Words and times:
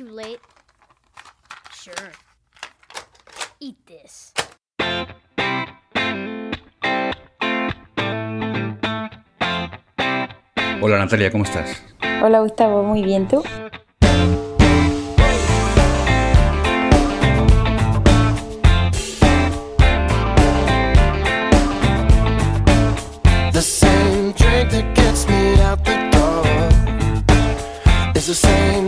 too 0.00 0.08
late? 0.08 0.40
Sure. 1.74 2.12
Eat 3.60 3.76
this. 3.86 4.32
Hola 10.80 10.96
Natalia, 10.98 11.30
¿cómo 11.30 11.44
estás? 11.44 11.82
Hola 12.22 12.40
Gustavo, 12.40 12.82
muy 12.82 13.02
bien, 13.02 13.28
¿tú? 13.28 13.42
The 28.30 28.36
same 28.36 28.79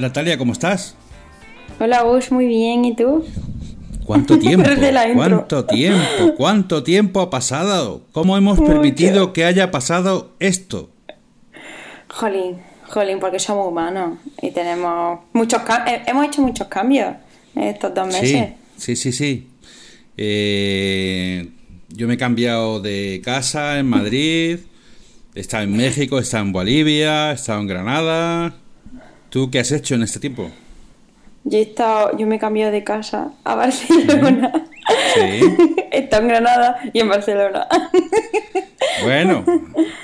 Natalia? 0.00 0.38
¿Cómo 0.38 0.52
estás? 0.52 0.96
Hola 1.78 2.02
Gus, 2.02 2.30
muy 2.32 2.46
bien, 2.46 2.84
¿y 2.84 2.94
tú? 2.96 3.24
¿Cuánto 4.04 4.38
tiempo? 4.40 4.68
¿Cuánto 5.14 5.64
tiempo? 5.66 6.34
¿Cuánto 6.36 6.82
tiempo 6.82 7.20
ha 7.20 7.30
pasado? 7.30 8.02
¿Cómo 8.12 8.36
hemos 8.36 8.58
Mucho. 8.58 8.72
permitido 8.72 9.32
que 9.32 9.44
haya 9.44 9.70
pasado 9.70 10.32
esto? 10.40 10.90
Jolín, 12.08 12.56
jolín, 12.88 13.20
porque 13.20 13.38
somos 13.38 13.68
humanos 13.68 14.18
y 14.42 14.50
tenemos 14.50 15.20
muchos 15.32 15.62
eh, 15.86 16.02
hemos 16.06 16.26
hecho 16.26 16.42
muchos 16.42 16.66
cambios 16.66 17.14
en 17.54 17.62
estos 17.64 17.94
dos 17.94 18.06
meses. 18.08 18.50
Sí, 18.76 18.96
sí, 18.96 18.96
sí, 18.96 19.12
sí. 19.12 19.46
Eh, 20.16 21.48
yo 21.88 22.08
me 22.08 22.14
he 22.14 22.18
cambiado 22.18 22.80
de 22.80 23.20
casa 23.24 23.78
en 23.78 23.86
Madrid, 23.86 24.58
he 25.34 25.40
estado 25.40 25.64
en 25.64 25.76
México, 25.76 26.18
he 26.18 26.22
estado 26.22 26.44
en 26.44 26.52
Bolivia, 26.52 27.30
he 27.30 27.34
estado 27.34 27.60
en 27.60 27.66
Granada. 27.68 28.54
¿Tú 29.30 29.50
qué 29.50 29.60
has 29.60 29.72
hecho 29.72 29.94
en 29.94 30.02
este 30.02 30.20
tiempo? 30.20 30.50
Yo 31.44 31.58
he 31.58 31.62
estado, 31.62 32.16
yo 32.18 32.26
me 32.26 32.36
he 32.36 32.38
cambiado 32.38 32.70
de 32.72 32.84
casa 32.84 33.32
a 33.44 33.54
Barcelona. 33.54 34.52
Sí. 35.14 35.20
he 35.92 35.98
estado 36.00 36.22
en 36.22 36.28
Granada 36.28 36.78
y 36.92 37.00
en 37.00 37.08
Barcelona. 37.08 37.66
Bueno, 39.02 39.44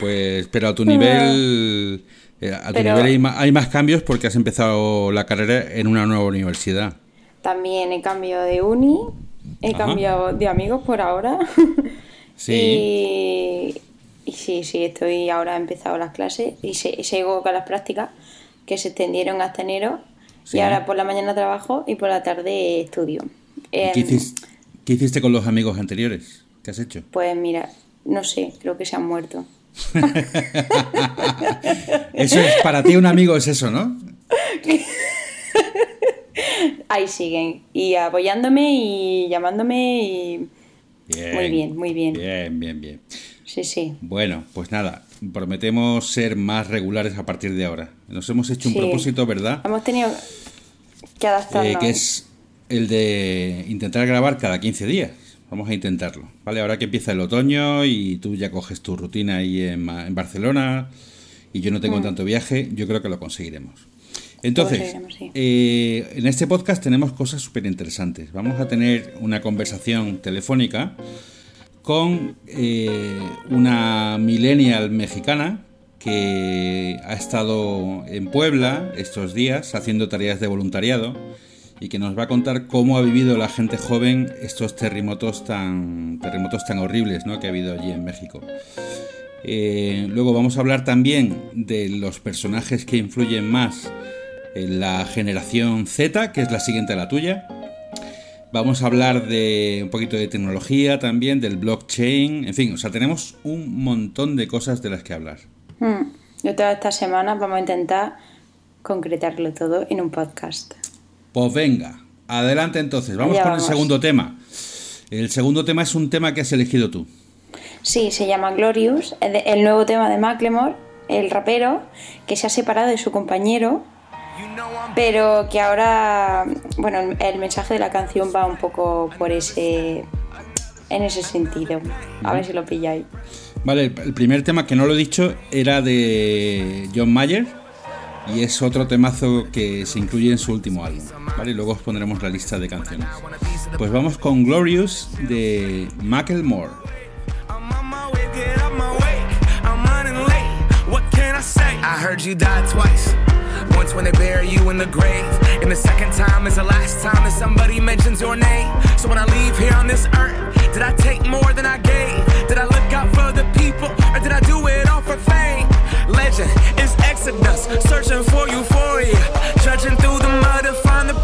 pues, 0.00 0.48
pero 0.48 0.68
a 0.68 0.74
tu 0.74 0.84
nivel, 0.84 2.02
eh, 2.40 2.52
a 2.54 2.68
tu 2.68 2.74
Pero- 2.74 2.94
nivel 2.96 3.26
hay, 3.36 3.52
más 3.52 3.68
cambios 3.68 4.02
porque 4.02 4.26
has 4.26 4.36
empezado 4.36 5.12
la 5.12 5.26
carrera 5.26 5.64
en 5.74 5.86
una 5.86 6.06
nueva 6.06 6.24
universidad. 6.24 6.94
También 7.42 7.92
he 7.92 8.00
cambiado 8.00 8.44
de 8.44 8.62
uni, 8.62 8.98
he 9.60 9.70
Ajá. 9.74 9.78
cambiado 9.86 10.32
de 10.32 10.48
amigos 10.48 10.82
por 10.84 11.00
ahora. 11.00 11.38
Sí. 12.38 12.52
Y, 12.52 13.80
y 14.26 14.32
sí, 14.32 14.62
sí, 14.62 14.84
estoy 14.84 15.30
ahora 15.30 15.54
he 15.54 15.56
empezado 15.56 15.96
las 15.96 16.12
clases 16.12 16.52
y 16.62 16.74
se- 16.74 17.02
sigo 17.02 17.42
con 17.42 17.54
las 17.54 17.64
prácticas 17.66 18.10
que 18.66 18.76
se 18.78 18.88
extendieron 18.88 19.40
hasta 19.40 19.62
enero. 19.62 20.00
Sí. 20.44 20.58
Y 20.58 20.60
ahora 20.60 20.84
por 20.84 20.96
la 20.96 21.04
mañana 21.04 21.34
trabajo 21.34 21.84
y 21.86 21.94
por 21.96 22.08
la 22.08 22.22
tarde 22.22 22.80
estudio. 22.80 23.22
Em, 23.72 23.92
¿Qué 23.92 24.00
hiciste, 24.00 24.42
qué 24.84 24.92
hiciste 24.92 25.20
con 25.20 25.32
los 25.32 25.46
amigos 25.46 25.78
anteriores? 25.78 26.44
¿Qué 26.62 26.70
has 26.70 26.78
hecho? 26.78 27.02
Pues 27.10 27.34
mira, 27.36 27.70
no 28.04 28.22
sé, 28.24 28.52
creo 28.60 28.76
que 28.76 28.84
se 28.84 28.96
han 28.96 29.06
muerto. 29.06 29.46
Eso 32.14 32.40
es 32.40 32.54
para 32.62 32.82
ti 32.82 32.96
un 32.96 33.06
amigo 33.06 33.36
es 33.36 33.46
eso, 33.46 33.70
¿no? 33.70 33.96
Ahí 36.88 37.08
siguen, 37.08 37.62
y 37.72 37.94
apoyándome 37.94 38.72
y 38.72 39.28
llamándome 39.28 40.02
y... 40.02 40.48
Bien. 41.08 41.34
Muy 41.34 41.50
bien, 41.50 41.76
muy 41.76 41.92
bien. 41.92 42.14
Bien, 42.14 42.58
bien, 42.58 42.80
bien. 42.80 43.00
Sí, 43.44 43.62
sí. 43.64 43.94
Bueno, 44.00 44.44
pues 44.54 44.72
nada, 44.72 45.04
prometemos 45.32 46.06
ser 46.08 46.36
más 46.36 46.66
regulares 46.68 47.16
a 47.18 47.26
partir 47.26 47.54
de 47.54 47.64
ahora. 47.64 47.90
Nos 48.08 48.28
hemos 48.30 48.50
hecho 48.50 48.68
un 48.68 48.74
propósito, 48.76 49.26
¿verdad? 49.26 49.60
Hemos 49.64 49.84
tenido 49.84 50.10
que 51.18 51.26
adaptarnos. 51.26 51.74
Eh, 51.74 51.78
que 51.80 51.90
es 51.90 52.26
el 52.68 52.88
de 52.88 53.64
intentar 53.68 54.06
grabar 54.06 54.38
cada 54.38 54.60
15 54.60 54.86
días. 54.86 55.10
Vamos 55.50 55.68
a 55.68 55.74
intentarlo, 55.74 56.28
¿vale? 56.44 56.60
Ahora 56.60 56.76
que 56.78 56.86
empieza 56.86 57.12
el 57.12 57.20
otoño 57.20 57.84
y 57.84 58.16
tú 58.16 58.34
ya 58.34 58.50
coges 58.50 58.80
tu 58.80 58.96
rutina 58.96 59.36
ahí 59.36 59.62
en, 59.62 59.88
en 59.88 60.14
Barcelona 60.14 60.88
y 61.52 61.60
yo 61.60 61.70
no 61.70 61.78
Mm. 61.78 61.82
tengo 61.82 62.00
tanto 62.00 62.24
viaje, 62.24 62.68
yo 62.74 62.86
creo 62.88 63.00
que 63.00 63.08
lo 63.08 63.20
conseguiremos. 63.20 63.86
Entonces, 64.42 64.96
sí. 65.18 65.30
eh, 65.34 66.12
en 66.16 66.26
este 66.26 66.46
podcast 66.46 66.82
tenemos 66.82 67.12
cosas 67.12 67.40
súper 67.42 67.64
interesantes. 67.66 68.32
Vamos 68.32 68.60
a 68.60 68.68
tener 68.68 69.14
una 69.20 69.40
conversación 69.40 70.18
telefónica 70.18 70.96
con 71.86 72.36
eh, 72.48 73.20
una 73.48 74.18
millennial 74.18 74.90
mexicana 74.90 75.64
que 76.00 76.98
ha 77.04 77.14
estado 77.14 78.04
en 78.08 78.26
Puebla 78.32 78.90
estos 78.96 79.34
días 79.34 79.72
haciendo 79.76 80.08
tareas 80.08 80.40
de 80.40 80.48
voluntariado 80.48 81.14
y 81.78 81.88
que 81.88 82.00
nos 82.00 82.18
va 82.18 82.24
a 82.24 82.26
contar 82.26 82.66
cómo 82.66 82.98
ha 82.98 83.02
vivido 83.02 83.38
la 83.38 83.48
gente 83.48 83.76
joven 83.76 84.28
estos 84.42 84.74
terremotos 84.74 85.44
tan, 85.44 86.18
terremotos 86.20 86.64
tan 86.64 86.80
horribles 86.80 87.24
¿no? 87.24 87.38
que 87.38 87.46
ha 87.46 87.50
habido 87.50 87.74
allí 87.74 87.92
en 87.92 88.02
México. 88.02 88.40
Eh, 89.44 90.08
luego 90.10 90.32
vamos 90.32 90.56
a 90.56 90.62
hablar 90.62 90.82
también 90.82 91.40
de 91.54 91.88
los 91.88 92.18
personajes 92.18 92.84
que 92.84 92.96
influyen 92.96 93.48
más 93.48 93.92
en 94.56 94.80
la 94.80 95.04
generación 95.04 95.86
Z, 95.86 96.32
que 96.32 96.40
es 96.40 96.50
la 96.50 96.58
siguiente 96.58 96.94
a 96.94 96.96
la 96.96 97.08
tuya. 97.08 97.46
Vamos 98.56 98.82
a 98.82 98.86
hablar 98.86 99.26
de 99.26 99.80
un 99.82 99.90
poquito 99.90 100.16
de 100.16 100.28
tecnología 100.28 100.98
también, 100.98 101.42
del 101.42 101.58
blockchain, 101.58 102.48
en 102.48 102.54
fin, 102.54 102.72
o 102.72 102.78
sea, 102.78 102.90
tenemos 102.90 103.36
un 103.44 103.84
montón 103.84 104.34
de 104.34 104.48
cosas 104.48 104.80
de 104.80 104.88
las 104.88 105.02
que 105.02 105.12
hablar. 105.12 105.40
Hmm. 105.78 106.04
Yo 106.42 106.56
todas 106.56 106.76
estas 106.76 106.96
semanas 106.96 107.38
vamos 107.38 107.58
a 107.58 107.60
intentar 107.60 108.16
concretarlo 108.80 109.52
todo 109.52 109.86
en 109.90 110.00
un 110.00 110.08
podcast. 110.08 110.72
Pues 111.32 111.52
venga, 111.52 112.00
adelante 112.28 112.78
entonces, 112.78 113.14
vamos 113.18 113.34
Allá 113.34 113.42
con 113.42 113.52
el 113.52 113.60
segundo 113.60 114.00
tema. 114.00 114.38
El 115.10 115.28
segundo 115.28 115.66
tema 115.66 115.82
es 115.82 115.94
un 115.94 116.08
tema 116.08 116.32
que 116.32 116.40
has 116.40 116.50
elegido 116.50 116.90
tú. 116.90 117.06
Sí, 117.82 118.10
se 118.10 118.26
llama 118.26 118.52
Glorious, 118.52 119.16
el 119.20 119.64
nuevo 119.64 119.84
tema 119.84 120.08
de 120.08 120.16
Macklemore, 120.16 120.76
el 121.08 121.28
rapero, 121.28 121.82
que 122.26 122.36
se 122.36 122.46
ha 122.46 122.50
separado 122.50 122.88
de 122.88 122.96
su 122.96 123.10
compañero, 123.10 123.84
pero 124.94 125.48
que 125.50 125.60
ahora, 125.60 126.44
bueno, 126.78 127.16
el, 127.18 127.38
mensaje 127.38 127.74
de 127.74 127.80
la 127.80 127.90
canción 127.90 128.30
va 128.34 128.46
un 128.46 128.56
poco 128.56 129.10
por 129.18 129.30
ese, 129.32 130.04
en 130.90 131.02
ese 131.02 131.22
sentido. 131.22 131.80
A 132.22 132.32
ver 132.32 132.44
si 132.44 132.52
lo 132.52 132.64
pilláis. 132.64 133.04
Vale, 133.64 133.86
el 133.86 134.14
primer 134.14 134.42
tema 134.42 134.66
que 134.66 134.76
no 134.76 134.86
lo 134.86 134.94
he 134.94 134.96
dicho 134.96 135.34
era 135.50 135.82
de 135.82 136.88
John 136.94 137.12
Mayer 137.12 137.46
y 138.34 138.42
es 138.42 138.62
otro 138.62 138.86
temazo 138.86 139.46
que 139.52 139.86
se 139.86 139.98
incluye 139.98 140.30
en 140.30 140.38
su 140.38 140.52
último 140.52 140.84
álbum. 140.84 141.02
Vale, 141.36 141.54
luego 141.54 141.72
os 141.72 141.78
pondremos 141.78 142.22
la 142.22 142.28
lista 142.28 142.58
de 142.58 142.68
canciones. 142.68 143.08
Pues 143.76 143.90
vamos 143.90 144.18
con 144.18 144.44
Glorious 144.44 145.10
de 145.28 145.88
Macklemore. 146.02 146.70
I 151.88 151.98
heard 151.98 152.20
you 152.20 152.34
died 152.34 152.68
twice. 152.68 153.35
Once 153.70 153.94
when 153.94 154.04
they 154.04 154.12
bury 154.12 154.48
you 154.48 154.70
in 154.70 154.78
the 154.78 154.86
grave, 154.86 155.24
and 155.62 155.70
the 155.70 155.76
second 155.76 156.12
time 156.12 156.46
is 156.46 156.56
the 156.56 156.62
last 156.62 157.02
time 157.02 157.24
that 157.24 157.32
somebody 157.32 157.80
mentions 157.80 158.20
your 158.20 158.36
name. 158.36 158.72
So 158.98 159.08
when 159.08 159.18
I 159.18 159.24
leave 159.26 159.56
here 159.58 159.74
on 159.74 159.86
this 159.86 160.06
earth, 160.18 160.36
did 160.72 160.82
I 160.82 160.92
take 160.94 161.26
more 161.26 161.52
than 161.52 161.66
I 161.66 161.78
gave? 161.78 162.24
Did 162.48 162.58
I 162.58 162.64
look 162.64 162.92
out 162.92 163.08
for 163.14 163.32
the 163.32 163.44
people, 163.58 163.88
or 164.14 164.20
did 164.20 164.32
I 164.32 164.40
do 164.40 164.66
it 164.68 164.88
all 164.88 165.02
for 165.02 165.16
fame? 165.16 165.68
Legend 166.08 166.50
is 166.78 166.94
Exodus, 167.02 167.64
searching 167.88 168.22
for 168.24 168.48
euphoria, 168.48 169.16
trudging 169.62 169.96
through 169.96 170.18
the 170.18 170.32
mud 170.42 170.64
to 170.64 170.72
find 170.74 171.08
the 171.08 171.14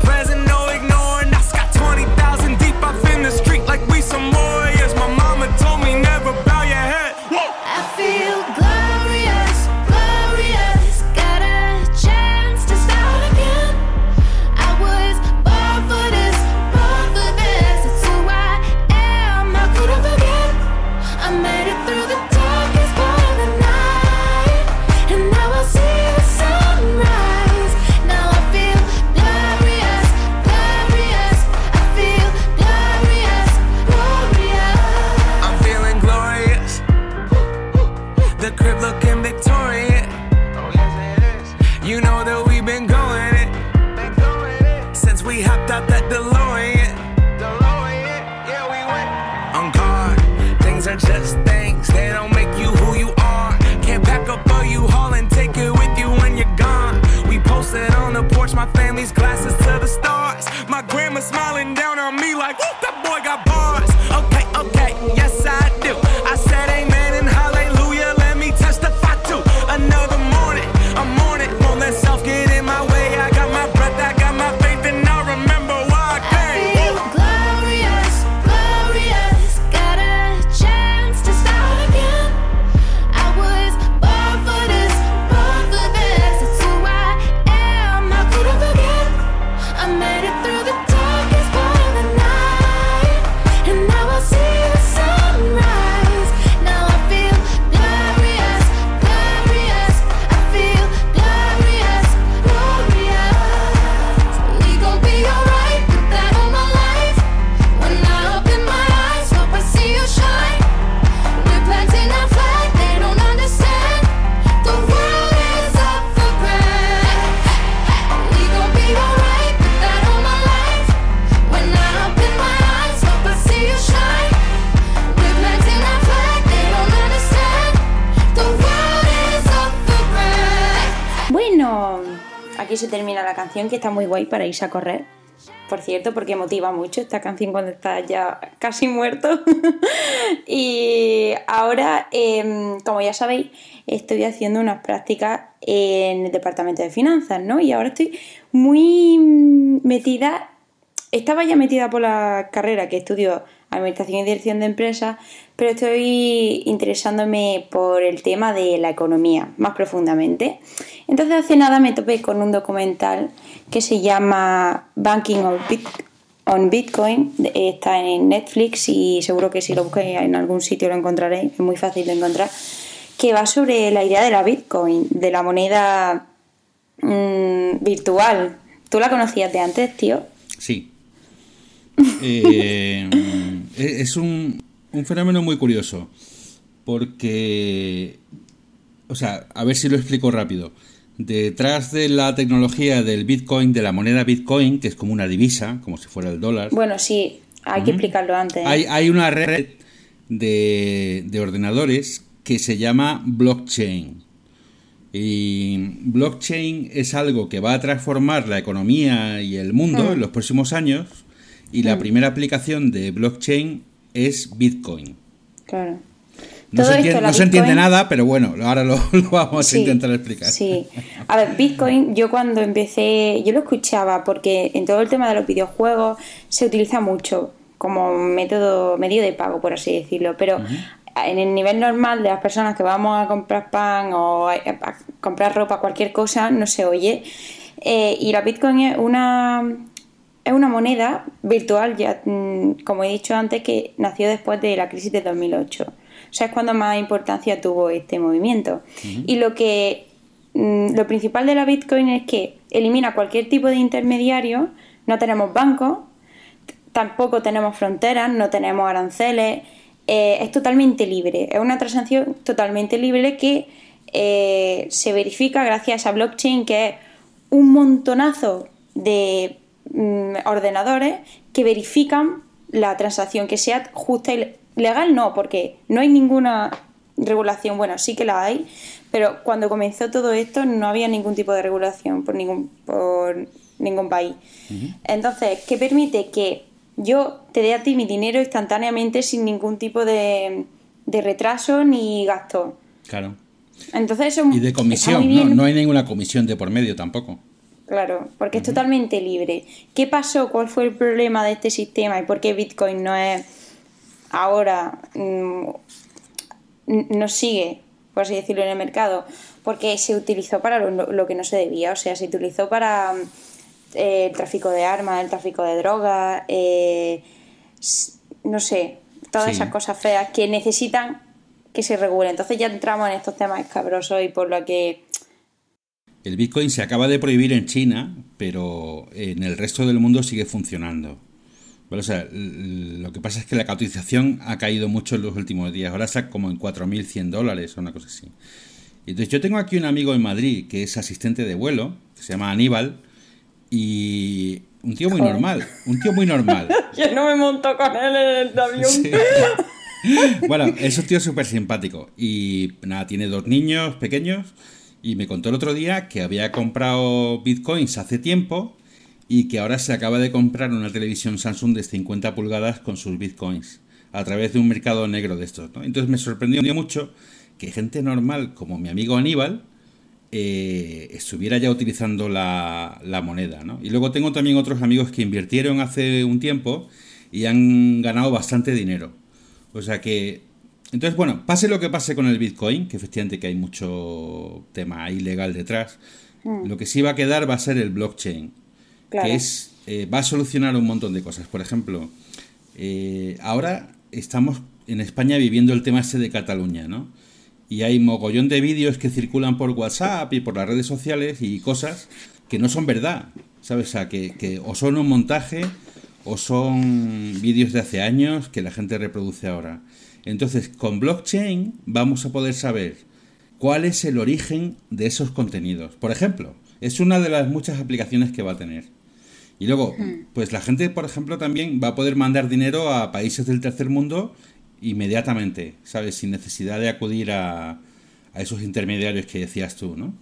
para 134.29 134.47
irse 134.47 134.65
a 134.65 134.71
correr. 134.71 135.05
Por 135.69 135.81
cierto, 135.81 136.13
porque 136.13 136.37
motiva 136.37 136.71
mucho 136.71 137.01
esta 137.01 137.21
canción 137.21 137.51
cuando 137.53 137.71
estás 137.71 138.07
ya 138.07 138.39
casi 138.59 138.89
muerto. 138.89 139.41
y 140.47 141.33
ahora, 141.47 142.09
em, 142.13 142.79
como 142.81 143.01
ya 143.01 143.15
sabéis, 143.15 143.49
estoy 143.87 144.25
haciendo 144.25 144.61
unas 144.61 144.83
prácticas 144.83 145.41
en 145.63 146.27
el 146.27 146.33
departamento 146.33 146.83
de 146.83 146.91
finanzas, 146.91 147.41
¿no? 147.41 147.59
Y 147.61 147.73
ahora 147.73 147.89
estoy 147.89 148.19
muy 148.53 149.19
metida 149.83 150.51
estaba 151.13 151.45
ya 151.45 151.57
metida 151.57 151.91
por 151.91 152.01
la 152.01 152.49
carrera 152.51 152.89
que 152.89 152.97
estudio 152.97 153.43
Administración 153.69 154.21
y 154.21 154.25
Dirección 154.25 154.61
de 154.61 154.67
Empresas, 154.67 155.19
pero 155.57 155.71
estoy 155.71 156.63
interesándome 156.67 157.67
por 157.71 158.03
el 158.03 158.23
tema 158.23 158.53
de 158.53 158.79
la 158.79 158.91
economía 158.91 159.53
más 159.59 159.75
profundamente. 159.75 160.61
Entonces 161.13 161.45
hace 161.45 161.57
nada 161.57 161.79
me 161.79 161.93
topé 161.93 162.23
con 162.23 162.41
un 162.41 162.53
documental 162.53 163.29
que 163.71 163.83
se 163.83 164.01
llama 164.01 164.89
Banking 164.95 165.41
on, 165.45 165.59
Bit- 165.69 166.05
on 166.47 166.71
Bitcoin. 166.71 167.35
Está 167.55 168.01
en 168.01 168.31
Netflix 168.31 168.89
y 168.89 169.21
seguro 169.21 169.51
que 169.51 169.61
si 169.61 169.75
lo 169.75 169.85
busquéis 169.85 170.19
en 170.23 170.35
algún 170.37 170.63
sitio 170.63 170.89
lo 170.89 170.95
encontraréis, 170.97 171.53
es 171.53 171.61
muy 171.61 171.77
fácil 171.77 172.07
de 172.07 172.13
encontrar, 172.15 172.49
que 173.19 173.35
va 173.35 173.45
sobre 173.45 173.91
la 173.91 174.03
idea 174.05 174.25
de 174.25 174.31
la 174.31 174.43
Bitcoin, 174.43 175.07
de 175.11 175.31
la 175.31 175.43
moneda 175.43 176.29
mm, 177.03 177.85
virtual. 177.85 178.57
¿Tú 178.89 178.99
la 178.99 179.11
conocías 179.11 179.53
de 179.53 179.59
antes, 179.61 179.95
tío? 179.97 180.23
Sí. 180.59 180.89
Eh, 182.23 183.09
es 183.77 184.17
un, 184.17 184.63
un 184.93 185.05
fenómeno 185.05 185.43
muy 185.43 185.59
curioso. 185.59 186.09
Porque. 186.87 188.19
O 189.09 189.15
sea, 189.15 189.47
a 189.55 189.65
ver 189.65 189.77
si 189.77 189.91
lo 189.91 189.97
explico 189.97 190.31
rápido. 190.31 190.73
Detrás 191.27 191.93
de 191.93 192.09
la 192.09 192.35
tecnología 192.35 193.03
del 193.03 193.25
Bitcoin, 193.25 193.73
de 193.73 193.83
la 193.83 193.93
moneda 193.93 194.25
Bitcoin, 194.25 194.81
que 194.81 194.89
es 194.89 194.95
como 194.95 195.13
una 195.13 195.27
divisa, 195.29 195.81
como 195.83 195.97
si 195.97 196.09
fuera 196.09 196.31
el 196.31 196.41
dólar, 196.41 196.71
Bueno, 196.73 196.99
sí, 196.99 197.41
hay 197.65 197.83
que 197.85 197.91
explicarlo 197.91 198.35
antes. 198.37 198.65
hay, 198.67 198.85
hay 198.89 199.11
una 199.11 199.31
red 199.31 199.67
de, 200.29 201.25
de 201.27 201.41
ordenadores 201.41 202.25
que 202.45 202.59
se 202.59 202.77
llama 202.79 203.23
blockchain. 203.27 204.23
Y 205.13 205.77
blockchain 206.01 206.89
es 206.93 207.15
algo 207.15 207.49
que 207.51 207.61
va 207.61 207.75
a 207.75 207.81
transformar 207.81 208.49
la 208.49 208.59
economía 208.59 209.43
y 209.43 209.57
el 209.57 209.73
mundo 209.75 210.05
Mm. 210.05 210.13
en 210.13 210.21
los 210.21 210.31
próximos 210.31 210.73
años. 210.73 211.07
Y 211.71 211.83
la 211.83 211.99
primera 211.99 212.29
aplicación 212.29 212.91
de 212.91 213.11
blockchain 213.13 213.83
es 214.15 214.57
Bitcoin. 214.57 215.17
Claro. 215.67 216.01
No, 216.73 216.85
se, 216.85 216.97
entiende, 216.97 217.21
no 217.21 217.33
se 217.33 217.43
entiende 217.43 217.75
nada, 217.75 218.09
pero 218.09 218.25
bueno, 218.25 218.55
ahora 218.65 218.83
lo, 218.83 218.97
lo 219.13 219.31
vamos 219.31 219.67
Sí, 219.67 219.77
a 219.77 219.81
intentar 219.81 220.11
explicar. 220.11 220.49
Sí. 220.49 220.87
A 221.29 221.37
ver, 221.37 221.55
Bitcoin, 221.57 222.15
yo 222.15 222.31
cuando 222.31 222.63
empecé, 222.63 223.43
yo 223.45 223.53
lo 223.53 223.61
escuchaba 223.61 224.25
porque 224.25 224.71
en 224.75 224.87
todo 224.87 225.01
el 225.03 225.09
tema 225.09 225.29
de 225.29 225.35
los 225.35 225.47
videojuegos 225.47 226.19
se 226.49 226.67
utiliza 226.67 227.01
mucho 227.01 227.53
como 227.79 228.17
método, 228.17 228.97
medio 228.97 229.23
de 229.23 229.33
pago, 229.33 229.61
por 229.61 229.75
así 229.75 229.93
decirlo. 229.99 230.37
Pero 230.39 230.61
en 231.17 231.39
el 231.39 231.55
nivel 231.55 231.79
normal 231.79 232.23
de 232.23 232.31
las 232.31 232.41
personas 232.41 232.77
que 232.77 232.83
vamos 232.83 233.23
a 233.23 233.29
comprar 233.29 233.71
pan 233.71 234.13
o 234.15 234.49
a, 234.49 234.55
a 234.55 234.95
comprar 235.21 235.55
ropa, 235.55 235.79
cualquier 235.81 236.13
cosa, 236.13 236.51
no 236.51 236.67
se 236.67 236.85
oye. 236.87 237.23
Eh, 237.85 238.17
y 238.21 238.33
la 238.33 238.43
Bitcoin 238.43 238.81
es 238.81 238.99
una, 238.99 239.77
es 240.45 240.53
una 240.53 240.69
moneda 240.69 241.25
virtual, 241.43 241.97
ya 241.97 242.23
mm, 242.25 242.85
como 242.85 243.05
he 243.05 243.09
dicho 243.09 243.35
antes, 243.35 243.63
que 243.63 243.95
nació 243.99 244.29
después 244.29 244.61
de 244.61 244.77
la 244.77 244.89
crisis 244.89 245.11
de 245.13 245.21
2008. 245.21 245.93
O 246.33 246.35
sea, 246.35 246.47
es 246.47 246.53
cuando 246.55 246.73
más 246.73 246.99
importancia 246.99 247.61
tuvo 247.61 247.91
este 247.91 248.19
movimiento. 248.19 248.81
Y 249.27 249.37
lo 249.37 249.55
que 249.55 250.07
mm, 250.55 250.95
lo 250.95 251.07
principal 251.07 251.45
de 251.45 251.55
la 251.55 251.67
Bitcoin 251.67 252.09
es 252.09 252.23
que 252.23 252.57
elimina 252.71 253.15
cualquier 253.15 253.51
tipo 253.51 253.69
de 253.69 253.77
intermediario, 253.77 254.71
no 255.07 255.19
tenemos 255.19 255.53
bancos, 255.53 255.99
tampoco 256.93 257.43
tenemos 257.43 257.77
fronteras, 257.77 258.31
no 258.31 258.49
tenemos 258.49 258.89
aranceles, 258.89 259.61
eh, 260.07 260.39
es 260.41 260.51
totalmente 260.51 261.07
libre, 261.07 261.51
es 261.53 261.61
una 261.61 261.77
transacción 261.77 262.35
totalmente 262.45 262.97
libre 262.97 263.37
que 263.37 263.69
eh, 264.15 264.87
se 264.91 265.13
verifica 265.13 265.65
gracias 265.65 265.93
a 265.93 265.97
esa 265.97 266.13
blockchain 266.13 266.65
que 266.65 266.89
es 266.89 266.95
un 267.51 267.73
montonazo 267.73 268.69
de 268.95 269.59
mm, 269.93 270.47
ordenadores 270.47 271.17
que 271.53 271.63
verifican 271.63 272.43
la 272.71 272.97
transacción, 272.97 273.47
que 273.49 273.59
sea 273.59 273.91
justa 273.93 274.33
y 274.33 274.57
legal, 274.77 275.15
no, 275.15 275.35
porque 275.35 275.77
no 275.89 276.01
hay 276.01 276.09
ninguna 276.09 276.71
regulación, 277.17 277.77
bueno, 277.77 277.99
sí 277.99 278.15
que 278.15 278.25
la 278.25 278.43
hay, 278.43 278.67
pero 279.11 279.43
cuando 279.45 279.69
comenzó 279.69 280.11
todo 280.11 280.33
esto 280.33 280.65
no 280.65 280.87
había 280.87 281.09
ningún 281.09 281.35
tipo 281.35 281.53
de 281.53 281.63
regulación 281.63 282.25
por 282.25 282.35
ningún, 282.35 282.71
por 282.85 283.49
ningún 283.79 284.09
país. 284.09 284.35
Entonces, 285.05 285.61
¿qué 285.69 285.77
permite? 285.77 286.31
Que 286.31 286.65
yo 286.97 287.41
te 287.53 287.63
dé 287.63 287.75
a 287.75 287.83
ti 287.83 287.95
mi 287.95 288.07
dinero 288.07 288.39
instantáneamente 288.39 289.23
sin 289.23 289.45
ningún 289.45 289.77
tipo 289.79 290.05
de, 290.05 290.65
de 291.07 291.21
retraso 291.21 291.85
ni 291.85 292.25
gasto. 292.25 292.79
Claro. 293.07 293.35
Entonces 293.93 294.39
eso 294.39 294.49
Y 294.53 294.61
de 294.61 294.73
comisión, 294.73 295.35
¿no? 295.35 295.45
No 295.45 295.65
hay 295.65 295.75
ninguna 295.75 296.05
comisión 296.05 296.47
de 296.47 296.57
por 296.57 296.71
medio 296.71 296.95
tampoco. 296.97 297.39
Claro, 297.87 298.29
porque 298.39 298.59
es 298.59 298.65
totalmente 298.65 299.21
libre. 299.21 299.65
¿Qué 299.93 300.07
pasó? 300.07 300.49
¿Cuál 300.51 300.69
fue 300.69 300.85
el 300.85 300.95
problema 300.95 301.45
de 301.45 301.53
este 301.53 301.69
sistema 301.69 302.19
y 302.19 302.23
por 302.23 302.41
qué 302.41 302.55
Bitcoin 302.55 303.03
no 303.03 303.15
es 303.15 303.45
ahora 304.33 304.99
mm, 305.15 305.69
n- 306.89 307.07
no 307.11 307.29
sigue, 307.29 307.81
por 308.15 308.25
así 308.25 308.35
decirlo, 308.35 308.63
en 308.63 308.71
el 308.71 308.79
mercado? 308.79 309.25
Porque 309.63 309.97
se 309.99 310.17
utilizó 310.17 310.61
para 310.61 310.79
lo, 310.79 311.13
lo 311.13 311.27
que 311.27 311.35
no 311.35 311.45
se 311.45 311.57
debía, 311.57 311.93
o 311.93 311.97
sea, 311.97 312.17
se 312.17 312.25
utilizó 312.27 312.69
para 312.69 313.13
mm, 313.15 313.19
eh, 313.95 314.27
el 314.27 314.33
tráfico 314.37 314.71
de 314.71 314.85
armas, 314.85 315.23
el 315.23 315.31
tráfico 315.31 315.63
de 315.63 315.77
drogas, 315.77 316.43
eh, 316.49 317.23
no 318.45 318.59
sé, 318.61 318.99
todas 319.31 319.49
Sí. 319.49 319.53
esas 319.57 319.71
cosas 319.71 319.99
feas 319.99 320.31
que 320.31 320.49
necesitan 320.49 321.23
que 321.73 321.83
se 321.83 321.97
regule. 321.97 322.31
Entonces 322.31 322.59
ya 322.59 322.67
entramos 322.67 323.09
en 323.09 323.15
estos 323.17 323.37
temas 323.37 323.61
escabrosos 323.61 324.23
y 324.23 324.29
por 324.29 324.51
lo 324.51 324.65
que 324.65 325.05
El 326.25 326.37
Bitcoin 326.37 326.71
se 326.71 326.83
acaba 326.83 327.09
de 327.09 327.19
prohibir 327.19 327.53
en 327.53 327.67
China, 327.67 328.15
pero 328.37 329.07
en 329.13 329.43
el 329.43 329.57
resto 329.57 329.87
del 329.87 329.99
mundo 329.99 330.23
sigue 330.23 330.45
funcionando. 330.45 331.19
Vale, 331.93 332.01
o 332.01 332.05
sea, 332.05 332.23
l- 332.23 332.99
lo 333.01 333.13
que 333.13 333.21
pasa 333.21 333.39
es 333.41 333.45
que 333.47 333.55
la 333.55 333.67
cotización 333.67 334.41
ha 334.43 334.57
caído 334.59 334.89
mucho 334.89 335.15
en 335.17 335.23
los 335.23 335.37
últimos 335.37 335.73
días. 335.73 335.93
Ahora 335.93 336.07
está 336.07 336.31
como 336.31 336.51
en 336.51 336.59
4.100 336.59 337.31
dólares 337.31 337.77
o 337.77 337.81
una 337.83 337.93
cosa 337.93 338.07
así. 338.07 338.29
Y 339.07 339.11
Entonces 339.11 339.29
yo 339.29 339.41
tengo 339.41 339.59
aquí 339.59 339.77
un 339.77 339.85
amigo 339.85 340.15
en 340.15 340.23
Madrid 340.23 340.67
que 340.69 340.83
es 340.83 340.97
asistente 340.97 341.45
de 341.45 341.55
vuelo, 341.55 341.95
que 342.17 342.23
se 342.23 342.33
llama 342.33 342.51
Aníbal, 342.51 342.97
y 343.71 344.63
un 344.83 344.95
tío 344.95 345.09
muy 345.11 345.19
Joder. 345.21 345.33
normal, 345.35 345.67
un 345.87 346.01
tío 346.01 346.13
muy 346.13 346.27
normal. 346.27 346.69
Yo 346.97 347.15
no 347.15 347.27
me 347.27 347.37
monto 347.37 347.77
con 347.77 347.95
él 347.97 348.17
en 348.17 348.49
el 348.49 348.59
avión. 348.59 348.91
Sí. 348.91 349.11
Bueno, 350.49 350.65
es 350.79 350.99
un 350.99 351.05
tío 351.07 351.21
súper 351.21 351.47
simpático. 351.47 352.11
Y 352.17 352.73
nada, 352.83 353.07
tiene 353.07 353.29
dos 353.29 353.47
niños 353.47 353.95
pequeños. 353.97 354.49
Y 355.01 355.15
me 355.15 355.29
contó 355.29 355.49
el 355.51 355.55
otro 355.55 355.75
día 355.75 356.09
que 356.09 356.23
había 356.23 356.51
comprado 356.51 357.41
bitcoins 357.43 357.99
hace 357.99 358.19
tiempo 358.19 358.77
y 359.35 359.45
que 359.45 359.61
ahora 359.61 359.79
se 359.79 359.95
acaba 359.95 360.19
de 360.19 360.31
comprar 360.31 360.73
una 360.73 360.93
televisión 360.93 361.39
Samsung 361.39 361.75
de 361.75 361.83
50 361.83 362.35
pulgadas 362.35 362.81
con 362.81 362.99
sus 362.99 363.17
bitcoins 363.17 363.81
a 364.13 364.25
través 364.25 364.53
de 364.53 364.59
un 364.59 364.69
mercado 364.69 365.09
negro 365.09 365.39
de 365.39 365.47
estos. 365.47 365.71
¿no? 365.75 365.83
Entonces 365.83 366.11
me 366.11 366.19
sorprendió 366.19 366.63
mucho 366.75 367.15
que 367.57 367.73
gente 367.73 368.03
normal 368.03 368.53
como 368.53 368.79
mi 368.79 368.91
amigo 368.91 369.17
Aníbal 369.17 369.63
eh, 370.33 371.09
estuviera 371.13 371.57
ya 371.57 371.71
utilizando 371.71 372.29
la, 372.29 373.01
la 373.07 373.23
moneda. 373.23 373.65
¿no? 373.65 373.81
Y 373.83 373.89
luego 373.89 374.13
tengo 374.13 374.33
también 374.33 374.59
otros 374.59 374.83
amigos 374.83 375.11
que 375.11 375.23
invirtieron 375.23 375.81
hace 375.81 376.25
un 376.25 376.39
tiempo 376.39 376.91
y 377.31 377.47
han 377.47 378.03
ganado 378.03 378.31
bastante 378.31 378.73
dinero. 378.73 379.15
O 379.73 379.81
sea 379.81 380.03
que... 380.03 380.43
Entonces, 380.93 381.17
bueno, 381.17 381.47
pase 381.47 381.69
lo 381.69 381.81
que 381.81 381.89
pase 381.89 382.15
con 382.15 382.27
el 382.27 382.37
Bitcoin, 382.37 382.87
que 382.87 382.99
efectivamente 382.99 383.39
que 383.39 383.47
hay 383.47 383.55
mucho 383.55 384.67
tema 384.73 385.11
ilegal 385.11 385.55
detrás, 385.55 385.99
lo 386.45 386.77
que 386.77 386.85
sí 386.85 387.01
va 387.01 387.11
a 387.11 387.15
quedar 387.15 387.49
va 387.49 387.55
a 387.55 387.59
ser 387.59 387.79
el 387.79 387.89
blockchain, 387.89 388.53
Claro. 389.13 389.29
que 389.29 389.35
es 389.35 389.73
eh, 389.87 390.07
va 390.07 390.19
a 390.19 390.23
solucionar 390.23 390.75
un 390.77 390.87
montón 390.87 391.13
de 391.13 391.23
cosas. 391.23 391.47
Por 391.47 391.61
ejemplo, 391.61 392.09
eh, 392.77 393.37
ahora 393.43 393.93
estamos 394.11 394.63
en 394.87 395.01
España 395.01 395.37
viviendo 395.37 395.73
el 395.73 395.83
tema 395.83 396.01
ese 396.01 396.19
de 396.19 396.31
Cataluña, 396.31 396.89
¿no? 396.89 397.09
Y 397.69 397.83
hay 397.83 397.99
mogollón 397.99 398.49
de 398.49 398.61
vídeos 398.61 398.99
que 398.99 399.11
circulan 399.11 399.57
por 399.57 399.71
WhatsApp 399.71 400.33
y 400.33 400.41
por 400.41 400.57
las 400.57 400.69
redes 400.69 400.87
sociales 400.87 401.43
y 401.43 401.61
cosas 401.61 402.09
que 402.49 402.59
no 402.59 402.69
son 402.69 402.87
verdad, 402.87 403.29
¿sabes? 403.61 403.89
O 403.89 403.91
sea, 403.91 404.09
que, 404.09 404.33
que 404.33 404.61
o 404.65 404.75
son 404.75 404.97
un 404.97 405.09
montaje 405.09 405.65
o 406.25 406.37
son 406.37 407.41
vídeos 407.41 407.73
de 407.73 407.81
hace 407.81 408.03
años 408.03 408.49
que 408.49 408.63
la 408.63 408.71
gente 408.71 408.99
reproduce 408.99 409.49
ahora. 409.49 409.83
Entonces, 410.25 410.69
con 410.69 411.01
blockchain 411.01 411.75
vamos 411.87 412.25
a 412.25 412.33
poder 412.33 412.55
saber 412.55 412.97
cuál 413.59 413.85
es 413.85 414.05
el 414.05 414.19
origen 414.19 414.77
de 414.91 415.07
esos 415.07 415.33
contenidos. 415.33 415.97
Por 415.97 416.13
ejemplo, 416.13 416.55
es 416.81 417.01
una 417.01 417.19
de 417.19 417.31
las 417.31 417.49
muchas 417.49 417.81
aplicaciones 417.81 418.31
que 418.31 418.43
va 418.43 418.53
a 418.53 418.59
tener. 418.59 418.85
Y 419.63 419.67
luego, 419.67 419.95
pues 420.33 420.51
la 420.51 420.61
gente, 420.61 420.91
por 420.91 421.05
ejemplo, 421.05 421.39
también 421.39 421.79
va 421.81 421.89
a 421.89 421.95
poder 421.95 422.17
mandar 422.17 422.49
dinero 422.49 422.93
a 422.93 423.13
países 423.13 423.47
del 423.47 423.61
tercer 423.61 423.89
mundo 423.89 424.35
inmediatamente, 424.81 425.77
¿sabes? 425.85 426.17
Sin 426.17 426.33
necesidad 426.33 426.81
de 426.81 426.89
acudir 426.89 427.31
a, 427.31 427.71
a 428.35 428.41
esos 428.41 428.61
intermediarios 428.61 429.25
que 429.27 429.39
decías 429.39 429.77
tú, 429.77 429.95
¿no? 429.97 430.15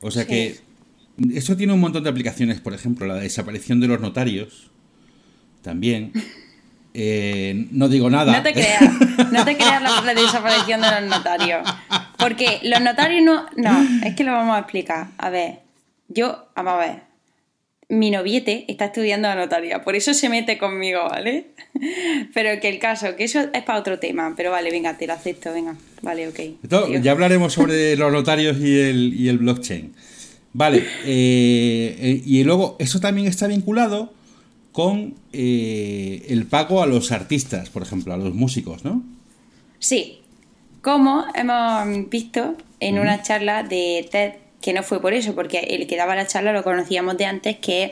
O 0.00 0.10
sea 0.10 0.22
Sí. 0.22 0.28
que 0.30 0.58
eso 1.34 1.58
tiene 1.58 1.74
un 1.74 1.80
montón 1.80 2.04
de 2.04 2.08
aplicaciones, 2.08 2.58
por 2.60 2.72
ejemplo, 2.72 3.06
la 3.06 3.16
desaparición 3.16 3.80
de 3.80 3.88
los 3.88 4.00
notarios, 4.00 4.70
también. 5.60 6.12
Eh, 6.96 7.66
no 7.72 7.88
digo 7.88 8.08
nada. 8.08 8.36
No 8.36 8.42
te 8.44 8.52
creas, 8.52 8.80
no 9.32 9.44
te 9.44 9.56
creas 9.56 9.82
la, 9.82 10.00
la 10.02 10.14
desaparición 10.14 10.80
de 10.80 10.86
los 11.00 11.10
notarios. 11.10 11.68
Porque 12.20 12.60
los 12.62 12.80
notarios 12.82 13.20
no. 13.24 13.46
No, 13.56 14.06
es 14.06 14.14
que 14.14 14.22
lo 14.22 14.30
vamos 14.30 14.54
a 14.54 14.60
explicar. 14.60 15.08
A 15.18 15.28
ver, 15.28 15.58
yo, 16.06 16.46
vamos 16.54 16.74
a 16.74 16.76
ver. 16.76 17.02
Mi 17.88 18.10
noviete 18.10 18.64
está 18.68 18.86
estudiando 18.86 19.28
la 19.28 19.34
notaría, 19.34 19.82
por 19.82 19.94
eso 19.94 20.14
se 20.14 20.28
mete 20.28 20.58
conmigo, 20.58 21.00
¿vale? 21.08 21.48
Pero 22.34 22.60
que 22.60 22.68
el 22.68 22.78
caso, 22.78 23.14
que 23.16 23.24
eso 23.24 23.40
es 23.52 23.62
para 23.62 23.78
otro 23.78 23.98
tema. 23.98 24.34
Pero 24.36 24.50
vale, 24.50 24.70
venga, 24.70 24.96
te 24.96 25.06
lo 25.06 25.12
acepto, 25.12 25.52
venga. 25.52 25.76
Vale, 26.02 26.28
ok. 26.28 26.40
Ya 27.02 27.12
hablaremos 27.12 27.52
sobre 27.52 27.96
los 27.96 28.12
notarios 28.12 28.58
y 28.58 28.78
el, 28.78 29.14
y 29.14 29.28
el 29.28 29.38
blockchain. 29.38 29.92
Vale, 30.54 30.78
eh, 31.04 31.96
eh, 31.98 32.22
y 32.24 32.44
luego 32.44 32.76
eso 32.78 33.00
también 33.00 33.26
está 33.26 33.48
vinculado 33.48 34.12
con 34.70 35.14
eh, 35.32 36.24
el 36.28 36.46
pago 36.46 36.80
a 36.80 36.86
los 36.86 37.10
artistas, 37.10 37.70
por 37.70 37.82
ejemplo, 37.82 38.14
a 38.14 38.16
los 38.16 38.34
músicos, 38.34 38.84
¿no? 38.84 39.02
Sí, 39.80 40.20
como 40.80 41.24
hemos 41.34 42.08
visto 42.08 42.56
en 42.78 43.00
una 43.00 43.22
charla 43.22 43.64
de 43.64 44.08
TED, 44.10 44.32
que 44.64 44.72
no 44.72 44.82
fue 44.82 45.00
por 45.02 45.12
eso, 45.12 45.34
porque 45.34 45.58
el 45.58 45.86
que 45.86 45.96
daba 45.96 46.14
la 46.16 46.26
charla 46.26 46.52
lo 46.54 46.62
conocíamos 46.64 47.18
de 47.18 47.26
antes, 47.26 47.58
que 47.58 47.84
es 47.84 47.90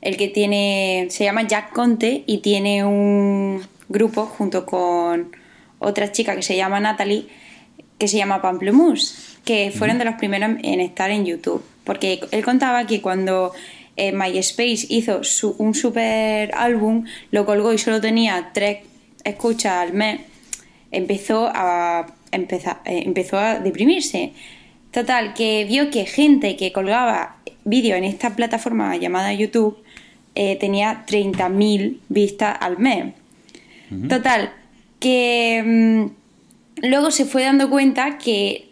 el 0.00 0.16
que 0.16 0.28
tiene, 0.28 1.08
se 1.10 1.24
llama 1.24 1.42
Jack 1.48 1.72
Conte 1.72 2.22
y 2.26 2.38
tiene 2.38 2.84
un 2.84 3.62
grupo 3.88 4.26
junto 4.26 4.64
con 4.66 5.34
otra 5.80 6.12
chica 6.12 6.36
que 6.36 6.42
se 6.42 6.56
llama 6.56 6.78
Natalie, 6.78 7.26
que 7.98 8.06
se 8.06 8.18
llama 8.18 8.40
Pamplemousse, 8.40 9.38
que 9.44 9.72
fueron 9.76 9.98
de 9.98 10.04
los 10.04 10.14
primeros 10.14 10.50
en 10.62 10.80
estar 10.80 11.10
en 11.10 11.24
YouTube. 11.26 11.64
Porque 11.82 12.20
él 12.30 12.44
contaba 12.44 12.86
que 12.86 13.00
cuando 13.00 13.52
eh, 13.96 14.12
MySpace 14.12 14.86
hizo 14.88 15.24
su- 15.24 15.56
un 15.58 15.74
super 15.74 16.52
álbum, 16.54 17.04
lo 17.32 17.44
colgó 17.46 17.72
y 17.72 17.78
solo 17.78 18.00
tenía 18.00 18.50
tres 18.54 18.78
escuchas 19.24 19.72
al 19.72 19.92
mes, 19.92 20.20
empezó 20.92 21.50
a, 21.52 22.06
empeza- 22.30 22.80
eh, 22.84 23.02
empezó 23.06 23.38
a 23.38 23.58
deprimirse. 23.58 24.32
Total, 24.96 25.34
que 25.34 25.66
vio 25.66 25.90
que 25.90 26.06
gente 26.06 26.56
que 26.56 26.72
colgaba 26.72 27.36
vídeo 27.66 27.96
en 27.96 28.04
esta 28.04 28.34
plataforma 28.34 28.96
llamada 28.96 29.30
YouTube 29.34 29.76
eh, 30.34 30.56
tenía 30.56 31.04
30.000 31.06 31.98
vistas 32.08 32.56
al 32.58 32.78
mes. 32.78 33.12
Total, 34.08 34.54
que 34.98 35.62
mm, 35.62 36.86
luego 36.88 37.10
se 37.10 37.26
fue 37.26 37.42
dando 37.42 37.68
cuenta 37.68 38.16
que 38.16 38.70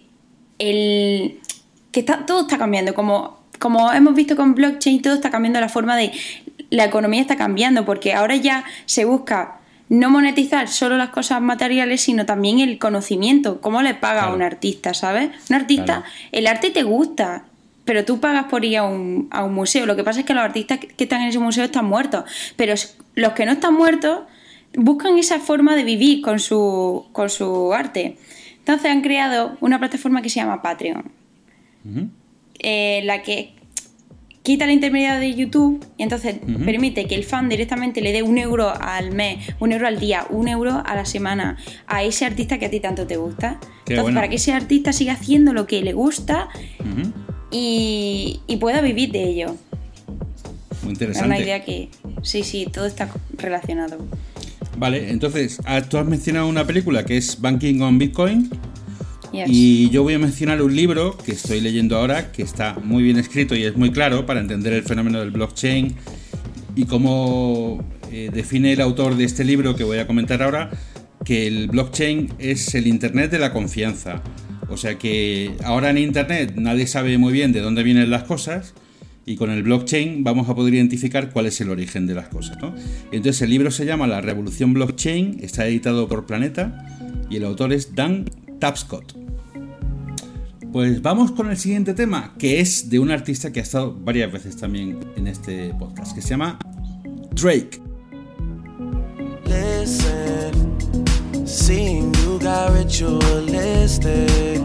el 0.58 1.40
que 1.92 2.00
está, 2.00 2.24
todo 2.24 2.40
está 2.40 2.56
cambiando, 2.56 2.94
como, 2.94 3.40
como 3.58 3.92
hemos 3.92 4.14
visto 4.14 4.34
con 4.34 4.54
blockchain, 4.54 5.02
todo 5.02 5.12
está 5.12 5.30
cambiando 5.30 5.60
la 5.60 5.68
forma 5.68 5.94
de 5.94 6.10
la 6.70 6.86
economía 6.86 7.20
está 7.20 7.36
cambiando, 7.36 7.84
porque 7.84 8.14
ahora 8.14 8.36
ya 8.36 8.64
se 8.86 9.04
busca 9.04 9.60
no 9.98 10.10
monetizar 10.10 10.68
solo 10.68 10.96
las 10.96 11.10
cosas 11.10 11.40
materiales, 11.40 12.00
sino 12.02 12.24
también 12.26 12.58
el 12.60 12.78
conocimiento, 12.78 13.60
cómo 13.60 13.82
le 13.82 13.94
paga 13.94 14.20
Claro. 14.20 14.32
a 14.32 14.36
un 14.36 14.42
artista, 14.42 14.94
¿sabes? 14.94 15.30
Un 15.50 15.56
artista, 15.56 15.84
Claro. 15.84 16.04
el 16.32 16.46
arte 16.46 16.70
te 16.70 16.82
gusta, 16.82 17.44
pero 17.84 18.04
tú 18.04 18.18
pagas 18.20 18.44
por 18.44 18.64
ir 18.64 18.78
a 18.78 18.84
un, 18.84 19.28
a 19.30 19.44
un 19.44 19.54
museo. 19.54 19.86
Lo 19.86 19.94
que 19.96 20.04
pasa 20.04 20.20
es 20.20 20.26
que 20.26 20.34
los 20.34 20.42
artistas 20.42 20.78
que 20.78 21.04
están 21.04 21.22
en 21.22 21.28
ese 21.28 21.38
museo 21.38 21.64
están 21.64 21.84
muertos, 21.84 22.24
pero 22.56 22.74
los 23.14 23.32
que 23.32 23.44
no 23.46 23.52
están 23.52 23.74
muertos 23.74 24.20
buscan 24.76 25.18
esa 25.18 25.38
forma 25.38 25.76
de 25.76 25.84
vivir 25.84 26.20
con 26.22 26.40
su, 26.40 27.06
con 27.12 27.28
su 27.30 27.72
arte. 27.72 28.16
Entonces 28.58 28.90
han 28.90 29.02
creado 29.02 29.56
una 29.60 29.78
plataforma 29.78 30.22
que 30.22 30.30
se 30.30 30.36
llama 30.40 30.62
Patreon, 30.62 31.12
eh, 32.58 33.02
la 33.04 33.22
que 33.22 33.54
quita 34.44 34.66
la 34.66 34.72
intermediaria 34.72 35.18
de 35.18 35.34
YouTube 35.34 35.82
y 35.96 36.02
entonces 36.02 36.36
permite 36.66 37.06
que 37.06 37.14
el 37.14 37.24
fan 37.24 37.48
directamente 37.48 38.02
le 38.02 38.12
dé 38.12 38.22
un 38.22 38.36
euro 38.36 38.70
al 38.78 39.10
mes, 39.10 39.38
un 39.58 39.72
euro 39.72 39.86
al 39.86 39.98
día, 39.98 40.26
un 40.28 40.48
euro 40.48 40.82
a 40.84 40.94
la 40.94 41.06
semana 41.06 41.56
a 41.86 42.02
ese 42.02 42.26
artista 42.26 42.58
que 42.58 42.66
a 42.66 42.70
ti 42.70 42.78
tanto 42.78 43.06
te 43.06 43.16
gusta. 43.16 43.58
Qué 43.86 43.94
entonces, 43.94 44.02
bueno. 44.02 44.16
para 44.16 44.28
que 44.28 44.36
ese 44.36 44.52
artista 44.52 44.92
siga 44.92 45.14
haciendo 45.14 45.54
lo 45.54 45.66
que 45.66 45.82
le 45.82 45.94
gusta 45.94 46.50
y, 47.50 48.40
y 48.46 48.56
pueda 48.58 48.82
vivir 48.82 49.12
de 49.12 49.24
ello. 49.24 49.56
Muy 50.82 50.92
Es 50.92 51.00
interesante. 51.00 51.26
una 51.26 51.38
idea 51.40 51.64
que, 51.64 51.88
sí, 52.22 52.42
sí, 52.44 52.66
todo 52.70 52.84
está 52.84 53.08
relacionado. 53.38 53.96
Vale, 54.76 55.08
entonces, 55.10 55.58
ah, 55.64 55.80
tú 55.80 55.96
has 55.96 56.04
mencionado 56.06 56.48
una 56.48 56.66
película 56.66 57.04
que 57.06 57.16
es 57.16 57.40
Banking 57.40 57.80
on 57.80 57.98
Bitcoin. 57.98 58.50
Y 59.46 59.90
yo 59.90 60.02
voy 60.02 60.14
a 60.14 60.18
mencionar 60.18 60.62
un 60.62 60.74
libro 60.74 61.16
que 61.16 61.32
estoy 61.32 61.60
leyendo 61.60 61.96
ahora, 61.96 62.32
que 62.32 62.42
está 62.42 62.78
muy 62.82 63.02
bien 63.02 63.18
escrito 63.18 63.54
y 63.54 63.64
es 63.64 63.76
muy 63.76 63.90
claro 63.90 64.26
para 64.26 64.40
entender 64.40 64.72
el 64.72 64.82
fenómeno 64.82 65.20
del 65.20 65.30
blockchain 65.30 65.94
y 66.76 66.84
cómo 66.84 67.84
eh, 68.12 68.30
define 68.32 68.72
el 68.72 68.80
autor 68.80 69.16
de 69.16 69.24
este 69.24 69.44
libro 69.44 69.76
que 69.76 69.84
voy 69.84 69.98
a 69.98 70.06
comentar 70.06 70.42
ahora, 70.42 70.70
que 71.24 71.46
el 71.46 71.68
blockchain 71.68 72.34
es 72.38 72.74
el 72.74 72.86
Internet 72.86 73.30
de 73.30 73.38
la 73.38 73.52
confianza. 73.52 74.22
O 74.68 74.76
sea 74.76 74.98
que 74.98 75.52
ahora 75.64 75.90
en 75.90 75.98
Internet 75.98 76.54
nadie 76.56 76.86
sabe 76.86 77.18
muy 77.18 77.32
bien 77.32 77.52
de 77.52 77.60
dónde 77.60 77.82
vienen 77.82 78.10
las 78.10 78.24
cosas 78.24 78.74
y 79.26 79.36
con 79.36 79.50
el 79.50 79.62
blockchain 79.62 80.24
vamos 80.24 80.48
a 80.48 80.54
poder 80.54 80.74
identificar 80.74 81.30
cuál 81.30 81.46
es 81.46 81.60
el 81.60 81.70
origen 81.70 82.06
de 82.06 82.14
las 82.14 82.28
cosas. 82.28 82.58
¿no? 82.60 82.74
Entonces 83.12 83.42
el 83.42 83.50
libro 83.50 83.70
se 83.70 83.86
llama 83.86 84.06
La 84.06 84.20
Revolución 84.20 84.74
Blockchain, 84.74 85.38
está 85.42 85.66
editado 85.66 86.08
por 86.08 86.26
Planeta 86.26 86.86
y 87.30 87.36
el 87.36 87.44
autor 87.44 87.72
es 87.72 87.94
Dan 87.94 88.30
Tapscott. 88.58 89.23
Pues 90.74 91.00
vamos 91.02 91.30
con 91.30 91.48
el 91.50 91.56
siguiente 91.56 91.94
tema, 91.94 92.34
que 92.36 92.58
es 92.58 92.90
de 92.90 92.98
un 92.98 93.12
artista 93.12 93.52
que 93.52 93.60
ha 93.60 93.62
estado 93.62 93.94
varias 93.94 94.32
veces 94.32 94.56
también 94.56 94.98
en 95.14 95.28
este 95.28 95.72
podcast, 95.74 96.12
que 96.16 96.20
se 96.20 96.30
llama 96.30 96.58
Drake. 97.30 97.80
Listen, 99.46 100.76
seeing 101.46 102.12
you 102.14 102.40
got 102.40 102.72
ritualistic. 102.76 104.60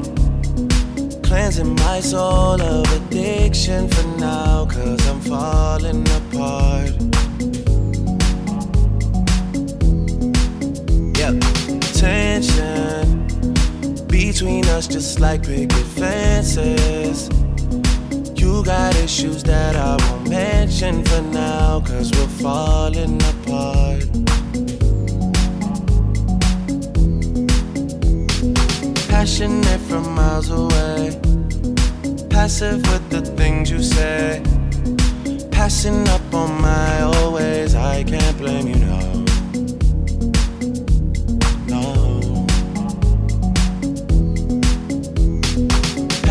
Cleansing 1.21 1.75
my 1.75 2.01
soul 2.01 2.60
of 2.60 2.91
addiction 2.91 3.88
for 3.88 4.07
now, 4.19 4.65
cause 4.65 5.07
I'm 5.07 5.21
falling 5.21 6.07
apart. 6.10 6.89
Yep, 11.19 11.39
tension 11.93 13.18
between 14.31 14.63
us 14.67 14.87
just 14.87 15.19
like 15.19 15.41
picket 15.43 15.87
fences. 15.97 17.29
You 18.39 18.63
got 18.63 18.95
issues 18.97 19.41
that 19.43 19.75
I 19.75 19.97
won't 20.03 20.29
mention 20.29 21.03
for 21.03 21.21
now, 21.21 21.79
cause 21.79 22.11
we're 22.11 22.35
falling 22.45 23.19
apart. 23.33 24.05
Passionate 29.09 29.81
from 29.89 30.13
miles 30.13 30.49
away, 30.51 31.19
passive 32.29 32.81
with 32.91 33.09
the 33.09 33.21
things 33.35 33.71
you 33.71 33.81
say. 33.81 34.43
Passing 35.49 36.07
up 36.07 36.33
on 36.35 36.61
my 36.61 37.01
always, 37.01 37.73
I 37.73 38.03
can't 38.03 38.37
blame 38.37 38.67
you, 38.67 38.75
no. 38.75 39.28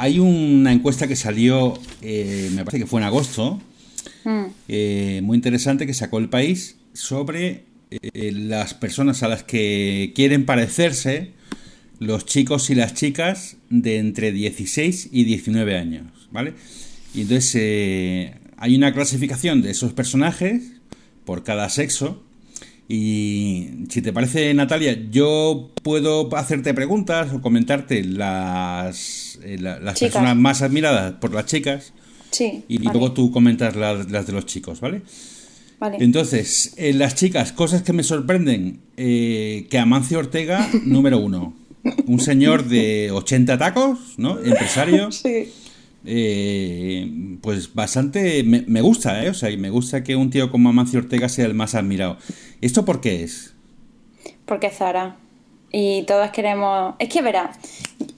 Hay 0.00 0.18
una 0.18 0.72
encuesta 0.72 1.06
que 1.06 1.14
salió, 1.16 1.78
eh, 2.00 2.50
me 2.54 2.64
parece 2.64 2.78
que 2.84 2.86
fue 2.86 3.00
en 3.00 3.06
agosto, 3.06 3.60
Mm. 4.24 4.44
eh, 4.68 5.20
muy 5.22 5.36
interesante 5.36 5.86
que 5.86 5.94
sacó 5.94 6.18
el 6.18 6.28
país 6.28 6.76
sobre 6.92 7.64
eh, 7.90 8.32
las 8.32 8.72
personas 8.74 9.22
a 9.22 9.28
las 9.28 9.42
que 9.42 10.12
quieren 10.14 10.44
parecerse 10.46 11.32
los 11.98 12.24
chicos 12.24 12.70
y 12.70 12.74
las 12.74 12.94
chicas 12.94 13.56
de 13.68 13.98
entre 13.98 14.32
16 14.32 15.08
y 15.12 15.24
19 15.24 15.76
años, 15.76 16.06
¿vale? 16.32 16.54
Y 17.14 17.22
entonces 17.22 18.32
hay 18.56 18.74
una 18.76 18.92
clasificación 18.94 19.60
de 19.60 19.70
esos 19.70 19.92
personajes 19.92 20.72
por 21.24 21.44
cada 21.44 21.68
sexo. 21.68 22.22
Y 22.92 23.86
si 23.88 24.02
te 24.02 24.12
parece, 24.12 24.52
Natalia, 24.52 24.98
yo 25.12 25.70
puedo 25.84 26.28
hacerte 26.36 26.74
preguntas 26.74 27.32
o 27.32 27.40
comentarte 27.40 28.02
las, 28.02 29.38
eh, 29.44 29.58
la- 29.60 29.78
las 29.78 29.94
Chicas. 29.94 30.14
personas 30.14 30.36
más 30.36 30.60
admiradas 30.62 31.12
por 31.20 31.32
las 31.32 31.46
chicas 31.46 31.92
Sí. 32.32 32.64
y, 32.66 32.78
vale, 32.78 32.98
luego 32.98 33.12
tú 33.12 33.30
comentas 33.30 33.76
las, 33.76 34.10
las 34.10 34.26
de 34.26 34.32
los 34.32 34.44
chicos, 34.46 34.80
¿vale? 34.80 35.02
vale. 35.78 35.98
Entonces, 36.00 36.74
en 36.78 36.98
las 36.98 37.14
chicas, 37.14 37.52
cosas 37.52 37.82
que 37.82 37.92
me 37.92 38.02
sorprenden, 38.02 38.80
eh, 38.96 39.68
que 39.70 39.78
Amancio 39.78 40.18
Ortega, 40.18 40.68
número 40.84 41.18
uno, 41.18 41.54
un 42.06 42.18
señor 42.18 42.64
de 42.64 43.12
80 43.12 43.56
tacos, 43.56 43.98
¿no? 44.16 44.38
Empresario. 44.42 45.12
Sí. 45.12 45.52
Eh, 46.04 47.10
pues 47.42 47.74
bastante 47.74 48.42
me, 48.44 48.62
me 48.66 48.80
gusta, 48.80 49.22
¿eh? 49.24 49.28
O 49.30 49.34
sea, 49.34 49.50
y 49.50 49.56
me 49.56 49.70
gusta 49.70 50.02
que 50.02 50.16
un 50.16 50.30
tío 50.30 50.50
como 50.50 50.68
Amancio 50.70 50.98
Ortega 51.00 51.28
sea 51.28 51.46
el 51.46 51.54
más 51.54 51.74
admirado. 51.74 52.16
¿Esto 52.60 52.84
por 52.84 53.00
qué 53.00 53.22
es? 53.22 53.54
Porque 54.46 54.68
es 54.68 54.76
Zara. 54.76 55.16
Y 55.72 56.02
todas 56.02 56.30
queremos. 56.32 56.94
Es 56.98 57.08
que 57.10 57.22
verá, 57.22 57.52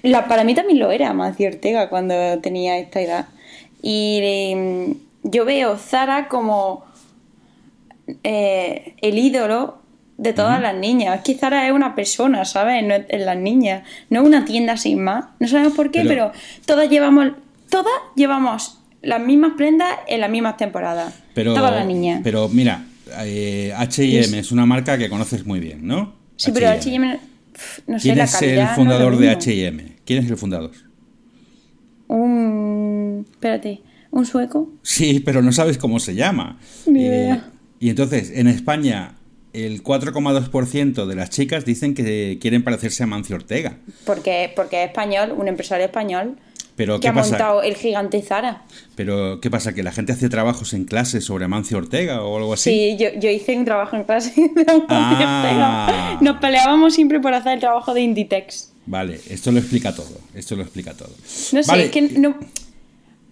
la, 0.02 0.26
para 0.28 0.44
mí 0.44 0.54
también 0.54 0.78
lo 0.78 0.90
era 0.90 1.12
Mancio 1.12 1.48
Ortega 1.48 1.88
cuando 1.90 2.14
tenía 2.40 2.78
esta 2.78 3.00
edad. 3.00 3.28
Y 3.82 4.20
eh, 4.22 4.94
yo 5.24 5.44
veo 5.44 5.76
Zara 5.76 6.28
como 6.28 6.84
eh, 8.24 8.94
el 9.02 9.18
ídolo 9.18 9.78
de 10.18 10.32
todas 10.32 10.60
las 10.62 10.74
niñas. 10.76 11.16
Es 11.18 11.22
que 11.24 11.34
Zara 11.34 11.66
es 11.66 11.72
una 11.72 11.94
persona, 11.94 12.44
¿sabes? 12.44 12.82
No 12.84 12.94
es 12.94 13.04
es 13.08 13.20
las 13.22 13.36
niñas. 13.36 13.82
No 14.08 14.20
es 14.22 14.26
una 14.26 14.44
tienda 14.44 14.76
sin 14.76 15.02
más. 15.02 15.26
No 15.40 15.48
sabemos 15.48 15.74
por 15.74 15.90
qué, 15.90 16.02
Pero- 16.04 16.30
pero, 16.30 16.32
todas 16.64 16.88
llevamos. 16.88 17.32
Todas 17.72 17.92
llevamos 18.14 18.78
las 19.00 19.20
mismas 19.20 19.54
prendas 19.56 19.88
en 20.06 20.20
las 20.20 20.30
mismas 20.30 20.58
temporadas. 20.58 21.14
Pero, 21.34 21.54
Todas 21.54 21.74
las 21.74 21.86
niñas. 21.86 22.20
pero 22.22 22.48
mira, 22.50 22.84
eh, 23.24 23.72
H&M 23.74 24.38
es 24.38 24.52
una 24.52 24.66
marca 24.66 24.98
que 24.98 25.08
conoces 25.08 25.46
muy 25.46 25.58
bien, 25.58 25.86
¿no? 25.86 26.14
sí, 26.36 26.50
pero 26.52 26.68
H&M, 26.68 27.18
no 27.86 27.98
sé, 27.98 28.02
¿Quién 28.02 28.18
la 28.18 28.24
es 28.24 28.32
calidad. 28.36 28.54
el 28.64 28.68
es 28.68 28.74
fundador 28.76 29.16
de. 29.16 29.30
H&M? 29.30 29.96
¿Quién 30.04 30.22
es 30.24 30.30
el 30.30 30.36
fundador? 30.36 30.72
Un. 32.08 33.26
Espérate, 33.30 33.80
¿un 34.10 34.26
sueco? 34.26 34.70
Sí, 34.82 35.20
pero 35.24 35.40
no 35.42 35.52
sabes 35.52 35.78
cómo 35.78 35.98
se 35.98 36.14
llama. 36.14 36.58
Ni 36.86 37.04
Eh, 37.04 37.06
idea. 37.06 37.50
y 37.80 37.88
entonces, 37.90 38.30
en 38.34 38.48
España, 38.48 39.14
el 39.52 39.82
4,2% 39.82 41.06
de 41.06 41.14
las 41.14 41.30
chicas 41.30 41.64
dicen 41.64 41.94
que 41.94 42.38
quieren 42.40 42.62
parecerse 42.64 43.02
a 43.02 43.06
Mancio 43.06 43.36
Ortega. 43.36 43.78
Porque, 44.04 44.52
porque 44.54 44.82
es 44.84 44.88
español, 44.90 45.32
un 45.36 45.48
empresario 45.48 45.86
español 45.86 46.36
Pero 46.76 46.96
que 46.96 47.02
¿qué 47.02 47.08
ha 47.08 47.14
pasa? 47.14 47.30
montado 47.30 47.62
el 47.62 47.76
gigante 47.76 48.22
Zara. 48.22 48.62
Pero 48.94 49.40
¿qué 49.40 49.50
pasa? 49.50 49.74
¿Que 49.74 49.82
la 49.82 49.92
gente 49.92 50.12
hace 50.12 50.28
trabajos 50.28 50.72
en 50.72 50.84
clase 50.84 51.20
sobre 51.20 51.44
Amancio 51.44 51.76
Ortega 51.78 52.22
o 52.22 52.36
algo 52.38 52.54
así? 52.54 52.70
Sí, 52.70 52.96
yo, 52.98 53.08
yo 53.18 53.28
hice 53.30 53.56
un 53.56 53.64
trabajo 53.64 53.96
en 53.96 54.04
clase 54.04 54.32
de 54.54 54.62
Amancio 54.62 54.86
Ah. 54.88 55.86
Ortega. 55.86 56.18
Nos 56.22 56.40
peleábamos 56.40 56.94
siempre 56.94 57.20
por 57.20 57.34
hacer 57.34 57.52
el 57.54 57.60
trabajo 57.60 57.92
de 57.92 58.00
Inditex. 58.00 58.72
Vale, 58.86 59.20
esto 59.28 59.52
lo 59.52 59.58
explica 59.58 59.94
todo. 59.94 60.18
Esto 60.34 60.56
lo 60.56 60.62
explica 60.62 60.94
todo. 60.94 61.10
No 61.52 61.62
sé, 61.62 61.70
Vale, 61.70 61.84
es 61.84 61.90
que 61.90 62.02
no. 62.02 62.34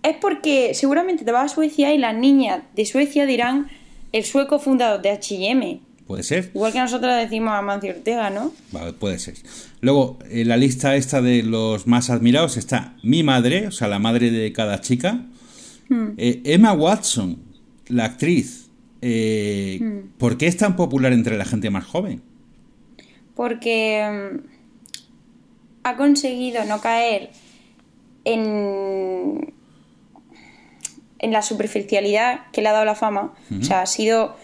Es 0.03 0.17
porque 0.21 0.73
seguramente 0.75 1.25
te 1.25 1.33
vas 1.33 1.51
a 1.51 1.55
Suecia 1.55 1.93
y 1.93 1.99
las 1.99 2.15
niñas 2.15 2.61
de 2.75 2.87
Suecia 2.87 3.27
dirán 3.27 3.69
el 4.13 4.25
sueco 4.25 4.59
fundador 4.59 5.03
de 5.03 5.11
HM. 5.13 5.81
Puede 6.07 6.23
ser. 6.25 6.51
Igual 6.55 6.73
que 6.73 6.79
nosotros 6.81 7.15
decimos 7.17 7.53
Amancio 7.55 7.91
Ortega, 7.93 8.31
¿no? 8.31 8.53
Vale, 8.73 8.93
puede 8.93 9.19
ser. 9.19 9.35
Luego, 9.81 10.19
en 10.29 10.49
la 10.49 10.57
lista 10.57 10.97
esta 10.97 11.23
de 11.23 11.43
los 11.43 11.87
más 11.87 12.11
admirados 12.11 12.57
está 12.57 12.97
mi 13.03 13.23
madre, 13.23 13.67
o 13.69 13.71
sea, 13.73 13.89
la 13.89 13.99
madre 13.99 14.31
de 14.31 14.53
cada 14.53 14.81
chica. 14.81 15.27
Hmm. 15.89 16.11
Eh, 16.19 16.43
Emma 16.45 16.73
Watson, 16.73 17.39
la 17.89 18.05
actriz. 18.05 18.69
Eh, 19.03 19.79
Hmm. 19.81 20.19
¿Por 20.19 20.37
qué 20.37 20.47
es 20.47 20.57
tan 20.57 20.77
popular 20.77 21.13
entre 21.13 21.39
la 21.39 21.45
gente 21.45 21.71
más 21.71 21.85
joven? 21.85 22.23
porque 23.41 24.07
mm, 24.07 24.39
ha 25.85 25.97
conseguido 25.97 26.63
no 26.67 26.83
caer 26.83 27.31
en, 28.27 29.55
en 31.19 31.33
la 31.33 31.41
superficialidad 31.41 32.51
que 32.53 32.61
le 32.61 32.69
ha 32.69 32.73
dado 32.73 32.85
la 32.85 32.95
fama. 32.95 33.33
O 33.59 33.65
sea, 33.65 33.81
ha 33.81 33.87
sido 33.87 34.37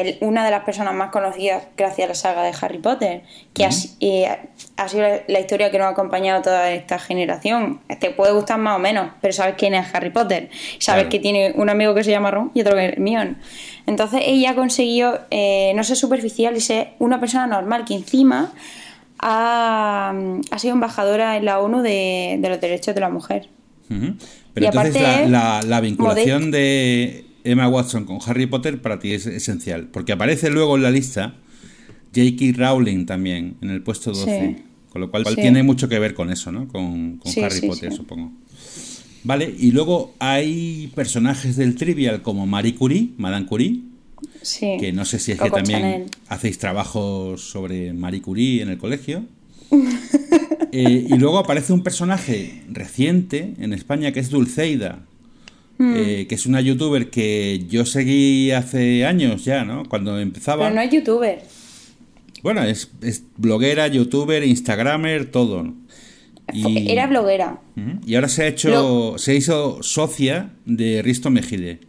el- 0.00 0.18
una 0.20 0.44
de 0.44 0.50
las 0.50 0.64
personas 0.64 0.94
más 0.94 1.10
conocidas 1.10 1.64
gracias 1.76 2.06
a 2.06 2.08
la 2.08 2.14
saga 2.14 2.42
de 2.42 2.52
Harry 2.60 2.78
Potter, 2.78 3.22
que 3.54 3.64
ha 3.64 3.70
eh, 4.00 4.28
ha, 4.76 4.88
sido 4.88 5.02
la, 5.02 5.20
la 5.26 5.40
historia 5.40 5.70
que 5.70 5.78
nos 5.78 5.86
ha 5.86 5.90
acompañado 5.90 6.42
toda 6.42 6.70
esta 6.72 6.98
generación. 6.98 7.80
Te 8.00 8.10
puede 8.10 8.32
gustar 8.32 8.58
más 8.58 8.76
o 8.76 8.78
menos, 8.78 9.10
pero 9.20 9.32
sabes 9.32 9.54
quién 9.58 9.74
es 9.74 9.94
Harry 9.94 10.10
Potter. 10.10 10.50
Sabes 10.78 11.02
Claro. 11.02 11.08
que 11.08 11.18
tiene 11.18 11.52
un 11.56 11.68
amigo 11.70 11.94
que 11.94 12.04
se 12.04 12.10
llama 12.10 12.30
Ron 12.30 12.50
y 12.54 12.60
otro 12.60 12.74
que 12.74 12.86
es 12.86 12.92
Hermione. 12.92 13.36
Entonces 13.86 14.22
ella 14.24 14.50
ha 14.50 14.54
conseguido 14.54 15.20
eh, 15.30 15.72
no 15.74 15.82
ser 15.84 15.96
superficial 15.96 16.56
y 16.56 16.60
ser 16.60 16.90
una 16.98 17.18
persona 17.20 17.46
normal 17.46 17.84
que 17.84 17.94
encima 17.94 18.52
ha, 19.18 20.12
ha 20.50 20.58
sido 20.58 20.74
embajadora 20.74 21.36
en 21.36 21.44
la 21.44 21.58
ONU 21.60 21.82
de, 21.82 22.36
de 22.40 22.48
los 22.48 22.60
derechos 22.60 22.94
de 22.94 23.00
la 23.00 23.08
mujer. 23.10 23.48
Pero 23.88 24.04
Y 24.54 24.64
entonces 24.66 24.96
aparte 24.96 25.00
la, 25.00 25.22
es 25.22 25.30
la- 25.30 25.62
la 25.66 25.80
vinculación 25.80 26.50
de 26.50 27.24
Emma 27.50 27.68
Watson 27.68 28.04
con 28.04 28.18
Harry 28.26 28.46
Potter 28.46 28.80
para 28.80 28.98
ti 28.98 29.12
es 29.12 29.26
esencial. 29.26 29.88
Porque 29.92 30.12
aparece 30.12 30.50
luego 30.50 30.76
en 30.76 30.82
la 30.82 30.90
lista 30.90 31.34
J.K. 32.14 32.56
Rowling 32.56 33.06
también, 33.06 33.56
en 33.60 33.70
el 33.70 33.82
puesto 33.82 34.12
12. 34.12 34.56
Sí. 34.56 34.62
Con 34.90 35.00
lo 35.02 35.10
cual 35.10 35.24
Sí. 35.26 35.34
tiene 35.36 35.62
mucho 35.62 35.88
que 35.88 35.98
ver 35.98 36.14
con 36.14 36.30
eso, 36.30 36.50
¿no? 36.50 36.66
Con, 36.68 37.18
con 37.18 37.30
Sí, 37.32 37.40
Harry 37.42 37.60
Potter, 37.66 37.92
supongo. 37.92 38.32
Vale, 39.24 39.52
y 39.58 39.72
luego 39.72 40.14
hay 40.18 40.90
personajes 40.94 41.56
del 41.56 41.74
Trivial 41.74 42.22
como 42.22 42.46
Marie 42.46 42.74
Curie, 42.74 43.10
Madame 43.18 43.44
Curie, 43.46 43.80
Sí. 44.42 44.76
que 44.80 44.92
no 44.92 45.04
sé 45.04 45.18
si 45.18 45.32
es 45.32 45.40
que 45.40 45.50
también 45.50 45.80
Chanel. 45.80 46.06
hacéis 46.28 46.58
trabajos 46.58 47.42
sobre 47.42 47.92
Marie 47.92 48.22
Curie 48.22 48.62
en 48.62 48.70
el 48.70 48.78
colegio. 48.78 49.24
Eh, 50.70 51.06
y 51.08 51.14
luego 51.16 51.38
aparece 51.38 51.72
un 51.72 51.82
personaje 51.82 52.62
reciente 52.70 53.54
en 53.58 53.72
España 53.72 54.12
que 54.12 54.20
es 54.20 54.28
Dulceida, 54.28 55.00
Hmm. 55.78 55.94
eh, 55.96 56.26
que 56.28 56.34
es 56.34 56.44
una 56.46 56.60
youtuber 56.60 57.08
que 57.08 57.64
yo 57.68 57.86
seguí 57.86 58.50
hace 58.50 59.06
años 59.06 59.44
ya, 59.44 59.64
¿no? 59.64 59.84
Cuando 59.84 60.18
empezaba. 60.18 60.64
Pero 60.64 60.74
no 60.74 60.82
es 60.82 60.90
youtuber. 60.90 61.42
Bueno, 62.42 62.62
es, 62.64 62.90
es 63.00 63.22
bloguera, 63.36 63.86
youtuber, 63.86 64.44
instagramer, 64.44 65.30
todo. 65.30 65.62
¿no? 65.62 65.76
Y, 66.52 66.90
Era 66.90 67.06
bloguera. 67.06 67.60
Y 68.06 68.14
ahora 68.14 68.28
se 68.28 68.44
ha 68.44 68.46
hecho, 68.46 69.16
se 69.18 69.36
hizo 69.36 69.82
socia 69.82 70.50
de 70.64 71.02
Risto 71.02 71.30
Mejide. 71.30 71.80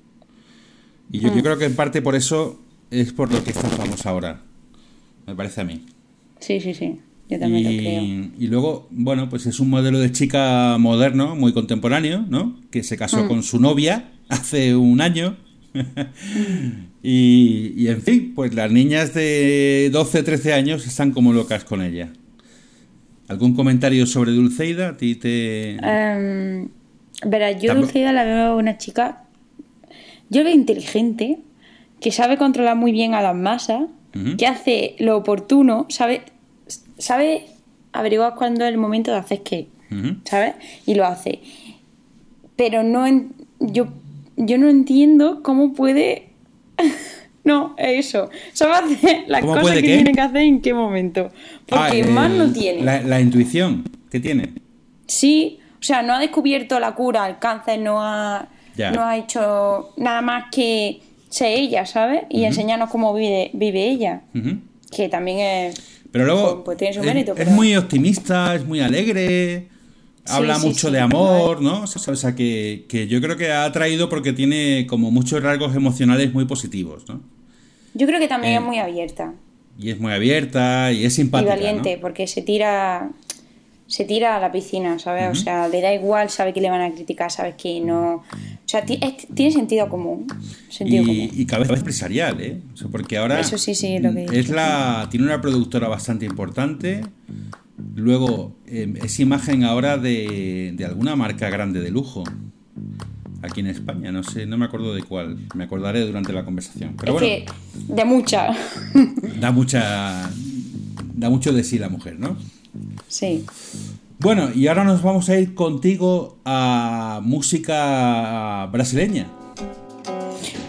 Y 1.12 1.19
yo, 1.19 1.34
yo 1.34 1.41
creo 1.41 1.58
que 1.58 1.65
en 1.65 1.75
parte 1.75 2.02
por 2.02 2.15
eso 2.15 2.60
es 2.91 3.13
por 3.13 3.32
lo 3.32 3.43
que 3.43 3.52
está 3.52 3.67
famosa 3.69 4.10
ahora. 4.10 4.41
Me 5.25 5.36
parece 5.36 5.62
a 5.62 5.63
mí. 5.63 5.86
Sí, 6.39 6.60
sí, 6.60 6.73
sí. 6.73 6.99
Yo 7.29 7.39
también 7.39 7.63
lo 7.63 7.69
creo. 7.81 8.01
Y, 8.03 8.31
y 8.39 8.47
luego, 8.47 8.87
bueno, 8.91 9.29
pues 9.29 9.45
es 9.45 9.59
un 9.59 9.69
modelo 9.69 9.99
de 9.99 10.11
chica 10.11 10.77
moderno, 10.79 11.35
muy 11.35 11.53
contemporáneo, 11.53 12.25
¿no? 12.27 12.59
Que 12.71 12.83
se 12.83 12.95
Mm. 12.95 12.99
casó 12.99 13.27
con 13.27 13.43
su 13.43 13.59
novia 13.59 14.11
hace 14.29 14.75
un 14.75 14.99
año. 14.99 15.37
y, 17.03 17.73
y, 17.77 17.87
en 17.87 18.01
fin, 18.01 18.33
pues 18.35 18.53
las 18.53 18.71
niñas 18.71 19.13
de 19.13 19.89
12, 19.91 20.23
13 20.23 20.53
años 20.53 20.85
están 20.87 21.11
como 21.11 21.33
locas 21.33 21.63
con 21.63 21.81
ella. 21.81 22.11
¿Algún 23.27 23.53
comentario 23.53 24.05
sobre 24.07 24.31
Dulceida? 24.31 24.89
¿A 24.89 24.97
ti 24.97 25.15
te...? 25.15 25.75
Em, 25.75 26.69
verás, 27.25 27.61
yo 27.61 27.75
Dulceida 27.75 28.11
la 28.11 28.23
veo 28.23 28.57
una 28.57 28.77
chica. 28.79 29.25
Yo 30.31 30.39
la 30.39 30.45
veo 30.45 30.55
inteligente, 30.55 31.37
que 32.01 32.11
sabe 32.11 32.37
controlar 32.37 32.75
muy 32.75 32.91
bien 32.91 33.13
a 33.13 33.21
las 33.21 33.35
masas, 33.35 33.83
que 34.39 34.47
hace 34.47 34.95
lo 34.97 35.15
oportuno, 35.17 35.85
sabe, 35.89 36.23
sabe 36.97 37.45
averiguar 37.91 38.36
cuándo 38.36 38.65
es 38.65 38.71
el 38.71 38.77
momento 38.77 39.12
de 39.12 39.17
hacer 39.17 39.41
qué. 39.43 39.67
¿sabes? 40.25 40.53
Y 40.86 40.93
lo 40.93 41.05
hace. 41.05 41.39
Pero 42.55 42.84
no 42.84 43.08
en- 43.08 43.34
yo, 43.60 43.88
yo 44.38 44.58
no 44.60 44.69
entiendo 44.69 45.41
cómo 45.41 45.73
puede. 45.73 46.29
no, 47.43 47.73
es 47.77 48.05
eso. 48.08 48.29
Sabe 48.53 48.73
hacer 48.95 49.23
las 49.27 49.41
¿Cómo 49.41 49.53
cosas 49.55 49.77
que 49.77 49.82
qué? 49.82 49.95
tiene 49.95 50.12
que 50.13 50.21
hacer 50.21 50.41
en 50.41 50.62
qué 50.62 50.73
momento. 50.73 51.29
Porque 51.65 52.03
Ah, 52.03 52.12
más 52.12 52.32
el- 52.32 52.38
no 52.38 52.51
tiene. 52.53 52.84
La, 52.84 53.01
la 53.01 53.19
intuición 53.19 53.84
que 54.12 54.19
tiene. 54.19 54.53
Sí, 55.08 55.60
o 55.79 55.84
sea, 55.84 56.01
no 56.03 56.13
ha 56.13 56.19
descubierto 56.19 56.79
la 56.79 56.93
cura 56.93 57.23
al 57.23 57.39
cáncer, 57.39 57.79
no 57.79 57.99
ha, 58.01 58.47
no 58.93 59.03
ha 59.03 59.17
hecho 59.17 59.89
nada 59.97 60.21
más 60.21 60.45
que 60.51 61.01
ser 61.29 61.58
ella, 61.58 61.86
¿sabes? 61.88 62.23
Y 62.29 62.43
enseñarnos 62.43 62.89
cómo 62.91 63.13
vive, 63.13 63.49
vive 63.53 63.88
ella, 63.89 64.21
que 64.91 65.10
también 65.10 65.39
es... 65.39 65.98
Pero 66.11 66.25
luego 66.25 66.63
Pues 66.63 66.77
tiene 66.77 66.93
su 66.93 67.01
es- 67.01 67.05
mérito, 67.05 67.31
es, 67.33 67.37
pero- 67.37 67.51
muy 67.51 67.75
optimista, 67.75 68.55
es 68.55 68.65
muy 68.65 68.79
alegre, 68.79 69.67
habla 70.25 70.55
sí, 70.59 70.67
mucho 70.67 70.87
sí, 70.87 70.93
de 70.93 70.99
amor, 70.99 71.61
¿no? 71.61 71.83
O 71.83 71.87
sea, 71.87 72.11
o 72.13 72.15
sea, 72.15 72.35
que, 72.35 72.85
que 72.87 73.07
yo 73.07 73.21
creo 73.21 73.37
que 73.37 73.51
ha 73.51 73.65
atraído 73.65 74.09
porque 74.09 74.33
tiene 74.33 74.85
como 74.87 75.11
muchos 75.11 75.41
rasgos 75.43 75.75
emocionales 75.75 76.33
muy 76.33 76.45
positivos, 76.45 77.03
¿no? 77.07 77.21
Yo 77.93 78.05
creo 78.07 78.19
que 78.19 78.27
también 78.27 78.53
Eh, 78.53 78.57
es 78.57 78.61
muy 78.63 78.77
abierta 78.79 79.33
Y 79.79 79.89
es 79.91 79.99
muy 79.99 80.11
abierta 80.13 80.91
y 80.91 81.05
es 81.05 81.13
y 81.13 81.15
simpática, 81.17 81.55
valiente, 81.55 81.95
¿no? 81.95 82.01
porque 82.01 82.27
se 82.27 82.41
tira... 82.41 83.09
se 83.89 84.06
tira 84.06 84.38
a 84.38 84.39
la 84.39 84.52
piscina, 84.52 84.99
¿sabes? 84.99 85.30
O 85.32 85.36
sea, 85.36 85.67
le 85.67 85.82
da 85.82 85.91
igual, 85.93 86.30
sabe 86.30 86.54
que 86.54 86.62
le 86.62 86.69
van 86.69 86.80
a 86.82 86.91
criticar, 86.91 87.32
sabes 87.32 87.56
que 87.56 87.82
no... 87.82 88.15
O 88.17 88.23
sea, 88.65 88.82
es- 88.82 89.28
tiene 89.34 89.52
sentido 89.52 89.89
común. 89.89 90.28
Sentido 90.69 91.04
común. 91.06 91.30
Y, 91.34 91.41
y 91.41 91.45
cabeza 91.45 91.73
empresarial, 91.73 92.39
¿eh? 92.39 92.62
O 92.73 92.78
sea, 92.78 92.88
porque 92.88 93.17
ahora 93.17 93.39
Eso 93.39 93.58
sí, 93.58 93.73
sí, 93.75 93.97
lo 93.99 94.13
que 94.13 94.25
es 94.32 94.49
la 94.49 95.08
tiene 95.10 95.25
una 95.25 95.41
productora 95.41 95.88
bastante 95.88 96.25
importante. 96.25 97.02
Luego 97.95 98.56
eh, 98.67 98.93
es 99.04 99.19
imagen 99.19 99.63
ahora 99.63 99.97
de, 99.97 100.73
de 100.75 100.86
alguna 100.86 101.15
marca 101.15 101.49
grande 101.49 101.82
de 101.82 101.89
lujo 101.91 102.23
aquí 103.41 103.62
en 103.62 103.67
España. 103.67 104.12
No 104.12 104.21
sé, 104.21 104.45
no 104.45 104.58
me 104.58 104.65
acuerdo 104.65 104.93
de 104.93 105.02
cuál. 105.02 105.38
Me 105.56 105.63
acordaré 105.63 106.06
durante 106.06 106.32
la 106.34 106.45
conversación. 106.45 106.95
Pero 106.99 107.13
es 107.17 107.19
bueno, 107.21 107.45
que 107.88 107.93
de 107.93 108.06
muchas. 108.06 108.56
da 109.39 109.52
mucha 109.52 110.30
da 111.15 111.30
mucho 111.30 111.52
de 111.54 111.63
sí 111.63 111.80
la 111.80 111.89
mujer, 111.89 112.19
¿no? 112.19 112.38
Sí. 113.08 113.45
Bueno, 114.19 114.49
y 114.53 114.67
ahora 114.67 114.84
nos 114.84 115.01
vamos 115.01 115.29
a 115.29 115.38
ir 115.38 115.55
contigo 115.55 116.38
a 116.43 117.21
música 117.23 118.65
brasileña. 118.71 119.27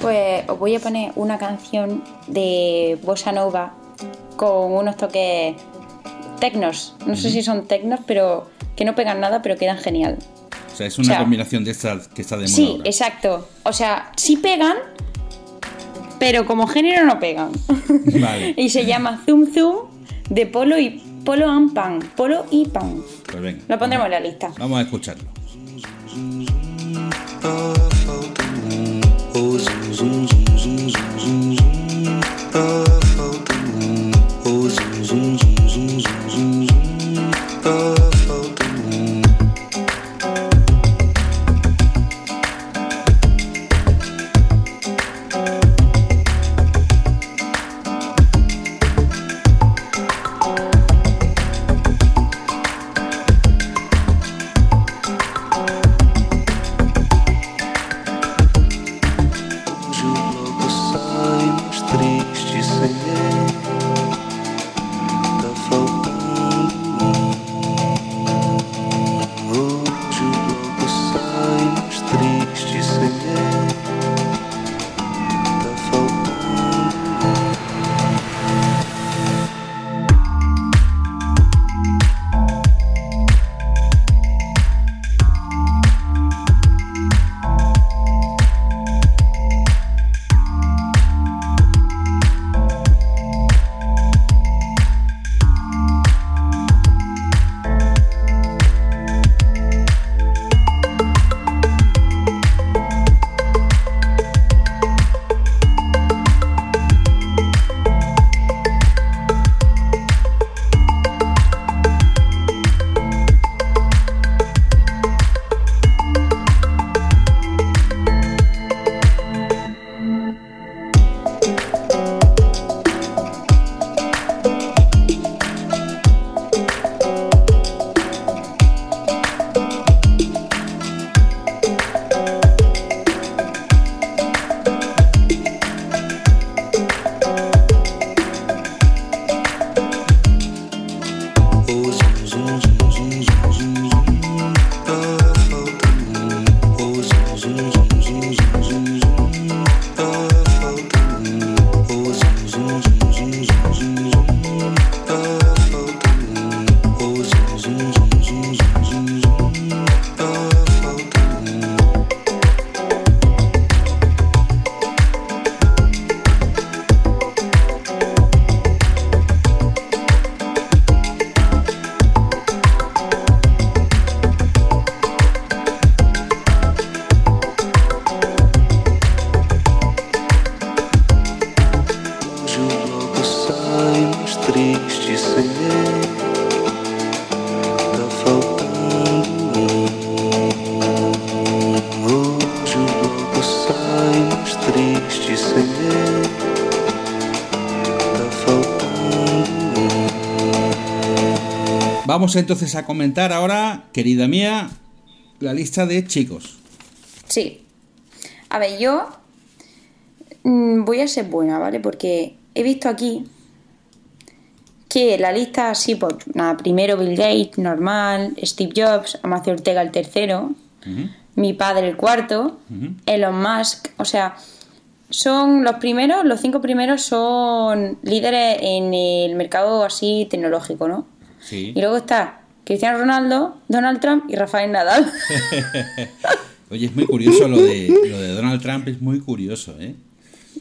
Pues 0.01 0.49
os 0.49 0.59
voy 0.59 0.77
a 0.77 0.81
poner 0.81 1.13
una 1.17 1.37
canción 1.39 2.03
de 2.29 2.99
Bossa 3.03 3.33
Nova 3.33 3.75
con 4.37 4.73
unos 4.73 4.97
toques 4.97 5.57
tecnos. 6.39 6.95
No 7.07 7.17
sé 7.17 7.31
si 7.31 7.43
son 7.43 7.67
tecnos, 7.67 8.01
pero 8.07 8.49
que 8.77 8.85
no 8.85 8.95
pegan 8.95 9.21
nada, 9.21 9.43
pero 9.43 9.57
quedan 9.57 9.79
genial. 9.79 10.17
O 10.73 10.77
sea, 10.77 10.87
es 10.87 10.99
una 10.99 11.07
O 11.07 11.11
sea, 11.11 11.19
combinación 11.19 11.65
de 11.65 11.73
estas 11.73 12.09
que 12.09 12.23
está 12.23 12.37
de 12.37 12.45
moda. 12.45 12.55
Sí, 12.55 12.69
ahora. 12.71 12.83
exacto. 12.87 13.49
O 13.65 13.73
sea, 13.73 14.13
sí 14.17 14.37
pegan, 14.37 14.77
pero 16.19 16.47
como 16.47 16.67
género 16.67 17.05
no 17.05 17.19
pegan. 17.19 17.51
Vale. 18.21 18.55
y 18.57 18.71
se 18.71 18.87
llama 18.87 19.23
Zoom 19.27 19.53
Zoom 19.53 19.89
de 20.31 20.47
Polo 20.47 20.79
y 20.79 21.03
Polo 21.31 21.49
and 21.49 21.73
Pan. 21.73 22.01
Polo 22.17 22.45
y 22.51 22.67
Pan. 22.67 23.05
Pues. 23.31 23.69
Lo 23.69 23.79
pondremos 23.79 24.07
en 24.07 24.11
la 24.11 24.19
lista. 24.19 24.51
Vamos 24.59 24.81
a 24.81 24.83
escucharlo. 24.83 25.31
Vamos 202.31 202.43
entonces 202.43 202.77
a 202.77 202.85
comentar 202.85 203.33
ahora, 203.33 203.87
querida 203.93 204.29
mía, 204.29 204.71
la 205.41 205.53
lista 205.53 205.85
de 205.85 206.07
chicos. 206.07 206.59
Sí. 207.27 207.63
A 208.51 208.61
ver, 208.61 208.79
yo 208.79 209.09
mm, 210.45 210.85
voy 210.85 211.01
a 211.01 211.09
ser 211.09 211.25
buena, 211.25 211.59
¿vale? 211.59 211.81
Porque 211.81 212.37
he 212.55 212.63
visto 212.63 212.89
aquí 212.89 213.25
que 214.89 215.19
la 215.19 215.33
lista 215.33 215.73
así, 215.73 215.97
pues 215.97 216.15
nada, 216.33 216.57
primero 216.57 216.97
Bill 216.97 217.17
Gates, 217.17 217.59
normal, 217.59 218.37
Steve 218.45 218.75
Jobs, 218.77 219.19
Amancio 219.25 219.55
Ortega 219.55 219.83
el 219.83 219.91
tercero, 219.91 220.53
mi 221.35 221.53
padre 221.55 221.89
el 221.89 221.97
cuarto, 221.97 222.61
Elon 223.07 223.43
Musk, 223.43 223.89
o 223.97 224.05
sea, 224.05 224.37
son 225.09 225.65
los 225.65 225.75
primeros, 225.81 226.25
los 226.25 226.41
cinco 226.41 226.61
primeros 226.61 227.03
son 227.03 227.99
líderes 228.05 228.59
en 228.61 228.95
el 228.95 229.35
mercado 229.35 229.85
así 229.85 230.29
tecnológico, 230.31 230.87
¿no? 230.87 231.19
Sí. 231.41 231.73
Y 231.75 231.81
luego 231.81 231.97
está 231.99 232.41
Cristiano 232.65 232.99
Ronaldo, 232.99 233.59
Donald 233.69 234.01
Trump 234.01 234.25
y 234.29 234.37
Rafael 234.37 234.71
Nadal. 234.73 235.11
Oye, 236.71 236.87
es 236.87 236.95
muy 236.95 237.07
curioso 237.07 237.49
lo 237.49 237.57
de, 237.61 237.89
lo 238.09 238.21
de 238.21 238.29
Donald 238.29 238.63
Trump, 238.63 238.87
es 238.89 239.01
muy 239.01 239.19
curioso, 239.21 239.75
¿eh? 239.81 239.95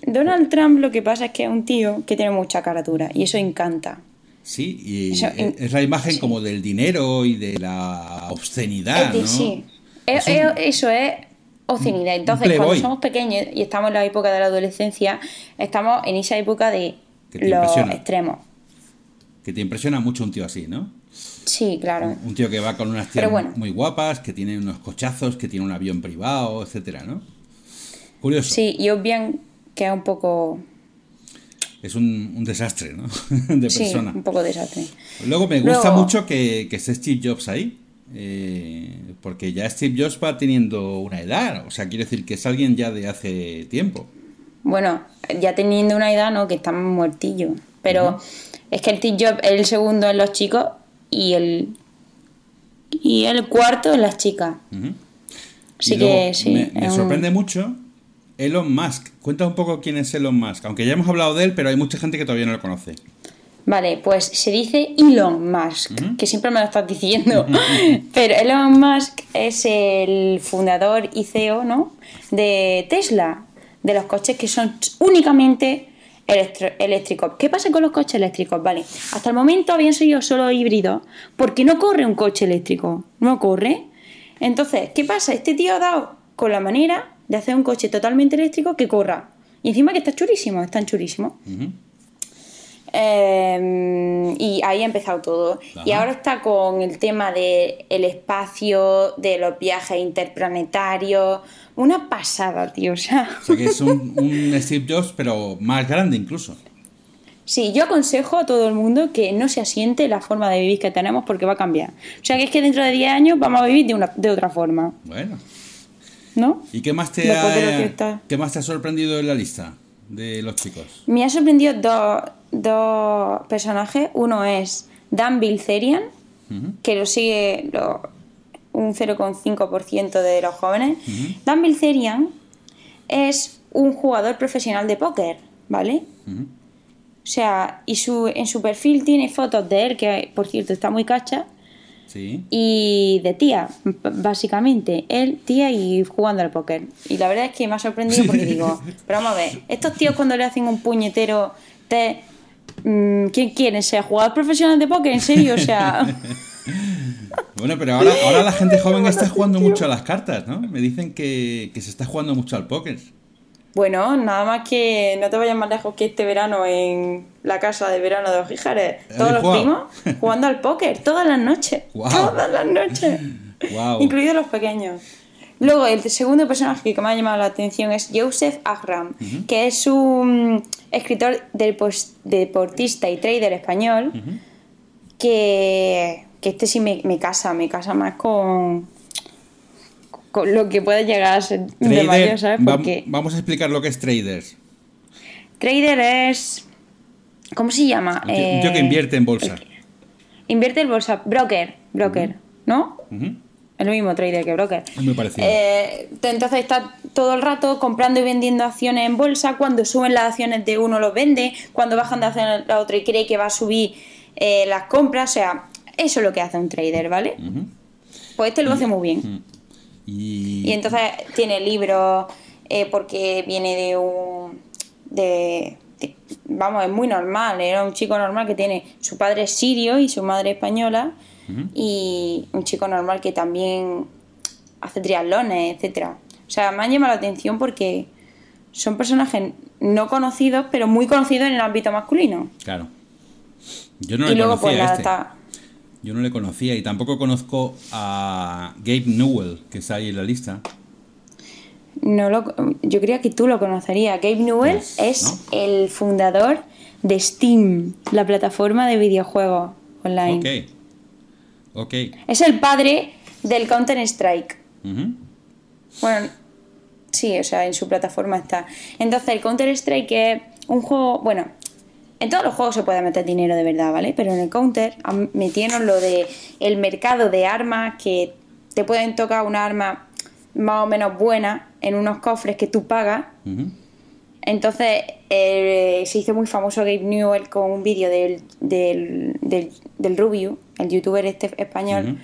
Donald 0.08 0.50
Trump 0.50 0.80
lo 0.80 0.90
que 0.92 1.02
pasa 1.02 1.26
es 1.26 1.32
que 1.32 1.44
es 1.44 1.50
un 1.50 1.66
tío 1.66 2.04
que 2.08 2.16
tiene 2.16 2.32
mucha 2.32 2.62
caratura 2.64 3.10
y 3.14 3.24
eso 3.24 3.38
encanta. 3.38 4.00
Sí, 4.42 4.82
y 4.84 5.12
Eso, 5.12 5.28
es 5.36 5.72
la 5.72 5.82
imagen 5.84 6.14
sí. 6.14 6.20
como 6.20 6.42
del 6.42 6.62
dinero 6.64 7.26
y 7.26 7.36
de 7.36 7.60
la 7.60 8.28
obscenidad, 8.32 9.14
Es. 9.16 9.30
Sí, 9.30 9.64
Es 10.08 10.28
Es- 10.28 10.42
un- 10.44 10.58
es- 10.58 10.76
eso 10.78 10.90
es 10.90 11.14
obscenidad. 11.68 12.16
Entonces, 12.16 12.56
cuando 12.58 12.76
somos 12.78 12.98
pequeños 13.00 13.46
y 13.54 13.62
estamos 13.62 13.90
en 13.90 13.94
la 13.96 14.06
época 14.06 14.32
de 14.32 14.40
la 14.40 14.48
adolescencia, 14.48 15.20
estamos 15.60 16.02
en 16.08 16.16
esa 16.16 16.36
época 16.38 16.72
de 16.72 16.96
los 17.34 17.44
impresiona. 17.44 17.94
extremos. 17.94 18.38
Que 19.44 19.54
te 19.54 19.62
impresiona 19.62 20.00
mucho 20.00 20.24
un 20.24 20.32
tío 20.32 20.46
así, 20.46 20.68
¿no? 20.68 20.92
Sí, 21.12 21.80
claro. 21.82 22.16
Un 22.26 22.36
tío 22.36 22.50
que 22.50 22.60
va 22.60 22.78
con 22.78 22.90
unas 22.90 23.10
tías 23.10 23.30
bueno. 23.32 23.54
muy 23.56 23.72
guapas, 23.72 24.20
que 24.20 24.34
tiene 24.34 24.58
unos 24.58 24.80
cochazos, 24.80 25.36
que 25.38 25.48
tiene 25.48 25.66
un 25.66 25.72
avión 25.72 26.02
privado, 26.02 26.62
etcétera, 26.62 27.04
¿no? 27.04 27.22
Curioso. 28.22 28.54
Sí, 28.54 28.76
y 28.78 28.90
obvian 28.90 29.40
que 29.76 29.86
es 29.88 29.92
un 29.94 30.04
poco. 30.04 30.60
Es 31.82 31.96
un, 31.96 32.34
un 32.36 32.44
desastre, 32.44 32.94
¿no? 32.94 33.04
de 33.56 33.70
Sí, 33.70 33.80
persona. 33.86 34.12
un 34.14 34.24
poco 34.24 34.44
desastre. 34.44 34.84
Luego 35.26 35.48
me 35.48 35.62
gusta 35.62 35.84
Luego- 35.90 36.02
mucho 36.02 36.26
que, 36.26 36.68
que 36.70 36.76
esté 36.76 36.94
Steve 36.94 37.22
Jobs 37.24 37.48
ahí. 37.48 37.78
eh, 38.14 38.96
porque 39.22 39.54
ya 39.54 39.70
Steve 39.70 39.96
Jobs 40.04 40.20
va 40.22 40.38
teniendo 40.38 41.00
una 41.00 41.22
edad. 41.22 41.66
O 41.66 41.72
sea, 41.72 41.88
quiere 41.88 42.04
decir 42.04 42.26
que 42.26 42.34
es 42.36 42.46
alguien 42.46 42.76
ya 42.76 42.92
de 42.92 43.08
hace 43.08 43.66
tiempo. 43.70 44.08
Bueno, 44.64 45.02
ya 45.42 45.56
teniendo 45.56 45.96
una 45.96 46.12
edad, 46.14 46.32
¿no? 46.32 46.48
Que 46.48 46.56
están 46.56 46.84
muertillos. 46.86 47.52
Pero 47.82 48.20
es 48.72 48.82
que 48.82 48.90
el 48.92 48.98
Steve 48.98 49.18
Jobs 49.20 49.40
es 49.44 49.52
el 49.52 49.66
segundo 49.66 50.08
en 50.10 50.18
los 50.18 50.32
chicos 50.34 50.66
y 51.10 51.34
el. 51.34 51.70
Y 52.92 53.26
el 53.26 53.48
cuarto 53.48 53.94
en 53.94 54.02
las 54.02 54.18
chicas. 54.18 54.56
Así 55.80 55.96
luego 55.96 56.14
que 56.14 56.34
sí. 56.34 56.50
Me, 56.50 56.72
me 56.74 56.86
es 56.88 56.92
un- 56.92 56.98
sorprende 56.98 57.30
mucho 57.32 57.76
Elon 58.38 58.74
Musk. 58.74 59.10
Cuenta 59.22 59.46
un 59.48 59.56
poco 59.56 59.80
quién 59.82 59.98
es 59.98 60.14
Elon 60.14 60.36
Musk. 60.40 60.66
Aunque 60.66 60.86
ya 60.86 60.94
hemos 60.94 61.08
hablado 61.08 61.36
de 61.36 61.44
él, 61.46 61.54
pero 61.54 61.70
hay 61.70 61.76
mucha 61.76 61.98
gente 61.98 62.18
que 62.18 62.26
todavía 62.26 62.46
no 62.46 62.52
lo 62.54 62.60
conoce. 62.62 62.96
Vale, 63.66 63.98
pues 64.04 64.26
se 64.26 64.50
dice 64.52 64.96
Elon 64.98 65.52
Musk, 65.52 65.92
que 66.18 66.26
siempre 66.26 66.50
me 66.50 66.60
lo 66.60 66.66
estás 66.66 66.88
diciendo. 66.88 67.46
Pero 68.16 68.34
Elon 68.34 68.80
Musk 68.80 69.20
es 69.36 69.64
el 69.66 70.40
fundador 70.42 71.08
y 71.14 71.26
CEO, 71.26 71.64
¿no? 71.66 71.92
De 72.32 72.88
Tesla, 72.90 73.44
de 73.84 73.94
los 73.94 74.06
coches 74.06 74.38
que 74.38 74.48
son 74.48 74.74
únicamente 74.98 75.90
eléctricos. 76.30 77.34
¿Qué 77.38 77.50
pasa 77.50 77.72
con 77.72 77.82
los 77.82 77.92
coches 77.92 78.16
eléctricos? 78.16 78.62
Vale, 78.62 78.82
hasta 78.82 79.30
el 79.30 79.36
momento 79.36 79.74
habían 79.74 79.94
sido 79.94 80.22
solo 80.22 80.50
híbridos, 80.52 81.02
porque 81.36 81.66
no 81.66 81.80
corre 81.80 82.06
un 82.06 82.16
coche 82.16 82.46
eléctrico, 82.46 83.04
no 83.20 83.40
corre. 83.40 83.86
Entonces, 84.40 84.92
¿qué 84.96 85.04
pasa? 85.04 85.34
Este 85.34 85.54
tío 85.54 85.76
ha 85.76 85.80
dado 85.80 86.16
con 86.36 86.52
la 86.52 86.60
manera 86.60 87.16
de 87.28 87.38
hacer 87.38 87.56
un 87.56 87.64
coche 87.64 87.90
totalmente 87.90 88.36
eléctrico 88.36 88.76
que 88.76 88.88
corra. 88.88 89.32
Y 89.62 89.70
encima 89.70 89.92
que 89.92 89.98
está 90.00 90.14
churísimo, 90.14 90.64
están 90.64 90.86
churísimos. 90.86 91.34
Ujú. 91.46 91.72
Eh, 92.92 94.36
y 94.40 94.62
ahí 94.64 94.82
ha 94.82 94.86
empezado 94.86 95.22
todo. 95.22 95.60
Y 95.86 95.92
ahora 95.92 96.12
está 96.12 96.42
con 96.42 96.82
el 96.82 96.98
tema 96.98 97.32
del 97.32 98.04
espacio, 98.04 99.14
de 99.18 99.38
los 99.38 99.60
viajes 99.60 100.00
interplanetarios. 100.00 101.42
Una 101.80 102.10
pasada, 102.10 102.74
tío. 102.74 102.94
O 102.94 102.98
sea, 102.98 103.30
O 103.42 103.46
sea 103.46 103.56
que 103.56 103.66
es 103.66 103.80
un, 103.82 104.14
un 104.18 104.62
Steve 104.62 104.86
Jobs, 104.88 105.14
pero 105.16 105.58
más 105.62 105.88
grande 105.88 106.18
incluso. 106.18 106.56
sí, 107.46 107.72
yo 107.74 107.86
aconsejo 107.86 108.38
a 108.38 108.46
todo 108.46 108.68
el 108.68 108.76
mundo 108.76 109.12
que 109.14 109.32
no 109.32 109.48
se 109.50 109.62
asiente 109.62 110.08
la 110.08 110.20
forma 110.22 110.50
de 110.50 110.60
vivir 110.62 110.78
que 110.80 110.92
tenemos 110.92 111.24
porque 111.26 111.46
va 111.46 111.54
a 111.54 111.56
cambiar. 111.56 111.92
O 112.22 112.26
sea, 112.26 112.38
que 112.38 112.44
es 112.44 112.50
que 112.52 112.62
dentro 112.62 112.84
de 112.84 112.92
10 112.92 113.12
años 113.12 113.40
vamos 113.40 113.62
a 113.62 113.66
vivir 113.66 113.86
de, 113.88 113.94
una, 113.94 114.12
de 114.16 114.30
otra 114.30 114.50
forma, 114.50 114.94
Bueno. 115.06 115.38
¿no? 116.36 116.62
¿Y 116.74 116.82
qué 116.82 116.94
más 116.94 117.12
te 117.12 117.32
ha, 117.32 118.22
qué 118.28 118.38
más 118.38 118.52
te 118.54 118.60
ha 118.60 118.62
sorprendido 118.62 119.18
en 119.20 119.28
la 119.28 119.34
lista 119.34 119.74
de 120.10 120.42
los 120.42 120.56
chicos? 120.56 121.04
Me 121.08 121.24
ha 121.24 121.30
sorprendido 121.30 121.74
dos, 121.74 122.22
dos 122.52 123.48
personajes. 123.48 124.10
Uno 124.14 124.44
es 124.44 124.88
Dan 125.12 125.40
Bilzerian, 125.40 126.04
que 126.84 126.96
lo 126.96 127.06
sigue 127.06 127.70
lo- 127.74 128.02
un 128.80 128.94
0,5% 128.96 130.22
de 130.22 130.42
los 130.42 130.56
jóvenes. 130.56 130.98
Dan 131.46 131.62
Bilzerian 131.62 132.30
es 133.08 133.60
un 133.72 133.94
jugador 133.94 134.38
profesional 134.38 134.88
de 134.88 134.96
póker, 134.96 135.38
¿vale? 135.68 136.04
O 136.28 137.32
sea, 137.32 137.84
y 137.86 137.96
su, 137.98 138.28
en 138.34 138.48
su 138.48 138.62
perfil 138.62 139.04
tiene 139.04 139.30
fotos 139.30 139.68
de 139.70 139.86
él, 139.86 139.98
que 139.98 140.32
por 140.34 140.48
cierto 140.48 140.74
está 140.74 140.90
muy 140.90 141.04
cacha, 141.06 141.46
Sí. 142.08 142.44
y 142.50 143.22
de 143.24 143.36
tía, 143.36 143.70
básicamente. 143.84 145.06
Él, 145.10 145.40
tía 145.46 145.70
y 145.70 146.04
jugando 146.04 146.42
al 146.42 146.50
póker. 146.50 146.88
Y 147.08 147.18
la 147.18 147.28
verdad 147.28 147.46
es 147.46 147.52
que 147.56 147.68
me 147.68 147.76
ha 147.76 147.80
sorprendido 147.80 148.26
porque 148.26 148.46
digo, 148.46 148.82
pero 149.06 149.20
vamos 149.20 149.34
a 149.34 149.36
ver, 149.36 149.62
estos 149.68 149.94
tíos 149.94 150.16
cuando 150.16 150.36
le 150.36 150.44
hacen 150.44 150.68
un 150.68 150.80
puñetero 150.82 151.54
de... 151.88 152.22
mm, 152.84 153.28
¿Quién 153.28 153.52
quiere 153.52 153.82
ser 153.84 154.02
jugador 154.04 154.34
profesional 154.34 154.80
de 154.80 154.88
póker? 154.88 155.12
¿En 155.14 155.22
serio? 155.22 155.54
O 155.54 155.58
sea... 155.60 156.08
Bueno, 157.56 157.76
pero 157.78 157.96
ahora, 157.96 158.12
ahora 158.26 158.44
la 158.44 158.52
gente 158.52 158.80
joven 158.80 159.06
está 159.06 159.28
jugando 159.28 159.60
mucho 159.60 159.86
a 159.86 159.88
las 159.88 160.02
cartas, 160.02 160.48
¿no? 160.48 160.60
Me 160.60 160.80
dicen 160.80 161.14
que, 161.14 161.72
que 161.74 161.82
se 161.82 161.90
está 161.90 162.06
jugando 162.06 162.36
mucho 162.36 162.56
al 162.56 162.68
póker. 162.68 162.98
Bueno, 163.76 164.18
nada 164.18 164.46
más 164.46 164.68
que 164.68 165.18
no 165.22 165.30
te 165.30 165.38
vayas 165.38 165.56
más 165.56 165.70
lejos 165.70 165.94
que 165.94 166.06
este 166.06 166.26
verano 166.26 166.66
en 166.66 167.28
la 167.44 167.60
casa 167.60 167.90
de 167.90 168.00
verano 168.00 168.32
de 168.32 168.40
los 168.40 168.48
Gijares. 168.48 169.08
Todos 169.16 169.32
los 169.32 169.56
primos 169.56 169.84
jugando 170.20 170.48
al 170.48 170.60
póker, 170.60 170.98
todas 171.00 171.28
las 171.28 171.40
noches. 171.40 171.84
Todas 171.94 172.52
las 172.52 172.66
noches. 172.66 173.22
Wow. 173.72 174.02
Incluidos 174.02 174.36
los 174.36 174.48
pequeños. 174.48 175.02
Luego, 175.60 175.86
el 175.86 176.02
segundo 176.04 176.48
personaje 176.48 176.94
que 176.94 177.02
me 177.02 177.10
ha 177.10 177.16
llamado 177.16 177.38
la 177.38 177.46
atención 177.46 177.92
es 177.92 178.10
Joseph 178.14 178.60
Agram, 178.64 179.14
que 179.46 179.68
es 179.68 179.88
un 179.88 180.64
escritor 180.90 181.42
del 181.52 181.78
deportista 182.24 183.10
y 183.10 183.18
trader 183.18 183.52
español, 183.54 184.14
que, 185.18 186.26
que 186.42 186.50
este 186.50 186.68
sí 186.68 186.80
me, 186.80 187.02
me 187.04 187.20
casa, 187.20 187.54
me 187.54 187.68
casa 187.70 187.94
más 187.94 188.16
con, 188.16 188.88
con 190.32 190.54
lo 190.54 190.70
que 190.70 190.82
puede 190.82 191.06
llegar 191.06 191.38
a 191.38 191.42
ser 191.42 191.62
de 191.68 191.76
Trader, 191.88 192.06
mayor, 192.06 192.40
¿sabes? 192.40 192.60
va- 192.62 192.76
Porque 192.78 193.04
vamos 193.08 193.34
a 193.34 193.38
explicar 193.38 193.70
lo 193.70 193.82
que 193.82 193.88
es 193.90 194.00
traders. 194.00 194.56
trader 195.58 196.00
es... 196.30 196.66
¿Cómo 197.56 197.72
se 197.72 197.88
llama? 197.88 198.22
Tío, 198.26 198.36
un 198.36 198.62
tío 198.62 198.72
que 198.72 198.78
Eh, 198.78 198.82
invierte 198.84 199.18
en 199.18 199.26
bolsa. 199.26 199.56
Invierte 200.48 200.82
en 200.82 200.90
bolsa. 200.90 201.22
Broker, 201.26 201.76
broker, 201.94 202.36
¿no? 202.68 202.98
Es 203.78 203.86
lo 203.86 203.92
mismo 203.92 204.14
trader 204.14 204.46
que 204.46 204.54
broker. 204.54 204.84
Es 204.88 205.02
muy 205.02 205.16
parecido. 205.16 205.48
Eh, 205.50 206.10
entonces 206.22 206.60
está 206.60 206.96
todo 207.14 207.34
el 207.34 207.42
rato 207.42 207.80
comprando 207.80 208.20
y 208.20 208.24
vendiendo 208.24 208.64
acciones 208.66 209.06
en 209.08 209.18
bolsa. 209.18 209.58
Cuando 209.58 209.84
suben 209.84 210.14
las 210.14 210.26
acciones 210.26 210.64
de 210.66 210.78
uno 210.78 211.00
los 211.00 211.14
vende. 211.14 211.54
Cuando 211.74 211.96
bajan 211.96 212.20
de 212.20 212.28
acciones 212.28 212.62
de 212.62 212.66
la 212.68 212.80
otra 212.80 212.98
y 212.98 213.04
cree 213.04 213.26
que 213.26 213.38
va 213.38 213.46
a 213.48 213.50
subir 213.50 213.94
eh, 214.36 214.66
las 214.68 214.84
compras. 214.84 215.32
O 215.32 215.34
sea, 215.34 215.64
eso 216.00 216.20
es 216.20 216.26
lo 216.26 216.34
que 216.34 216.42
hace 216.42 216.58
un 216.58 216.70
trader, 216.70 217.10
¿vale? 217.10 217.36
Pues 218.36 218.50
este 218.50 218.64
lo 218.64 218.72
hace 218.74 218.88
muy 218.88 219.02
bien. 219.02 219.44
Y, 220.06 220.64
Y 220.70 220.72
entonces 220.74 221.02
tiene 221.36 221.60
libros 221.60 222.26
eh, 222.70 222.86
porque 222.90 223.44
viene 223.48 223.76
de 223.76 223.98
un... 223.98 224.60
De, 225.06 225.78
de- 226.00 226.16
vamos, 226.46 226.84
es 226.84 226.90
muy 226.90 227.08
normal. 227.08 227.62
Era 227.62 227.84
un 227.84 227.94
chico 227.94 228.18
normal 228.18 228.48
que 228.48 228.56
tiene... 228.56 228.84
Su 229.02 229.18
padre 229.18 229.44
es 229.44 229.52
sirio 229.52 230.00
y 230.00 230.10
su 230.10 230.24
madre 230.24 230.52
española. 230.52 231.12
Y 231.74 232.48
un 232.54 232.64
chico 232.64 232.88
normal 232.88 233.22
que 233.22 233.32
también 233.32 234.06
hace 234.82 235.02
triatlones, 235.02 235.76
etcétera. 235.76 236.18
O 236.48 236.50
sea, 236.52 236.72
me 236.72 236.84
han 236.84 236.92
llamado 236.92 237.14
la 237.14 237.18
atención 237.18 237.58
porque 237.58 238.06
son 238.72 238.98
personajes 238.98 239.54
no 239.80 240.08
conocidos, 240.10 240.68
pero 240.72 240.88
muy 240.88 241.08
conocidos 241.08 241.48
en 241.48 241.56
el 241.56 241.62
ámbito 241.62 241.92
masculino. 241.92 242.50
claro. 242.64 242.88
Yo 244.02 244.18
no 244.18 244.32
y 244.32 244.36
luego, 244.36 244.58
conocía 244.60 244.70
pues 244.70 244.78
nada, 244.78 244.90
este. 244.92 245.02
está... 245.02 245.36
Yo 246.02 246.14
no 246.14 246.22
le 246.22 246.32
conocía 246.32 246.76
y 246.76 246.82
tampoco 246.82 247.18
conozco 247.18 247.76
a 247.92 248.74
Gabe 248.80 249.04
Newell, 249.06 249.60
que 249.70 249.80
está 249.80 249.96
ahí 249.96 250.10
en 250.10 250.16
la 250.18 250.24
lista. 250.24 250.62
No 252.02 252.30
lo, 252.30 252.56
yo 252.82 253.02
creía 253.02 253.20
que 253.22 253.30
tú 253.30 253.48
lo 253.48 253.60
conocerías. 253.60 254.22
Gabe 254.22 254.38
Newell 254.38 254.76
Pues, 254.78 254.96
es 255.00 255.24
¿no? 255.52 255.58
el 255.60 255.90
fundador 255.90 256.64
de 257.04 257.20
Steam, 257.20 257.94
la 258.12 258.26
plataforma 258.26 258.88
de 258.88 258.98
videojuegos 258.98 259.72
online. 260.04 260.68
Ok. 261.74 261.86
Ok. 261.86 261.94
Es 262.28 262.42
el 262.42 262.60
padre 262.60 263.14
del 263.44 263.68
Counter 263.68 263.98
Strike. 264.00 264.58
Ujú. 264.86 265.14
Bueno, 266.02 266.30
sí, 267.12 267.38
o 267.38 267.44
sea, 267.44 267.66
en 267.66 267.74
su 267.74 267.90
plataforma 267.90 268.38
está. 268.38 268.66
Entonces, 269.00 269.30
el 269.30 269.42
Counter 269.42 269.68
Strike 269.70 270.12
es 270.12 270.42
un 270.68 270.82
juego. 270.82 271.20
Bueno, 271.20 271.48
en 272.20 272.30
todos 272.30 272.44
los 272.44 272.54
juegos 272.54 272.76
se 272.76 272.84
puede 272.84 273.02
meter 273.02 273.26
dinero 273.26 273.56
de 273.56 273.64
verdad, 273.64 273.94
¿vale? 273.94 274.14
Pero 274.16 274.34
en 274.34 274.40
el 274.40 274.50
Counter 274.50 274.96
metieron 275.34 275.86
lo 275.86 276.00
de 276.00 276.28
el 276.60 276.78
mercado 276.78 277.30
de 277.30 277.46
armas 277.46 277.96
que 278.02 278.34
te 278.74 278.84
pueden 278.84 279.16
tocar 279.16 279.46
una 279.46 279.66
arma 279.66 280.08
más 280.54 280.84
o 280.84 280.88
menos 280.88 281.18
buena 281.18 281.70
en 281.82 281.96
unos 281.96 282.20
cofres 282.20 282.58
que 282.58 282.68
tú 282.68 282.88
pagas. 282.88 283.26
Entonces 284.42 285.04
eh, 285.30 286.04
se 286.06 286.20
hizo 286.20 286.34
muy 286.34 286.48
famoso 286.48 286.82
Gabe 286.82 287.00
Newell 287.00 287.50
con 287.50 287.72
un 287.72 287.84
vídeo 287.84 288.10
del, 288.10 288.42
del, 288.60 289.38
del, 289.42 289.72
del 289.98 290.18
Rubio, 290.18 290.58
el 290.78 290.90
youtuber 290.90 291.26
este 291.26 291.52
español, 291.58 292.20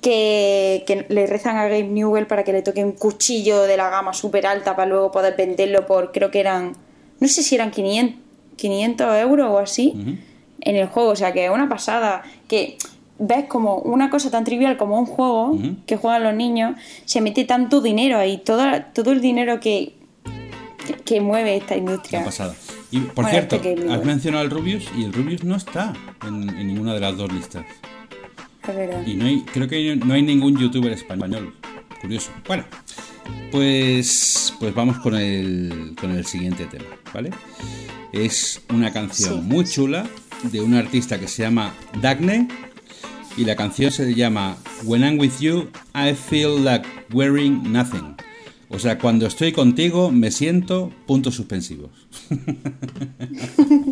que, 0.00 0.84
que 0.86 1.06
le 1.08 1.26
rezan 1.26 1.56
a 1.56 1.64
Gabe 1.64 1.84
Newell 1.84 2.26
para 2.26 2.44
que 2.44 2.52
le 2.52 2.62
toque 2.62 2.84
un 2.84 2.92
cuchillo 2.92 3.62
de 3.62 3.76
la 3.76 3.90
gama 3.90 4.14
súper 4.14 4.46
alta 4.46 4.76
para 4.76 4.88
luego 4.88 5.10
poder 5.10 5.34
venderlo 5.36 5.86
por, 5.86 6.12
creo 6.12 6.30
que 6.30 6.40
eran, 6.40 6.72
no 7.20 7.28
sé 7.28 7.42
si 7.42 7.54
eran 7.54 7.70
500, 7.70 8.23
500 8.56 9.16
euros 9.16 9.48
o 9.50 9.58
así, 9.58 10.18
en 10.60 10.76
el 10.76 10.86
juego. 10.88 11.10
O 11.10 11.16
sea, 11.16 11.32
que 11.32 11.44
es 11.46 11.50
una 11.50 11.68
pasada. 11.68 12.22
Que 12.48 12.76
ves 13.18 13.44
como 13.46 13.76
una 13.78 14.10
cosa 14.10 14.30
tan 14.30 14.44
trivial 14.44 14.76
como 14.76 14.98
un 14.98 15.06
juego 15.06 15.56
que 15.86 15.96
juegan 15.96 16.24
los 16.24 16.34
niños, 16.34 16.76
se 17.04 17.20
mete 17.20 17.44
tanto 17.44 17.80
dinero 17.80 18.18
ahí, 18.18 18.38
todo, 18.38 18.64
todo 18.92 19.12
el 19.12 19.20
dinero 19.20 19.60
que, 19.60 19.94
que, 20.86 20.94
que 20.94 21.20
mueve 21.20 21.56
esta 21.56 21.76
industria. 21.76 22.18
Una 22.20 22.26
pasada. 22.26 22.54
Y 22.90 22.98
por 23.00 23.24
Bueno, 23.24 23.30
cierto, 23.30 23.56
este 23.56 23.72
has 23.72 23.84
bueno. 23.86 24.04
mencionado 24.04 24.44
el 24.44 24.50
Rubius 24.50 24.88
y 24.96 25.04
el 25.04 25.12
Rubius 25.12 25.42
no 25.44 25.56
está 25.56 25.92
en, 26.26 26.48
en 26.48 26.66
ninguna 26.68 26.94
de 26.94 27.00
las 27.00 27.16
dos 27.16 27.32
listas. 27.32 27.64
Es 28.66 28.74
verdad. 28.74 29.06
Y 29.06 29.14
no 29.14 29.26
hay, 29.26 29.42
creo 29.42 29.68
que 29.68 29.96
no 29.96 30.14
hay 30.14 30.22
ningún 30.22 30.56
youtuber 30.56 30.92
español. 30.92 31.54
Curioso. 32.00 32.30
Bueno, 32.46 32.64
pues, 33.50 34.52
pues 34.58 34.74
vamos 34.74 34.98
con 34.98 35.14
el, 35.14 35.94
con 36.00 36.10
el 36.12 36.24
siguiente 36.26 36.66
tema, 36.66 36.84
¿vale? 37.12 37.30
Es 38.12 38.62
una 38.72 38.92
canción 38.92 39.34
Sí. 39.34 39.46
muy 39.46 39.64
chula 39.64 40.06
de 40.50 40.60
un 40.60 40.74
artista 40.74 41.18
que 41.18 41.28
se 41.28 41.42
llama 41.42 41.74
Dagne 42.00 42.48
y 43.36 43.44
la 43.44 43.56
canción 43.56 43.90
se 43.90 44.14
llama 44.14 44.56
When 44.84 45.02
I'm 45.02 45.18
with 45.18 45.38
you, 45.40 45.68
I 45.94 46.14
feel 46.14 46.62
like 46.62 46.86
wearing 47.12 47.72
nothing. 47.72 48.14
O 48.68 48.78
sea, 48.78 48.98
cuando 48.98 49.26
estoy 49.26 49.52
contigo 49.52 50.10
me 50.10 50.30
siento 50.30 50.92
puntos 51.06 51.34
suspensivos. 51.36 51.90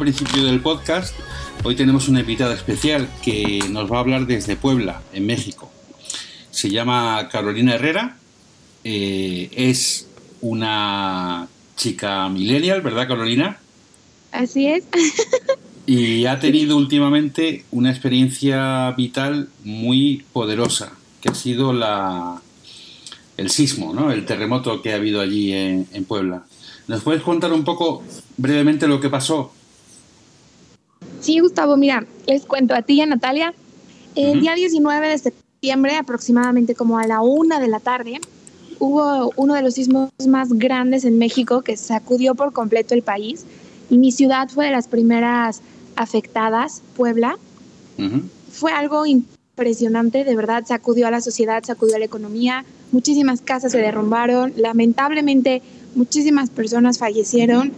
al 0.00 0.04
principio 0.04 0.46
del 0.46 0.60
podcast, 0.60 1.14
hoy 1.62 1.76
tenemos 1.76 2.08
una 2.08 2.20
invitada 2.20 2.54
especial 2.54 3.06
que 3.22 3.62
nos 3.68 3.92
va 3.92 3.98
a 3.98 4.00
hablar 4.00 4.26
desde 4.26 4.56
Puebla, 4.56 5.02
en 5.12 5.26
México. 5.26 5.70
Se 6.50 6.70
llama 6.70 7.28
Carolina 7.30 7.74
Herrera, 7.74 8.16
eh, 8.82 9.50
es 9.52 10.08
una 10.40 11.48
chica 11.76 12.30
millennial, 12.30 12.80
¿verdad 12.80 13.08
Carolina? 13.08 13.60
Así 14.32 14.68
es. 14.68 14.84
Y 15.86 16.24
ha 16.24 16.40
tenido 16.40 16.78
últimamente 16.78 17.64
una 17.70 17.90
experiencia 17.90 18.92
vital 18.92 19.50
muy 19.64 20.24
poderosa, 20.32 20.92
que 21.20 21.28
ha 21.28 21.34
sido 21.34 21.74
la, 21.74 22.40
el 23.36 23.50
sismo, 23.50 23.92
¿no? 23.92 24.12
el 24.12 24.24
terremoto 24.24 24.80
que 24.80 24.94
ha 24.94 24.96
habido 24.96 25.20
allí 25.20 25.52
en, 25.52 25.88
en 25.92 26.04
Puebla. 26.06 26.44
¿Nos 26.86 27.02
puedes 27.02 27.22
contar 27.22 27.52
un 27.52 27.64
poco 27.64 28.02
brevemente 28.38 28.86
lo 28.88 28.98
que 28.98 29.10
pasó? 29.10 29.52
Sí, 31.20 31.38
Gustavo, 31.40 31.76
mira, 31.76 32.06
les 32.26 32.46
cuento 32.46 32.74
a 32.74 32.82
ti 32.82 32.94
y 32.94 33.00
a 33.02 33.06
Natalia. 33.06 33.52
El 34.14 34.40
día 34.40 34.54
19 34.54 35.08
de 35.08 35.18
septiembre, 35.18 35.96
aproximadamente 35.96 36.74
como 36.74 36.98
a 36.98 37.06
la 37.06 37.20
una 37.20 37.60
de 37.60 37.68
la 37.68 37.78
tarde, 37.78 38.20
hubo 38.78 39.30
uno 39.36 39.54
de 39.54 39.62
los 39.62 39.74
sismos 39.74 40.10
más 40.26 40.48
grandes 40.54 41.04
en 41.04 41.18
México 41.18 41.60
que 41.60 41.76
sacudió 41.76 42.34
por 42.34 42.52
completo 42.52 42.94
el 42.94 43.02
país. 43.02 43.44
Y 43.90 43.98
mi 43.98 44.12
ciudad 44.12 44.48
fue 44.48 44.66
de 44.66 44.72
las 44.72 44.88
primeras 44.88 45.60
afectadas, 45.94 46.82
Puebla. 46.96 47.36
Fue 48.50 48.72
algo 48.72 49.04
impresionante, 49.04 50.24
de 50.24 50.34
verdad, 50.34 50.64
sacudió 50.66 51.06
a 51.06 51.10
la 51.10 51.20
sociedad, 51.20 51.62
sacudió 51.62 51.96
a 51.96 51.98
la 51.98 52.06
economía. 52.06 52.64
Muchísimas 52.92 53.42
casas 53.42 53.72
se 53.72 53.78
derrumbaron. 53.78 54.54
Lamentablemente, 54.56 55.60
muchísimas 55.94 56.48
personas 56.48 56.98
fallecieron. 56.98 57.72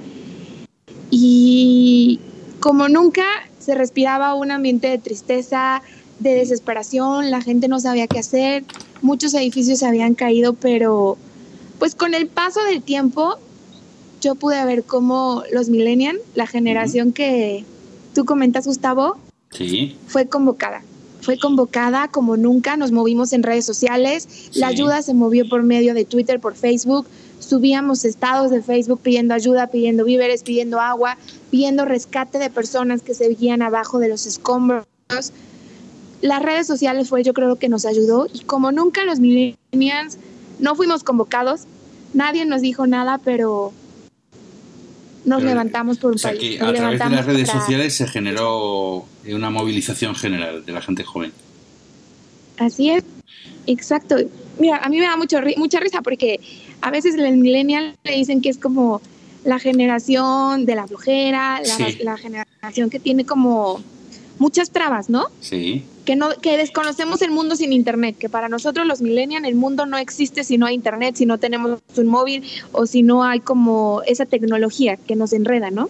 Y 1.11 2.21
como 2.63 2.89
nunca 2.89 3.25
se 3.59 3.75
respiraba 3.75 4.35
un 4.35 4.53
ambiente 4.53 4.87
de 4.87 4.99
tristeza, 4.99 5.83
de 6.21 6.35
desesperación, 6.37 7.31
la 7.33 7.41
gente 7.43 7.67
no 7.67 7.81
sabía 7.81 8.07
qué 8.07 8.21
hacer, 8.21 8.63
muchos 9.03 9.35
edificios 9.35 9.81
se 9.81 9.87
habían 9.87 10.15
caído, 10.15 10.55
pero 10.55 11.19
pues 11.81 11.97
con 11.97 12.15
el 12.15 12.29
paso 12.29 12.63
del 12.65 12.81
tiempo 12.81 13.35
yo 14.21 14.37
pude 14.37 14.65
ver 14.65 14.85
cómo 14.85 15.43
los 15.53 15.69
millennials, 15.69 16.21
la 16.37 16.47
generación 16.47 17.13
que 17.13 17.65
tú 18.15 18.25
comentas, 18.25 18.65
Gustavo, 18.67 19.17
Sí. 19.51 19.97
fue 20.07 20.27
convocada. 20.27 20.83
fue 21.21 21.39
convocada 21.39 22.09
como 22.09 22.37
nunca, 22.37 22.77
nos 22.77 22.91
movimos 22.91 23.33
en 23.33 23.45
redes 23.45 23.65
sociales, 23.65 24.27
la 24.55 24.67
ayuda 24.69 25.03
se 25.03 25.15
movió 25.15 25.49
por 25.49 25.63
medio 25.63 25.95
de 25.95 26.05
Twitter, 26.05 26.41
por 26.41 26.57
Facebook, 26.57 27.07
subíamos 27.47 28.05
estados 28.05 28.51
de 28.51 28.63
Facebook 28.63 29.01
pidiendo 29.03 29.35
ayuda, 29.35 29.67
pidiendo 29.67 30.05
víveres, 30.05 30.43
pidiendo 30.43 30.81
agua, 30.81 31.19
pidiendo 31.51 31.85
rescate 31.85 32.39
de 32.39 32.49
personas 32.51 33.03
que 33.03 33.15
se 33.15 33.29
veían 33.29 33.63
abajo 33.63 33.99
de 33.99 34.09
los 34.09 34.27
escombros. 34.27 34.85
Las 36.21 36.43
redes 36.43 36.67
sociales 36.67 37.09
fue 37.09 37.23
yo 37.25 37.35
creo 37.35 37.57
que 37.57 37.69
nos 37.69 37.85
ayudó 37.85 38.27
y 38.33 38.41
como 38.41 38.71
nunca 38.73 39.05
los 39.05 39.19
millennials 39.21 40.19
no 40.61 40.75
fuimos 40.77 41.03
convocados, 41.03 41.63
nadie 42.15 42.45
nos 42.47 42.61
dijo 42.63 42.87
nada, 42.87 43.19
pero 43.19 43.73
nos 45.25 45.39
Pero, 45.39 45.51
levantamos 45.51 45.99
por 45.99 46.11
un 46.13 46.17
O 46.17 46.19
sea 46.19 46.31
país. 46.31 46.41
que 46.59 46.65
a 46.65 46.73
través 46.73 46.99
de 47.01 47.11
las 47.11 47.27
redes 47.27 47.49
para- 47.49 47.61
sociales 47.61 47.95
se 47.97 48.07
generó 48.07 49.05
una 49.27 49.51
movilización 49.51 50.15
general 50.15 50.65
de 50.65 50.73
la 50.73 50.81
gente 50.81 51.03
joven. 51.05 51.33
Así 52.59 52.91
es, 52.91 53.03
exacto. 53.67 54.17
Mira, 54.59 54.77
a 54.79 54.89
mí 54.89 54.99
me 54.99 55.07
da 55.07 55.17
mucho, 55.17 55.39
ri- 55.39 55.57
mucha 55.57 55.81
risa 55.81 56.03
porque 56.03 56.39
a 56.83 56.91
veces 56.91 57.15
el 57.15 57.37
millennial 57.39 57.97
le 58.05 58.17
dicen 58.17 58.41
que 58.43 58.49
es 58.51 58.59
como 58.59 59.01
la 59.45 59.59
generación 59.59 60.67
de 60.67 60.75
la 60.75 60.87
flojera, 60.87 61.61
la, 61.61 61.77
Sí. 61.77 61.99
la 62.03 62.17
generación 62.17 62.91
que 62.91 63.01
tiene 63.01 63.25
como 63.25 63.81
muchas 64.39 64.71
trabas, 64.71 65.09
¿no? 65.09 65.27
Sí, 65.41 65.85
Que, 66.05 66.17
no, 66.17 66.31
que 66.41 66.57
desconocemos 66.57 67.23
el 67.23 67.31
mundo 67.31 67.55
sin 67.55 67.73
internet, 67.73 68.17
que 68.19 68.29
para 68.29 68.49
nosotros 68.49 68.87
los 68.87 69.01
millennials 69.01 69.47
el 69.47 69.55
mundo 69.55 69.87
no 69.87 69.97
existe 69.99 70.43
si 70.43 70.59
no 70.59 70.67
hay 70.67 70.75
internet, 70.75 71.15
si 71.17 71.27
no 71.27 71.39
tenemos 71.39 71.81
un 71.97 72.07
móvil 72.07 72.43
o 72.73 72.87
si 72.87 73.03
no 73.03 73.23
hay 73.23 73.39
como 73.41 74.03
esa 74.07 74.27
tecnología 74.27 74.97
que 74.97 75.15
nos 75.15 75.33
enreda, 75.33 75.71
¿no? 75.71 75.89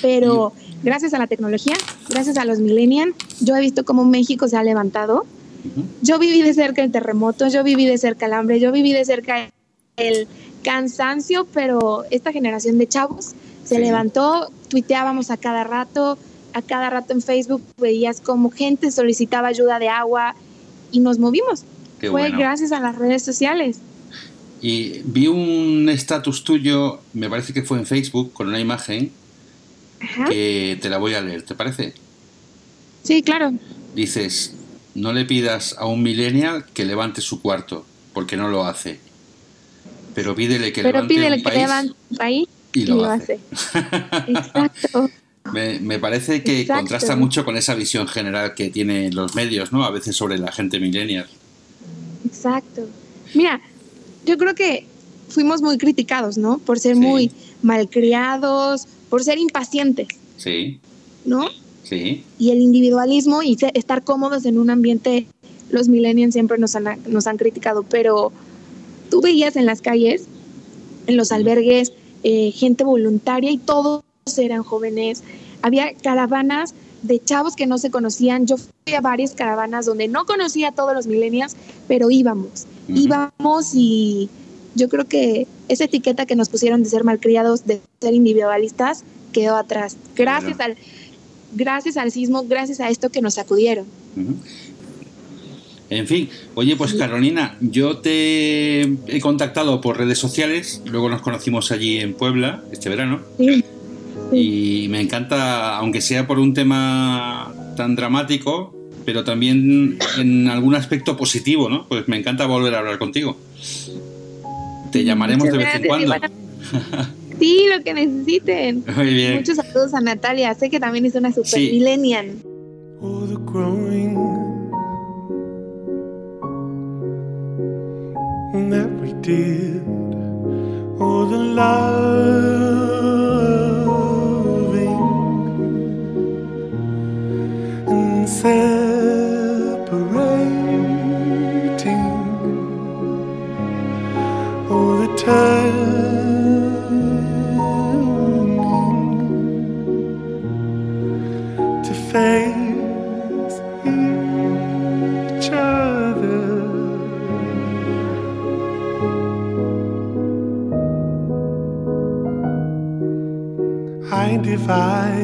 Pero 0.00 0.52
gracias 0.84 1.12
a 1.14 1.18
la 1.18 1.26
tecnología, 1.26 1.74
gracias 2.08 2.36
a 2.36 2.44
los 2.44 2.60
millennials, 2.60 3.14
yo 3.40 3.56
he 3.56 3.60
visto 3.60 3.84
cómo 3.84 4.04
México 4.04 4.46
se 4.48 4.56
ha 4.56 4.62
levantado. 4.62 5.24
Yo 6.02 6.18
viví 6.18 6.42
de 6.42 6.54
cerca 6.54 6.82
el 6.82 6.90
terremoto, 6.90 7.48
yo 7.48 7.62
viví 7.62 7.86
de 7.86 7.96
cerca 7.98 8.26
el 8.26 8.32
hambre, 8.32 8.58
yo 8.60 8.72
viví 8.72 8.92
de 8.92 9.04
cerca 9.04 9.50
el 9.96 10.26
cansancio, 10.64 11.46
pero 11.52 12.04
esta 12.10 12.32
generación 12.32 12.78
de 12.78 12.86
chavos 12.88 13.32
se 13.64 13.76
Sí. 13.76 13.80
levantó, 13.80 14.50
tuiteábamos 14.68 15.30
a 15.30 15.36
cada 15.36 15.64
rato, 15.64 16.18
a 16.52 16.62
cada 16.62 16.90
rato 16.90 17.12
en 17.12 17.22
Facebook 17.22 17.62
veías 17.78 18.20
como 18.20 18.50
gente 18.50 18.90
solicitaba 18.90 19.48
ayuda 19.48 19.78
de 19.78 19.88
agua 19.88 20.34
y 20.90 21.00
nos 21.00 21.18
movimos. 21.18 21.64
Qué 22.00 22.10
Fue 22.10 22.22
bueno. 22.22 22.38
gracias 22.38 22.72
a 22.72 22.80
las 22.80 22.96
redes 22.96 23.22
sociales. 23.22 23.78
Y 24.60 25.00
vi 25.04 25.26
un 25.28 25.88
estatus 25.88 26.44
tuyo, 26.44 27.00
me 27.12 27.28
parece 27.30 27.52
que 27.52 27.62
fue 27.62 27.78
en 27.78 27.86
Facebook, 27.86 28.32
con 28.32 28.48
una 28.48 28.60
imagen 28.60 29.10
Ajá. 30.00 30.24
que 30.28 30.78
te 30.80 30.88
la 30.88 30.98
voy 30.98 31.14
a 31.14 31.20
leer, 31.20 31.42
¿te 31.42 31.54
parece? 31.54 31.94
Sí, 33.02 33.22
claro. 33.22 33.52
Dices, 33.94 34.52
no 34.94 35.12
le 35.12 35.24
pidas 35.24 35.74
a 35.78 35.86
un 35.86 36.02
millennial 36.02 36.64
que 36.74 36.84
levante 36.84 37.20
su 37.20 37.40
cuarto, 37.40 37.84
porque 38.12 38.36
no 38.36 38.48
lo 38.48 38.64
hace. 38.66 39.00
Pero 40.14 40.34
pídele 40.34 40.72
que 40.72 40.82
Pero 40.82 40.98
levante 40.98 41.14
pídele 41.14 41.36
un 41.36 41.42
que 41.42 41.48
país 41.48 41.58
levante 41.60 41.94
un 42.10 42.16
país 42.16 42.48
y 42.74 42.80
y 42.80 42.84
lo 42.86 42.94
lo 42.96 43.04
hace. 43.06 43.38
hace. 43.52 44.32
Exacto. 44.32 45.10
Me, 45.52 45.80
me 45.80 45.98
parece 45.98 46.44
que 46.44 46.60
Exacto. 46.60 46.80
contrasta 46.82 47.16
mucho 47.16 47.44
con 47.44 47.56
esa 47.56 47.74
visión 47.74 48.06
general 48.06 48.54
que 48.54 48.70
tienen 48.70 49.12
los 49.12 49.34
medios, 49.34 49.72
¿no? 49.72 49.82
A 49.84 49.90
veces 49.90 50.14
sobre 50.14 50.38
la 50.38 50.52
gente 50.52 50.78
millennial. 50.78 51.26
Exacto. 52.24 52.86
Mira, 53.34 53.60
yo 54.24 54.38
creo 54.38 54.54
que 54.54 54.86
fuimos 55.28 55.60
muy 55.60 55.78
criticados, 55.78 56.38
¿no? 56.38 56.58
Por 56.58 56.78
ser 56.78 56.94
Sí. 56.94 57.00
muy 57.00 57.32
malcriados, 57.60 58.86
por 59.10 59.24
ser 59.24 59.38
impacientes, 59.38 60.06
Sí, 60.36 60.78
¿no? 61.24 61.48
Sí, 61.82 62.24
Y 62.38 62.50
el 62.50 62.60
individualismo 62.60 63.42
y 63.42 63.56
estar 63.74 64.04
cómodos 64.04 64.44
en 64.44 64.58
un 64.58 64.70
ambiente, 64.70 65.26
los 65.70 65.88
millennials 65.88 66.34
siempre 66.34 66.58
nos 66.58 66.74
han, 66.76 66.98
nos 67.06 67.26
han 67.26 67.36
criticado, 67.36 67.82
pero 67.82 68.32
tú 69.10 69.20
veías 69.20 69.56
en 69.56 69.66
las 69.66 69.80
calles, 69.80 70.24
en 71.06 71.16
los 71.16 71.32
albergues, 71.32 71.92
eh, 72.22 72.52
gente 72.52 72.84
voluntaria 72.84 73.50
y 73.50 73.58
todos 73.58 74.02
eran 74.36 74.62
jóvenes. 74.62 75.22
Había 75.62 75.92
caravanas 75.94 76.74
de 77.02 77.18
chavos 77.22 77.56
que 77.56 77.66
no 77.66 77.78
se 77.78 77.90
conocían. 77.90 78.46
Yo 78.46 78.56
fui 78.56 78.94
a 78.94 79.00
varias 79.00 79.32
caravanas 79.34 79.86
donde 79.86 80.08
no 80.08 80.24
conocía 80.24 80.68
a 80.68 80.72
todos 80.72 80.94
los 80.94 81.06
millennials, 81.06 81.56
pero 81.88 82.10
íbamos. 82.10 82.66
Íbamos 82.88 83.74
y 83.74 84.28
yo 84.74 84.88
creo 84.88 85.06
que 85.06 85.46
esa 85.68 85.84
etiqueta 85.84 86.26
que 86.26 86.36
nos 86.36 86.48
pusieron 86.48 86.82
de 86.82 86.88
ser 86.88 87.04
malcriados, 87.04 87.66
de 87.66 87.80
ser 88.00 88.14
individualistas, 88.14 89.04
quedó 89.32 89.56
atrás. 89.56 89.96
Gracias 90.16 90.60
al 90.60 90.76
gracias 91.54 91.96
al 91.96 92.10
sismo, 92.10 92.44
gracias 92.44 92.80
a 92.80 92.88
esto 92.88 93.10
que 93.10 93.20
nos 93.22 93.34
sacudieron. 93.34 93.86
Ujú. 94.16 94.34
En 95.90 96.06
fin, 96.06 96.30
oye, 96.54 96.74
pues 96.76 96.94
Carolina, 96.94 97.56
yo 97.60 97.98
te 97.98 98.80
he 98.80 99.20
contactado 99.20 99.82
por 99.82 99.98
redes 99.98 100.18
sociales, 100.18 100.80
luego 100.86 101.10
nos 101.10 101.20
conocimos 101.20 101.70
allí 101.70 101.98
en 101.98 102.14
Puebla 102.14 102.62
este 102.72 102.88
verano 102.88 103.20
Sí. 103.38 103.62
y 104.32 104.86
me 104.88 105.02
encanta, 105.02 105.76
aunque 105.76 106.00
sea 106.00 106.26
por 106.26 106.38
un 106.38 106.54
tema 106.54 107.52
tan 107.76 107.94
dramático, 107.94 108.74
pero 109.04 109.22
también 109.24 109.98
en 110.16 110.48
algún 110.48 110.74
aspecto 110.76 111.14
positivo, 111.16 111.68
¿no? 111.68 111.86
Pues 111.88 112.08
me 112.08 112.16
encanta 112.16 112.46
volver 112.46 112.74
a 112.74 112.78
hablar 112.78 112.98
contigo. 112.98 113.36
Te 114.92 115.04
llamaremos 115.04 115.46
de 115.50 115.58
vez 115.58 115.74
en 115.74 115.82
cuando. 115.84 116.14
Sí, 117.42 117.66
lo 117.76 117.82
que 117.82 117.92
necesiten. 117.92 118.84
Muy 118.96 119.14
bien. 119.14 119.34
Muchos 119.34 119.56
saludos 119.56 119.92
a 119.94 120.00
Natalia. 120.00 120.54
Sé 120.54 120.70
que 120.70 120.78
también 120.78 121.04
es 121.06 121.16
una 121.16 121.32
super 121.32 121.48
Sí. 121.50 121.70
millennial. 121.72 122.36
Oh, 123.00 123.26
the 123.26 123.34
growing 123.50 124.14
that 128.70 128.88
we 129.02 129.12
did. 129.22 129.82
Oh, 131.00 131.26
the 131.28 131.38
loving 134.62 135.00
and 137.88 138.28
separating. 138.28 138.62
Oh, 144.70 144.96
the 145.00 145.08
turning 145.16 145.61
I 164.68 165.21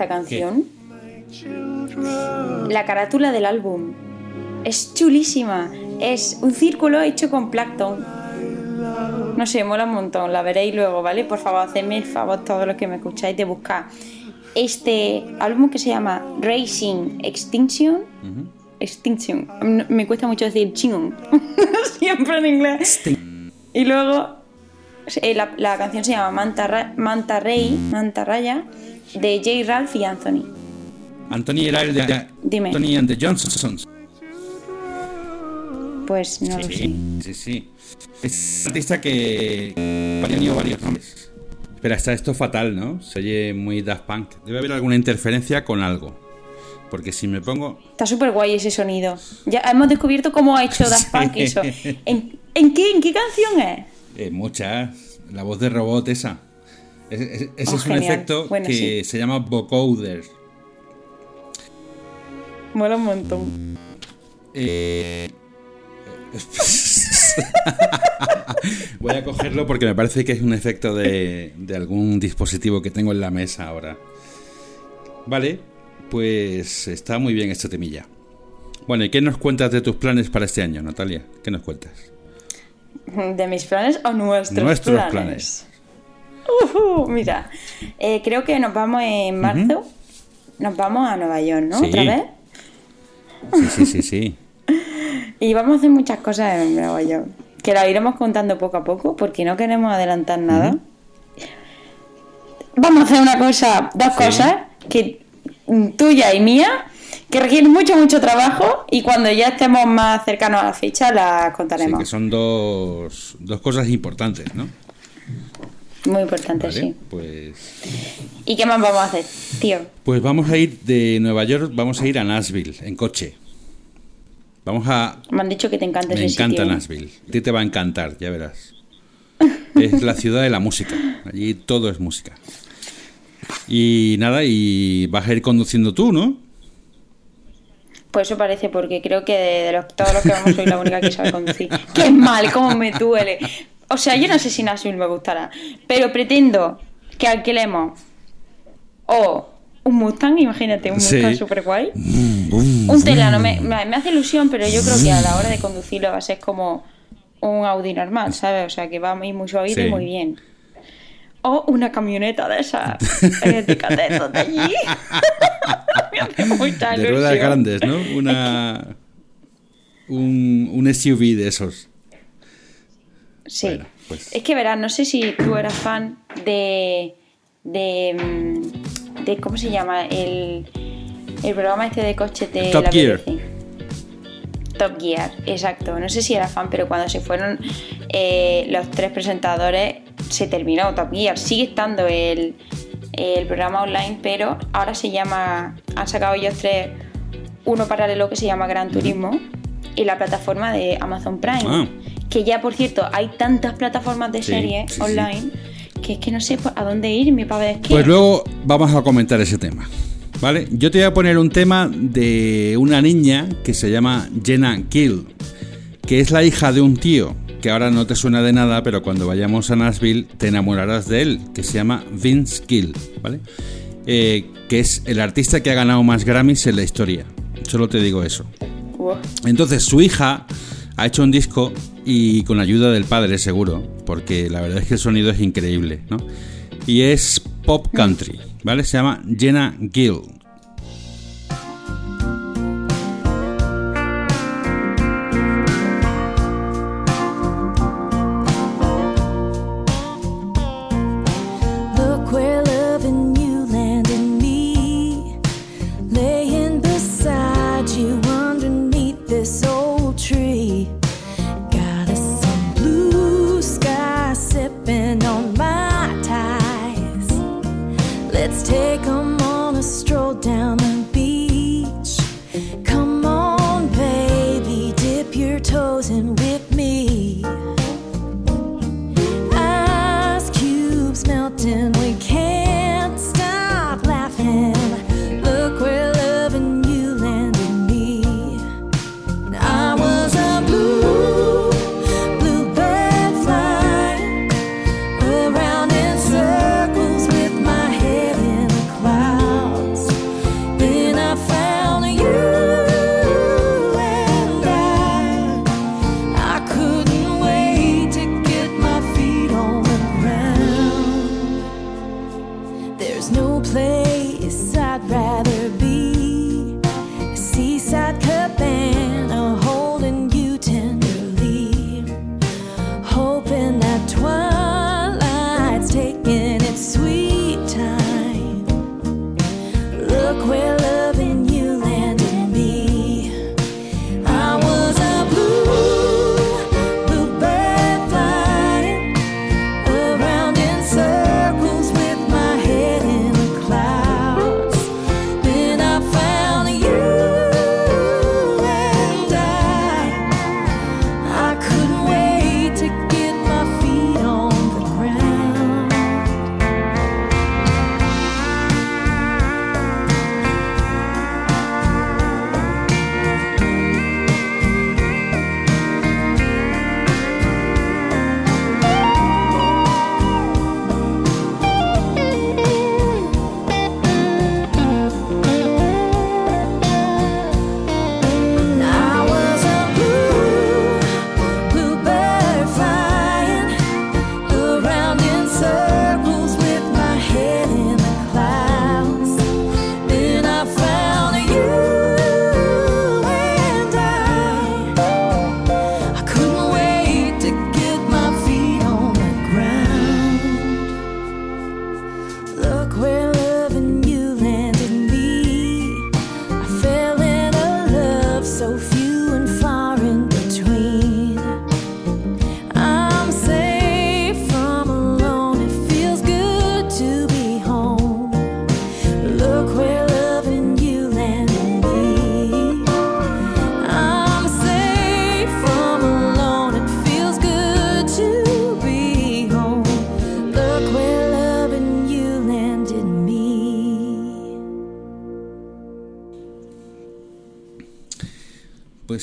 esta 0.00 0.08
canción? 0.08 0.64
La 2.68 2.84
carátula 2.86 3.32
del 3.32 3.44
álbum. 3.44 3.92
Es 4.64 4.94
chulísima. 4.94 5.70
Es 6.00 6.38
un 6.42 6.52
círculo 6.52 7.00
hecho 7.02 7.30
con 7.30 7.50
plancton. 7.50 8.04
No 9.36 9.46
sé, 9.46 9.62
mola 9.64 9.84
un 9.84 9.90
montón. 9.92 10.32
La 10.32 10.42
veréis 10.42 10.74
luego, 10.74 11.02
¿vale? 11.02 11.24
Por 11.24 11.38
favor, 11.38 11.60
hacedme 11.68 11.98
el 11.98 12.04
favor 12.04 12.44
todos 12.44 12.66
los 12.66 12.76
que 12.76 12.86
me 12.86 12.96
escucháis 12.96 13.36
de 13.36 13.44
buscar 13.44 13.86
este 14.54 15.22
álbum 15.38 15.68
que 15.70 15.78
se 15.78 15.90
llama 15.90 16.22
Racing 16.40 17.18
Extinction. 17.22 18.00
Extinction. 18.80 19.48
Me 19.90 20.06
cuesta 20.06 20.26
mucho 20.26 20.46
decir 20.46 20.72
chingón. 20.72 21.14
Siempre 21.98 22.38
en 22.38 22.46
inglés. 22.46 23.00
Y 23.74 23.84
luego 23.84 24.36
eh, 25.22 25.34
la, 25.34 25.50
la 25.58 25.76
canción 25.76 26.04
se 26.04 26.12
llama 26.12 26.30
Manta, 26.30 26.66
Ra- 26.66 26.94
Manta 26.96 27.40
Ray, 27.40 27.78
Manta 27.90 28.24
Raya, 28.24 28.64
de 29.14 29.38
J. 29.44 29.66
Ralph 29.66 29.94
y 29.96 30.04
Anthony. 30.04 30.44
Anthony 31.30 31.60
era 31.66 31.82
el 31.82 31.94
de 31.94 32.26
Dime. 32.42 32.68
Anthony 32.70 32.96
and 32.96 33.08
the 33.08 33.16
Johnsons. 33.20 33.86
Pues 36.06 36.42
no 36.42 36.56
lo 36.58 36.64
sé. 36.64 36.72
Sí, 36.72 37.18
sí, 37.22 37.34
sí. 37.34 37.68
Es 38.22 38.62
un 38.64 38.70
artista 38.70 39.00
que 39.00 39.72
ha 40.24 40.28
tenido 40.28 40.56
varios 40.56 40.80
nombres. 40.82 41.30
Espera, 41.74 41.96
está 41.96 42.12
esto 42.12 42.34
fatal, 42.34 42.74
¿no? 42.76 43.00
Se 43.00 43.20
oye 43.20 43.54
muy 43.54 43.80
Daft 43.82 44.02
Punk. 44.04 44.28
Debe 44.44 44.58
haber 44.58 44.72
alguna 44.72 44.96
interferencia 44.96 45.64
con 45.64 45.80
algo. 45.82 46.18
Porque 46.90 47.12
si 47.12 47.28
me 47.28 47.40
pongo. 47.40 47.78
Está 47.92 48.04
súper 48.06 48.32
guay 48.32 48.54
ese 48.54 48.70
sonido. 48.72 49.16
Ya 49.46 49.60
hemos 49.60 49.88
descubierto 49.88 50.32
cómo 50.32 50.56
ha 50.56 50.64
hecho 50.64 50.88
Daft 50.90 51.10
Punk 51.12 51.34
Sí. 51.34 51.42
eso. 51.42 51.62
¿En, 52.04 52.38
en 52.54 52.74
qué, 52.74 52.90
¿En 52.90 53.00
qué 53.00 53.12
canción 53.14 53.60
es? 53.60 53.86
eh, 54.16 54.30
muchas. 54.30 55.20
La 55.32 55.44
voz 55.44 55.60
de 55.60 55.68
robot 55.68 56.08
esa. 56.08 56.40
Es- 57.10 57.20
es- 57.20 57.50
ese 57.56 57.72
Oh, 57.72 57.76
es 57.76 57.86
un 57.86 57.92
efecto 57.92 58.48
Bueno, 58.48 58.66
que 58.66 58.72
sí. 58.72 59.04
se 59.04 59.18
llama 59.18 59.38
vocoder. 59.38 60.22
Mola 62.74 62.96
un 62.96 63.04
montón. 63.04 63.78
Eh, 64.54 65.28
Voy 69.00 69.14
a 69.14 69.24
cogerlo 69.24 69.66
porque 69.66 69.86
me 69.86 69.94
parece 69.94 70.24
que 70.24 70.32
es 70.32 70.42
un 70.42 70.52
efecto 70.52 70.94
de, 70.94 71.52
de 71.56 71.76
algún 71.76 72.20
dispositivo 72.20 72.82
que 72.82 72.90
tengo 72.90 73.12
en 73.12 73.20
la 73.20 73.30
mesa 73.30 73.66
ahora. 73.68 73.96
Vale, 75.26 75.60
pues 76.10 76.88
está 76.88 77.18
muy 77.18 77.34
bien 77.34 77.50
esta 77.50 77.68
temilla. 77.68 78.06
Bueno, 78.86 79.04
¿y 79.04 79.10
qué 79.10 79.20
nos 79.20 79.38
cuentas 79.38 79.70
de 79.70 79.80
tus 79.80 79.96
planes 79.96 80.30
para 80.30 80.46
este 80.46 80.62
año, 80.62 80.82
Natalia? 80.82 81.24
¿Qué 81.42 81.50
nos 81.50 81.62
cuentas? 81.62 81.92
¿De 83.06 83.46
mis 83.46 83.64
planes 83.64 84.00
o 84.04 84.12
nuestros, 84.12 84.62
Nuestros 84.62 85.02
planes? 85.10 85.66
Mira, 87.08 87.50
eh, 87.98 88.20
creo 88.24 88.44
que 88.44 88.58
nos 88.58 88.72
vamos 88.74 89.02
en 89.04 89.40
marzo. 89.40 89.84
Nos 90.58 90.76
vamos 90.76 91.08
a 91.08 91.16
Nueva 91.16 91.40
York, 91.40 91.64
¿no? 91.66 91.78
Sí. 91.78 91.86
Otra 91.86 92.02
vez. 92.04 92.22
Sí, 93.54 93.66
sí, 93.70 93.86
sí, 93.86 94.02
sí. 94.02 94.36
Y 95.42 95.54
vamos 95.54 95.72
a 95.72 95.78
hacer 95.78 95.88
muchas 95.90 96.18
cosas 96.18 96.60
en 96.62 96.76
Nueva 96.76 97.00
York. 97.02 97.26
Que 97.62 97.72
las 97.72 97.88
iremos 97.88 98.16
contando 98.16 98.58
poco 98.58 98.76
a 98.76 98.84
poco 98.84 99.16
porque 99.16 99.42
no 99.44 99.56
queremos 99.56 99.90
adelantar 99.92 100.38
nada. 100.38 100.76
Vamos 102.76 103.00
a 103.00 103.04
hacer 103.04 103.22
una 103.22 103.38
cosa, 103.38 103.90
dos 103.94 104.08
Sí. 104.18 104.24
cosas, 104.24 104.54
que 104.90 105.22
tuya 105.96 106.34
y 106.34 106.40
mía, 106.40 106.84
que 107.30 107.40
requieren 107.40 107.72
mucho, 107.72 107.96
mucho 107.96 108.20
trabajo 108.20 108.84
y 108.90 109.02
cuando 109.02 109.30
ya 109.30 109.48
estemos 109.48 109.86
más 109.86 110.24
cercanos 110.24 110.60
a 110.60 110.64
la 110.64 110.72
fecha 110.74 111.12
las 111.12 111.46
Sí, 111.46 111.52
contaremos. 111.56 111.98
que 112.00 112.06
son 112.06 112.28
dos, 112.30 113.36
dos 113.40 113.60
cosas 113.60 113.88
importantes, 113.88 114.54
¿no? 114.54 114.68
Muy 116.06 116.22
importante, 116.22 116.66
Vale, 116.68 116.80
sí. 116.80 116.94
pues, 117.10 117.82
¿Y 118.46 118.56
qué 118.56 118.64
más 118.66 118.80
vamos 118.80 118.96
a 118.98 119.04
hacer, 119.04 119.24
tío? 119.60 119.80
pues 120.02 120.22
vamos 120.22 120.48
a 120.50 120.56
ir 120.56 120.78
de 120.80 121.18
Nueva 121.20 121.44
York, 121.44 121.72
vamos 121.74 122.00
a 122.00 122.06
ir 122.06 122.18
a 122.18 122.24
Nashville 122.24 122.74
en 122.80 122.96
coche. 122.96 123.34
Vamos 124.64 124.86
a 124.88 125.20
Me 125.30 125.40
han 125.42 125.48
dicho 125.48 125.68
que 125.70 125.78
te 125.78 125.84
encanta 125.84 126.08
Me 126.08 126.14
ese 126.24 126.34
encanta 126.34 126.62
sitio. 126.62 126.72
¿eh? 126.72 126.74
Nashville. 126.74 127.10
A 127.28 127.30
ti 127.32 127.40
te 127.40 127.50
va 127.50 127.60
a 127.60 127.62
encantar, 127.62 128.16
ya 128.18 128.30
verás. 128.30 128.74
Es 129.74 130.02
la 130.02 130.14
ciudad 130.14 130.42
de 130.42 130.50
la 130.50 130.58
música. 130.58 130.94
Allí 131.24 131.54
todo 131.54 131.88
es 131.90 132.00
música. 132.00 132.32
Y 133.68 134.16
nada, 134.18 134.42
y 134.44 135.06
vas 135.08 135.26
a 135.28 135.32
ir 135.32 135.42
conduciendo 135.42 135.94
tú, 135.94 136.12
¿no? 136.12 136.36
Pues 138.10 138.28
eso 138.28 138.36
parece, 138.36 138.68
porque 138.68 139.00
creo 139.00 139.24
que 139.24 139.32
de, 139.36 139.62
de 139.64 139.72
los, 139.72 139.88
todos 139.88 140.12
los 140.14 140.22
que 140.22 140.28
vamos 140.30 140.54
soy 140.56 140.66
la 140.66 140.78
única 140.78 141.00
que 141.00 141.12
sabe 141.12 141.30
conducir. 141.32 141.68
¡Qué 141.94 142.10
mal! 142.10 142.50
¡Cómo 142.52 142.74
me 142.76 142.90
duele! 142.90 143.38
O 143.92 143.96
sea, 143.96 144.16
yo 144.16 144.28
no 144.28 144.38
sé 144.38 144.50
si 144.50 144.62
Nashville 144.62 144.96
me 144.96 145.06
gustará, 145.06 145.50
pero 145.86 146.12
pretendo 146.12 146.80
que 147.18 147.26
alquilemos 147.26 147.98
o 149.06 149.48
un 149.82 149.94
Mustang, 149.96 150.38
imagínate, 150.38 150.92
un 150.92 151.00
Sí. 151.00 151.16
Mustang 151.16 151.36
super 151.36 151.62
guay. 151.62 151.90
Un 151.94 153.02
Tesla, 153.04 153.30
no 153.30 153.40
me, 153.40 153.60
me, 153.60 153.74
hace 153.76 154.10
ilusión, 154.10 154.48
pero 154.48 154.66
yo 154.68 154.82
creo 154.82 154.94
que 155.02 155.10
a 155.12 155.20
la 155.20 155.36
hora 155.36 155.48
de 155.48 155.58
conducirlo 155.58 156.10
va 156.10 156.18
a 156.18 156.20
ser 156.20 156.38
como 156.38 156.84
un 157.40 157.64
Audi 157.66 157.92
normal, 157.94 158.32
¿sabes? 158.32 158.66
O 158.66 158.70
sea, 158.70 158.88
que 158.88 158.98
va 158.98 159.12
a 159.12 159.26
ir 159.26 159.34
muy 159.34 159.48
suavito 159.48 159.80
Sí. 159.80 159.86
y 159.86 159.90
muy 159.90 160.04
bien. 160.04 160.40
O 161.42 161.64
una 161.68 161.90
camioneta 161.90 162.48
de 162.48 162.60
esas 162.60 162.96
eléctricas 163.42 163.96
de 163.96 164.38
allí. 164.38 164.56
me 166.12 166.20
hace 166.20 166.44
mucha 166.44 166.90
De 166.96 167.08
ruedas 167.10 167.32
ilusión. 167.32 167.38
grandes, 167.38 167.80
¿no? 167.84 167.96
Una. 168.16 168.96
Un, 170.08 170.70
un 170.72 170.94
SUV 170.94 171.36
de 171.36 171.48
esos. 171.48 171.89
Sí. 173.50 173.66
Bueno, 173.66 173.86
pues- 174.08 174.32
Es 174.34 174.42
que 174.42 174.54
verás, 174.54 174.78
no 174.78 174.88
sé 174.88 175.04
si 175.04 175.32
tú 175.32 175.56
eras 175.56 175.74
fan 175.74 176.18
de. 176.44 177.14
de. 177.64 178.14
mm, 178.14 179.24
de 179.24 179.36
¿Cómo 179.38 179.56
se 179.56 179.70
llama? 179.70 180.06
El, 180.06 180.66
el 181.42 181.54
programa 181.54 181.86
este 181.86 182.02
de 182.02 182.14
coches 182.14 182.52
de 182.52 182.70
Top 182.70 182.84
la 182.84 182.92
Gear. 182.92 183.20
Top 184.78 184.98
Gear, 185.00 185.32
exacto. 185.46 185.98
No 185.98 186.08
sé 186.08 186.22
si 186.22 186.34
era 186.34 186.48
fan, 186.48 186.70
pero 186.70 186.88
cuando 186.88 187.08
se 187.08 187.20
fueron 187.20 187.58
eh, 188.08 188.66
los 188.70 188.90
tres 188.90 189.10
presentadores, 189.12 189.96
se 190.30 190.46
terminó 190.46 190.94
Top 190.94 191.12
Gear. 191.12 191.36
Sigue 191.36 191.64
estando 191.64 192.06
el, 192.06 192.54
el 193.12 193.46
programa 193.46 193.82
online, 193.82 194.18
pero 194.22 194.58
ahora 194.72 194.94
se 194.94 195.10
llama. 195.10 195.76
Han 195.96 196.08
sacado 196.08 196.34
ellos 196.34 196.54
tres. 196.58 196.88
Uno 197.66 197.86
paralelo 197.86 198.30
que 198.30 198.36
se 198.36 198.46
llama 198.46 198.66
Gran 198.66 198.90
Turismo 198.90 199.38
y 199.96 200.04
la 200.04 200.16
plataforma 200.16 200.72
de 200.72 200.96
Amazon 201.00 201.40
Prime. 201.40 201.62
Ah. 201.66 201.86
Que 202.30 202.44
ya, 202.44 202.60
por 202.62 202.72
cierto, 202.74 203.02
hay 203.12 203.30
tantas 203.36 203.74
plataformas 203.74 204.32
de 204.32 204.42
Sí, 204.42 204.52
series 204.52 204.92
sí, 204.92 204.96
sí. 204.96 205.02
online 205.02 205.50
que 206.00 206.14
es 206.14 206.18
que 206.18 206.30
no 206.30 206.40
sé 206.40 206.58
a 206.76 206.82
dónde 206.84 207.10
irme 207.12 207.44
para 207.44 207.60
ver 207.66 207.80
qué. 207.82 207.88
Pues 207.90 208.06
luego 208.06 208.42
vamos 208.64 208.94
a 208.94 209.02
comentar 209.02 209.38
ese 209.40 209.58
tema. 209.58 209.86
¿Vale? 210.40 210.66
Yo 210.70 210.90
te 210.90 210.96
voy 210.98 211.04
a 211.04 211.12
poner 211.12 211.36
un 211.36 211.50
tema 211.50 211.90
de 211.94 212.74
una 212.78 213.02
niña 213.02 213.46
que 213.62 213.74
se 213.74 213.90
llama 213.90 214.26
Jenna 214.42 214.82
Gill, 214.90 215.26
que 216.06 216.20
es 216.20 216.30
la 216.30 216.42
hija 216.42 216.72
de 216.72 216.80
un 216.80 216.96
tío 216.96 217.36
que 217.60 217.68
ahora 217.70 217.90
no 217.90 218.06
te 218.06 218.14
suena 218.14 218.40
de 218.40 218.54
nada, 218.54 218.82
pero 218.82 219.02
cuando 219.02 219.26
vayamos 219.26 219.70
a 219.70 219.76
Nashville 219.76 220.26
te 220.38 220.48
enamorarás 220.48 221.06
de 221.08 221.20
él, 221.20 221.40
que 221.52 221.62
se 221.62 221.74
llama 221.74 222.02
Vince 222.10 222.62
Gill, 222.66 222.94
¿vale? 223.20 223.40
Eh, 224.06 224.46
que 224.70 224.80
es 224.80 225.02
el 225.04 225.20
artista 225.20 225.62
que 225.62 225.70
ha 225.70 225.74
ganado 225.74 226.02
más 226.02 226.24
Grammys 226.24 226.66
en 226.68 226.76
la 226.76 226.82
historia. 226.84 227.26
Solo 227.68 227.90
te 227.90 228.00
digo 228.00 228.22
eso. 228.22 228.46
Entonces 229.44 229.84
su 229.84 230.00
hija 230.00 230.46
ha 230.96 231.06
hecho 231.06 231.22
un 231.22 231.30
disco 231.30 231.72
y 232.04 232.42
con 232.44 232.60
ayuda 232.60 232.90
del 232.90 233.04
padre 233.04 233.38
seguro, 233.38 233.82
porque 234.06 234.48
la 234.50 234.60
verdad 234.60 234.78
es 234.78 234.88
que 234.88 234.94
el 234.94 235.00
sonido 235.00 235.30
es 235.30 235.40
increíble, 235.40 236.00
¿no? 236.08 236.16
Y 236.86 237.02
es 237.02 237.40
pop 237.64 237.86
country, 237.92 238.38
¿vale? 238.64 238.84
Se 238.84 238.96
llama 238.96 239.22
Jenna 239.38 239.76
Gill. 239.92 240.39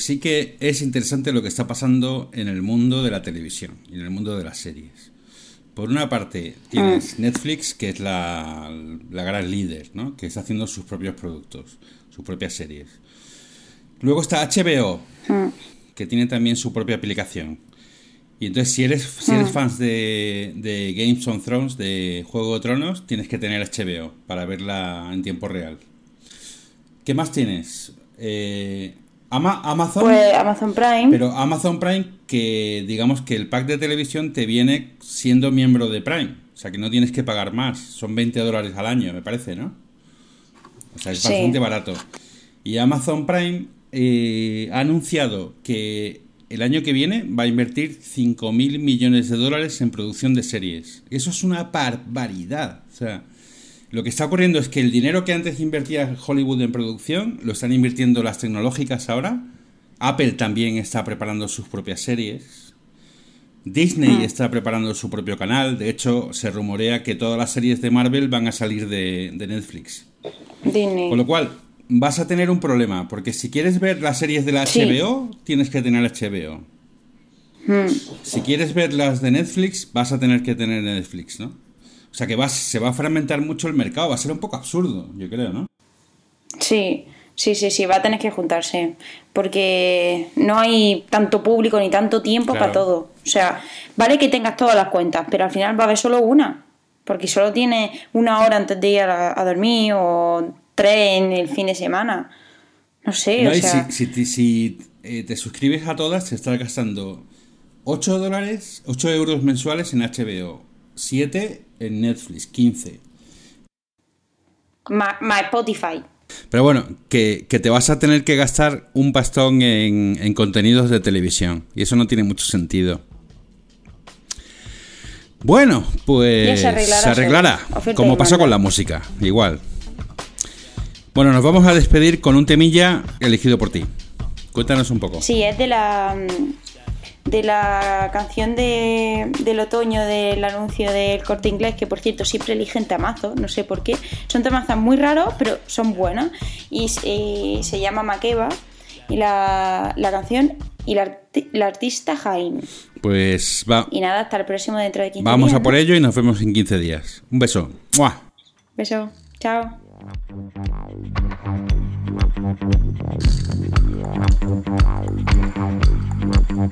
Sí 0.08 0.20
que 0.20 0.56
es 0.60 0.80
interesante 0.80 1.32
lo 1.32 1.42
que 1.42 1.48
está 1.48 1.66
pasando 1.66 2.30
en 2.32 2.48
el 2.48 2.62
mundo 2.62 3.02
de 3.02 3.10
la 3.10 3.20
televisión 3.20 3.72
y 3.90 3.96
en 3.96 4.00
el 4.00 4.08
mundo 4.08 4.38
de 4.38 4.42
las 4.42 4.56
series. 4.56 5.12
Por 5.74 5.90
una 5.90 6.08
parte, 6.08 6.54
tienes 6.70 7.18
Netflix, 7.18 7.74
que 7.74 7.90
es 7.90 8.00
la, 8.00 8.74
la 9.10 9.22
gran 9.22 9.50
líder, 9.50 9.90
¿no? 9.92 10.16
Que 10.16 10.24
está 10.24 10.40
haciendo 10.40 10.66
sus 10.66 10.86
propios 10.86 11.14
productos, 11.14 11.76
sus 12.08 12.24
propias 12.24 12.54
series. 12.54 12.88
Luego 14.00 14.22
está 14.22 14.48
HBO, 14.48 15.02
que 15.94 16.06
tiene 16.06 16.26
también 16.26 16.56
su 16.56 16.72
propia 16.72 16.96
aplicación. 16.96 17.58
Y 18.40 18.46
entonces, 18.46 18.72
si 18.72 18.84
eres, 18.84 19.02
si 19.02 19.32
eres 19.32 19.50
fans 19.50 19.76
de, 19.76 20.54
de 20.56 20.94
Games 20.94 21.28
of 21.28 21.44
Thrones, 21.44 21.76
de 21.76 22.24
Juego 22.26 22.54
de 22.54 22.60
Tronos, 22.60 23.06
tienes 23.06 23.28
que 23.28 23.36
tener 23.36 23.60
HBO 23.60 24.14
para 24.26 24.46
verla 24.46 25.10
en 25.12 25.20
tiempo 25.20 25.48
real. 25.48 25.76
¿Qué 27.04 27.12
más 27.12 27.30
tienes? 27.30 27.92
Eh, 28.16 28.94
Ama- 29.30 29.60
Amazon. 29.64 30.04
Pues 30.04 30.34
Amazon 30.34 30.72
Prime. 30.72 31.08
Pero 31.10 31.32
Amazon 31.32 31.78
Prime, 31.80 32.06
que 32.26 32.84
digamos 32.86 33.20
que 33.22 33.36
el 33.36 33.48
pack 33.48 33.66
de 33.66 33.78
televisión 33.78 34.32
te 34.32 34.46
viene 34.46 34.92
siendo 35.00 35.50
miembro 35.50 35.88
de 35.88 36.00
Prime. 36.00 36.36
O 36.54 36.56
sea 36.56 36.70
que 36.70 36.78
no 36.78 36.90
tienes 36.90 37.12
que 37.12 37.22
pagar 37.22 37.52
más. 37.52 37.78
Son 37.78 38.14
20 38.14 38.40
dólares 38.40 38.72
al 38.76 38.86
año, 38.86 39.12
me 39.12 39.22
parece, 39.22 39.54
¿no? 39.54 39.72
O 40.94 40.98
sea, 40.98 41.12
es 41.12 41.18
Sí. 41.20 41.28
bastante 41.28 41.58
barato. 41.58 41.94
Y 42.64 42.78
Amazon 42.78 43.26
Prime 43.26 43.66
eh, 43.92 44.68
ha 44.72 44.80
anunciado 44.80 45.54
que 45.62 46.22
el 46.50 46.62
año 46.62 46.82
que 46.82 46.92
viene 46.92 47.22
va 47.24 47.44
a 47.44 47.46
invertir 47.46 47.98
5.000 48.02 48.78
millones 48.78 49.28
de 49.28 49.36
dólares 49.36 49.80
en 49.80 49.90
producción 49.90 50.34
de 50.34 50.42
series. 50.42 51.02
Eso 51.10 51.30
es 51.30 51.44
una 51.44 51.64
barbaridad. 51.64 52.82
O 52.92 52.94
sea, 52.96 53.22
lo 53.90 54.02
que 54.02 54.10
está 54.10 54.26
ocurriendo 54.26 54.58
es 54.58 54.68
que 54.68 54.80
el 54.80 54.90
dinero 54.90 55.24
que 55.24 55.32
antes 55.32 55.60
invertía 55.60 56.14
Hollywood 56.26 56.60
en 56.60 56.72
producción 56.72 57.40
lo 57.42 57.52
están 57.52 57.72
invirtiendo 57.72 58.22
las 58.22 58.38
tecnológicas 58.38 59.08
ahora. 59.08 59.42
Apple 59.98 60.32
también 60.32 60.76
está 60.76 61.04
preparando 61.04 61.48
sus 61.48 61.68
propias 61.68 62.00
series. 62.00 62.74
Disney 63.64 64.24
está 64.24 64.50
preparando 64.50 64.94
su 64.94 65.10
propio 65.10 65.36
canal. 65.36 65.78
De 65.78 65.88
hecho, 65.88 66.32
se 66.32 66.50
rumorea 66.50 67.02
que 67.02 67.14
todas 67.14 67.38
las 67.38 67.52
series 67.52 67.80
de 67.80 67.90
Marvel 67.90 68.28
van 68.28 68.46
a 68.46 68.52
salir 68.52 68.88
de, 68.88 69.32
de 69.34 69.46
Netflix. 69.46 70.06
Disney. 70.64 71.08
Con 71.08 71.18
lo 71.18 71.26
cual, 71.26 71.50
vas 71.88 72.18
a 72.18 72.26
tener 72.26 72.50
un 72.50 72.60
problema, 72.60 73.08
porque 73.08 73.32
si 73.32 73.50
quieres 73.50 73.80
ver 73.80 74.02
las 74.02 74.18
series 74.18 74.44
de 74.44 74.52
la 74.52 74.66
Sí. 74.66 74.80
HBO, 74.82 75.30
tienes 75.44 75.70
que 75.70 75.82
tener 75.82 76.02
HBO. 76.10 76.62
Hmm. 77.66 77.88
Si 78.22 78.40
quieres 78.42 78.74
ver 78.74 78.92
las 78.92 79.20
de 79.20 79.30
Netflix, 79.30 79.90
vas 79.92 80.12
a 80.12 80.20
tener 80.20 80.42
que 80.42 80.54
tener 80.54 80.82
Netflix, 80.82 81.40
¿no? 81.40 81.52
O 82.10 82.14
sea 82.14 82.26
que 82.26 82.36
vas, 82.36 82.52
se 82.52 82.78
va 82.78 82.88
a 82.88 82.92
fragmentar 82.92 83.40
mucho 83.40 83.68
el 83.68 83.74
mercado, 83.74 84.08
va 84.08 84.14
a 84.14 84.18
ser 84.18 84.32
un 84.32 84.38
poco 84.38 84.56
absurdo, 84.56 85.08
yo 85.16 85.28
creo, 85.28 85.50
¿no? 85.52 85.66
Sí, 86.58 87.06
sí, 87.34 87.54
sí, 87.54 87.70
sí, 87.70 87.86
va 87.86 87.96
a 87.96 88.02
tener 88.02 88.18
que 88.18 88.30
juntarse. 88.30 88.96
Porque 89.32 90.28
no 90.36 90.58
hay 90.58 91.04
tanto 91.10 91.42
público 91.42 91.78
ni 91.78 91.90
tanto 91.90 92.22
tiempo 92.22 92.52
Claro. 92.52 92.60
para 92.60 92.72
todo. 92.72 93.10
O 93.22 93.26
sea, 93.26 93.60
vale 93.96 94.18
que 94.18 94.28
tengas 94.28 94.56
todas 94.56 94.74
las 94.74 94.88
cuentas, 94.88 95.26
pero 95.30 95.44
al 95.44 95.50
final 95.50 95.78
va 95.78 95.84
a 95.84 95.86
haber 95.86 95.98
solo 95.98 96.20
una. 96.20 96.64
Porque 97.04 97.26
solo 97.28 97.52
tienes 97.52 97.90
una 98.12 98.40
hora 98.40 98.56
antes 98.56 98.80
de 98.80 98.88
ir 98.88 99.00
a, 99.02 99.38
a 99.40 99.44
dormir 99.44 99.92
o 99.94 100.54
tres 100.74 101.20
en 101.22 101.32
el 101.32 101.48
fin 101.48 101.66
de 101.66 101.74
semana. 101.74 102.30
No 103.04 103.12
sé, 103.12 103.42
No, 103.44 103.50
o 103.50 103.54
sea. 103.54 103.86
si, 103.90 103.92
si 103.92 104.06
te- 104.12 104.24
si, 104.24 104.78
eh, 105.02 105.22
te 105.22 105.36
suscribes 105.36 105.86
a 105.86 105.94
todas, 105.96 106.28
te 106.28 106.34
estás 106.34 106.58
gastando 106.58 107.22
8 107.84 108.18
dólares, 108.18 108.82
8 108.86 109.08
euros 109.10 109.42
mensuales 109.42 109.92
en 109.94 110.00
HBO, 110.02 110.62
7 110.96 111.62
en 111.80 112.00
Netflix, 112.00 112.46
15. 112.46 113.00
Más, 114.90 115.20
más 115.20 115.42
Spotify. 115.42 116.02
Pero 116.50 116.62
bueno, 116.62 116.86
que, 117.08 117.46
que 117.48 117.58
te 117.58 117.70
vas 117.70 117.90
a 117.90 117.98
tener 117.98 118.24
que 118.24 118.36
gastar 118.36 118.90
un 118.94 119.12
pastón 119.12 119.62
en, 119.62 120.18
en 120.20 120.34
contenidos 120.34 120.90
de 120.90 121.00
televisión. 121.00 121.64
Y 121.74 121.82
eso 121.82 121.96
no 121.96 122.06
tiene 122.06 122.22
mucho 122.22 122.44
sentido. 122.44 123.00
Bueno, 125.42 125.84
pues 126.04 126.60
se 126.60 126.66
arreglará, 126.66 127.60
se 127.84 127.94
como 127.94 128.16
pasó 128.18 128.38
con 128.38 128.50
la 128.50 128.58
música, 128.58 129.02
igual. 129.20 129.60
Bueno, 131.14 131.32
nos 131.32 131.44
vamos 131.44 131.64
a 131.66 131.74
despedir 131.74 132.20
con 132.20 132.34
un 132.34 132.44
temilla 132.44 133.04
elegido 133.20 133.56
por 133.56 133.70
ti. 133.70 133.84
Cuéntanos 134.52 134.90
un 134.90 134.98
poco. 134.98 135.22
Sí, 135.22 135.42
es 135.42 135.56
de 135.56 135.68
la. 135.68 136.16
De 137.30 137.42
la 137.42 138.10
canción 138.12 138.54
de, 138.56 139.30
del 139.40 139.60
otoño 139.60 140.04
del 140.04 140.42
anuncio 140.44 140.90
del 140.90 141.22
corte 141.22 141.48
inglés, 141.48 141.74
que 141.74 141.86
por 141.86 142.00
cierto 142.00 142.24
siempre 142.24 142.54
eligen 142.54 142.84
temazos, 142.86 143.36
no 143.36 143.48
sé 143.48 143.64
por 143.64 143.82
qué. 143.82 143.96
Son 144.28 144.42
temazos 144.42 144.76
muy 144.76 144.96
raros, 144.96 145.34
pero 145.38 145.58
son 145.66 145.94
buenos. 145.94 146.30
Y, 146.70 146.90
eh, 147.04 147.60
se 147.62 147.80
llama 147.80 148.02
Makeba 148.02 148.48
y 149.08 149.16
la, 149.16 149.92
la 149.96 150.10
canción 150.10 150.56
y 150.86 150.94
la, 150.94 151.04
arti- 151.06 151.48
la 151.52 151.66
artista 151.66 152.16
Jaime. 152.16 152.62
Pues 153.02 153.64
va, 153.70 153.86
Y 153.90 154.00
nada, 154.00 154.20
hasta 154.20 154.36
el 154.38 154.44
próximo 154.44 154.78
dentro 154.78 155.02
de 155.02 155.10
15 155.12 155.24
vamos 155.24 155.50
días, 155.50 155.60
a 155.60 155.62
por 155.62 155.74
¿no? 155.74 155.78
ello 155.78 155.94
y 155.94 156.00
nos 156.00 156.14
vemos 156.14 156.40
en 156.42 156.52
15 156.52 156.78
días. 156.78 157.22
Un 157.30 157.38
beso. 157.38 157.70
¡Mua! 157.96 158.20
Beso. 158.76 159.10
Chao. 159.38 159.78
I 166.60 166.66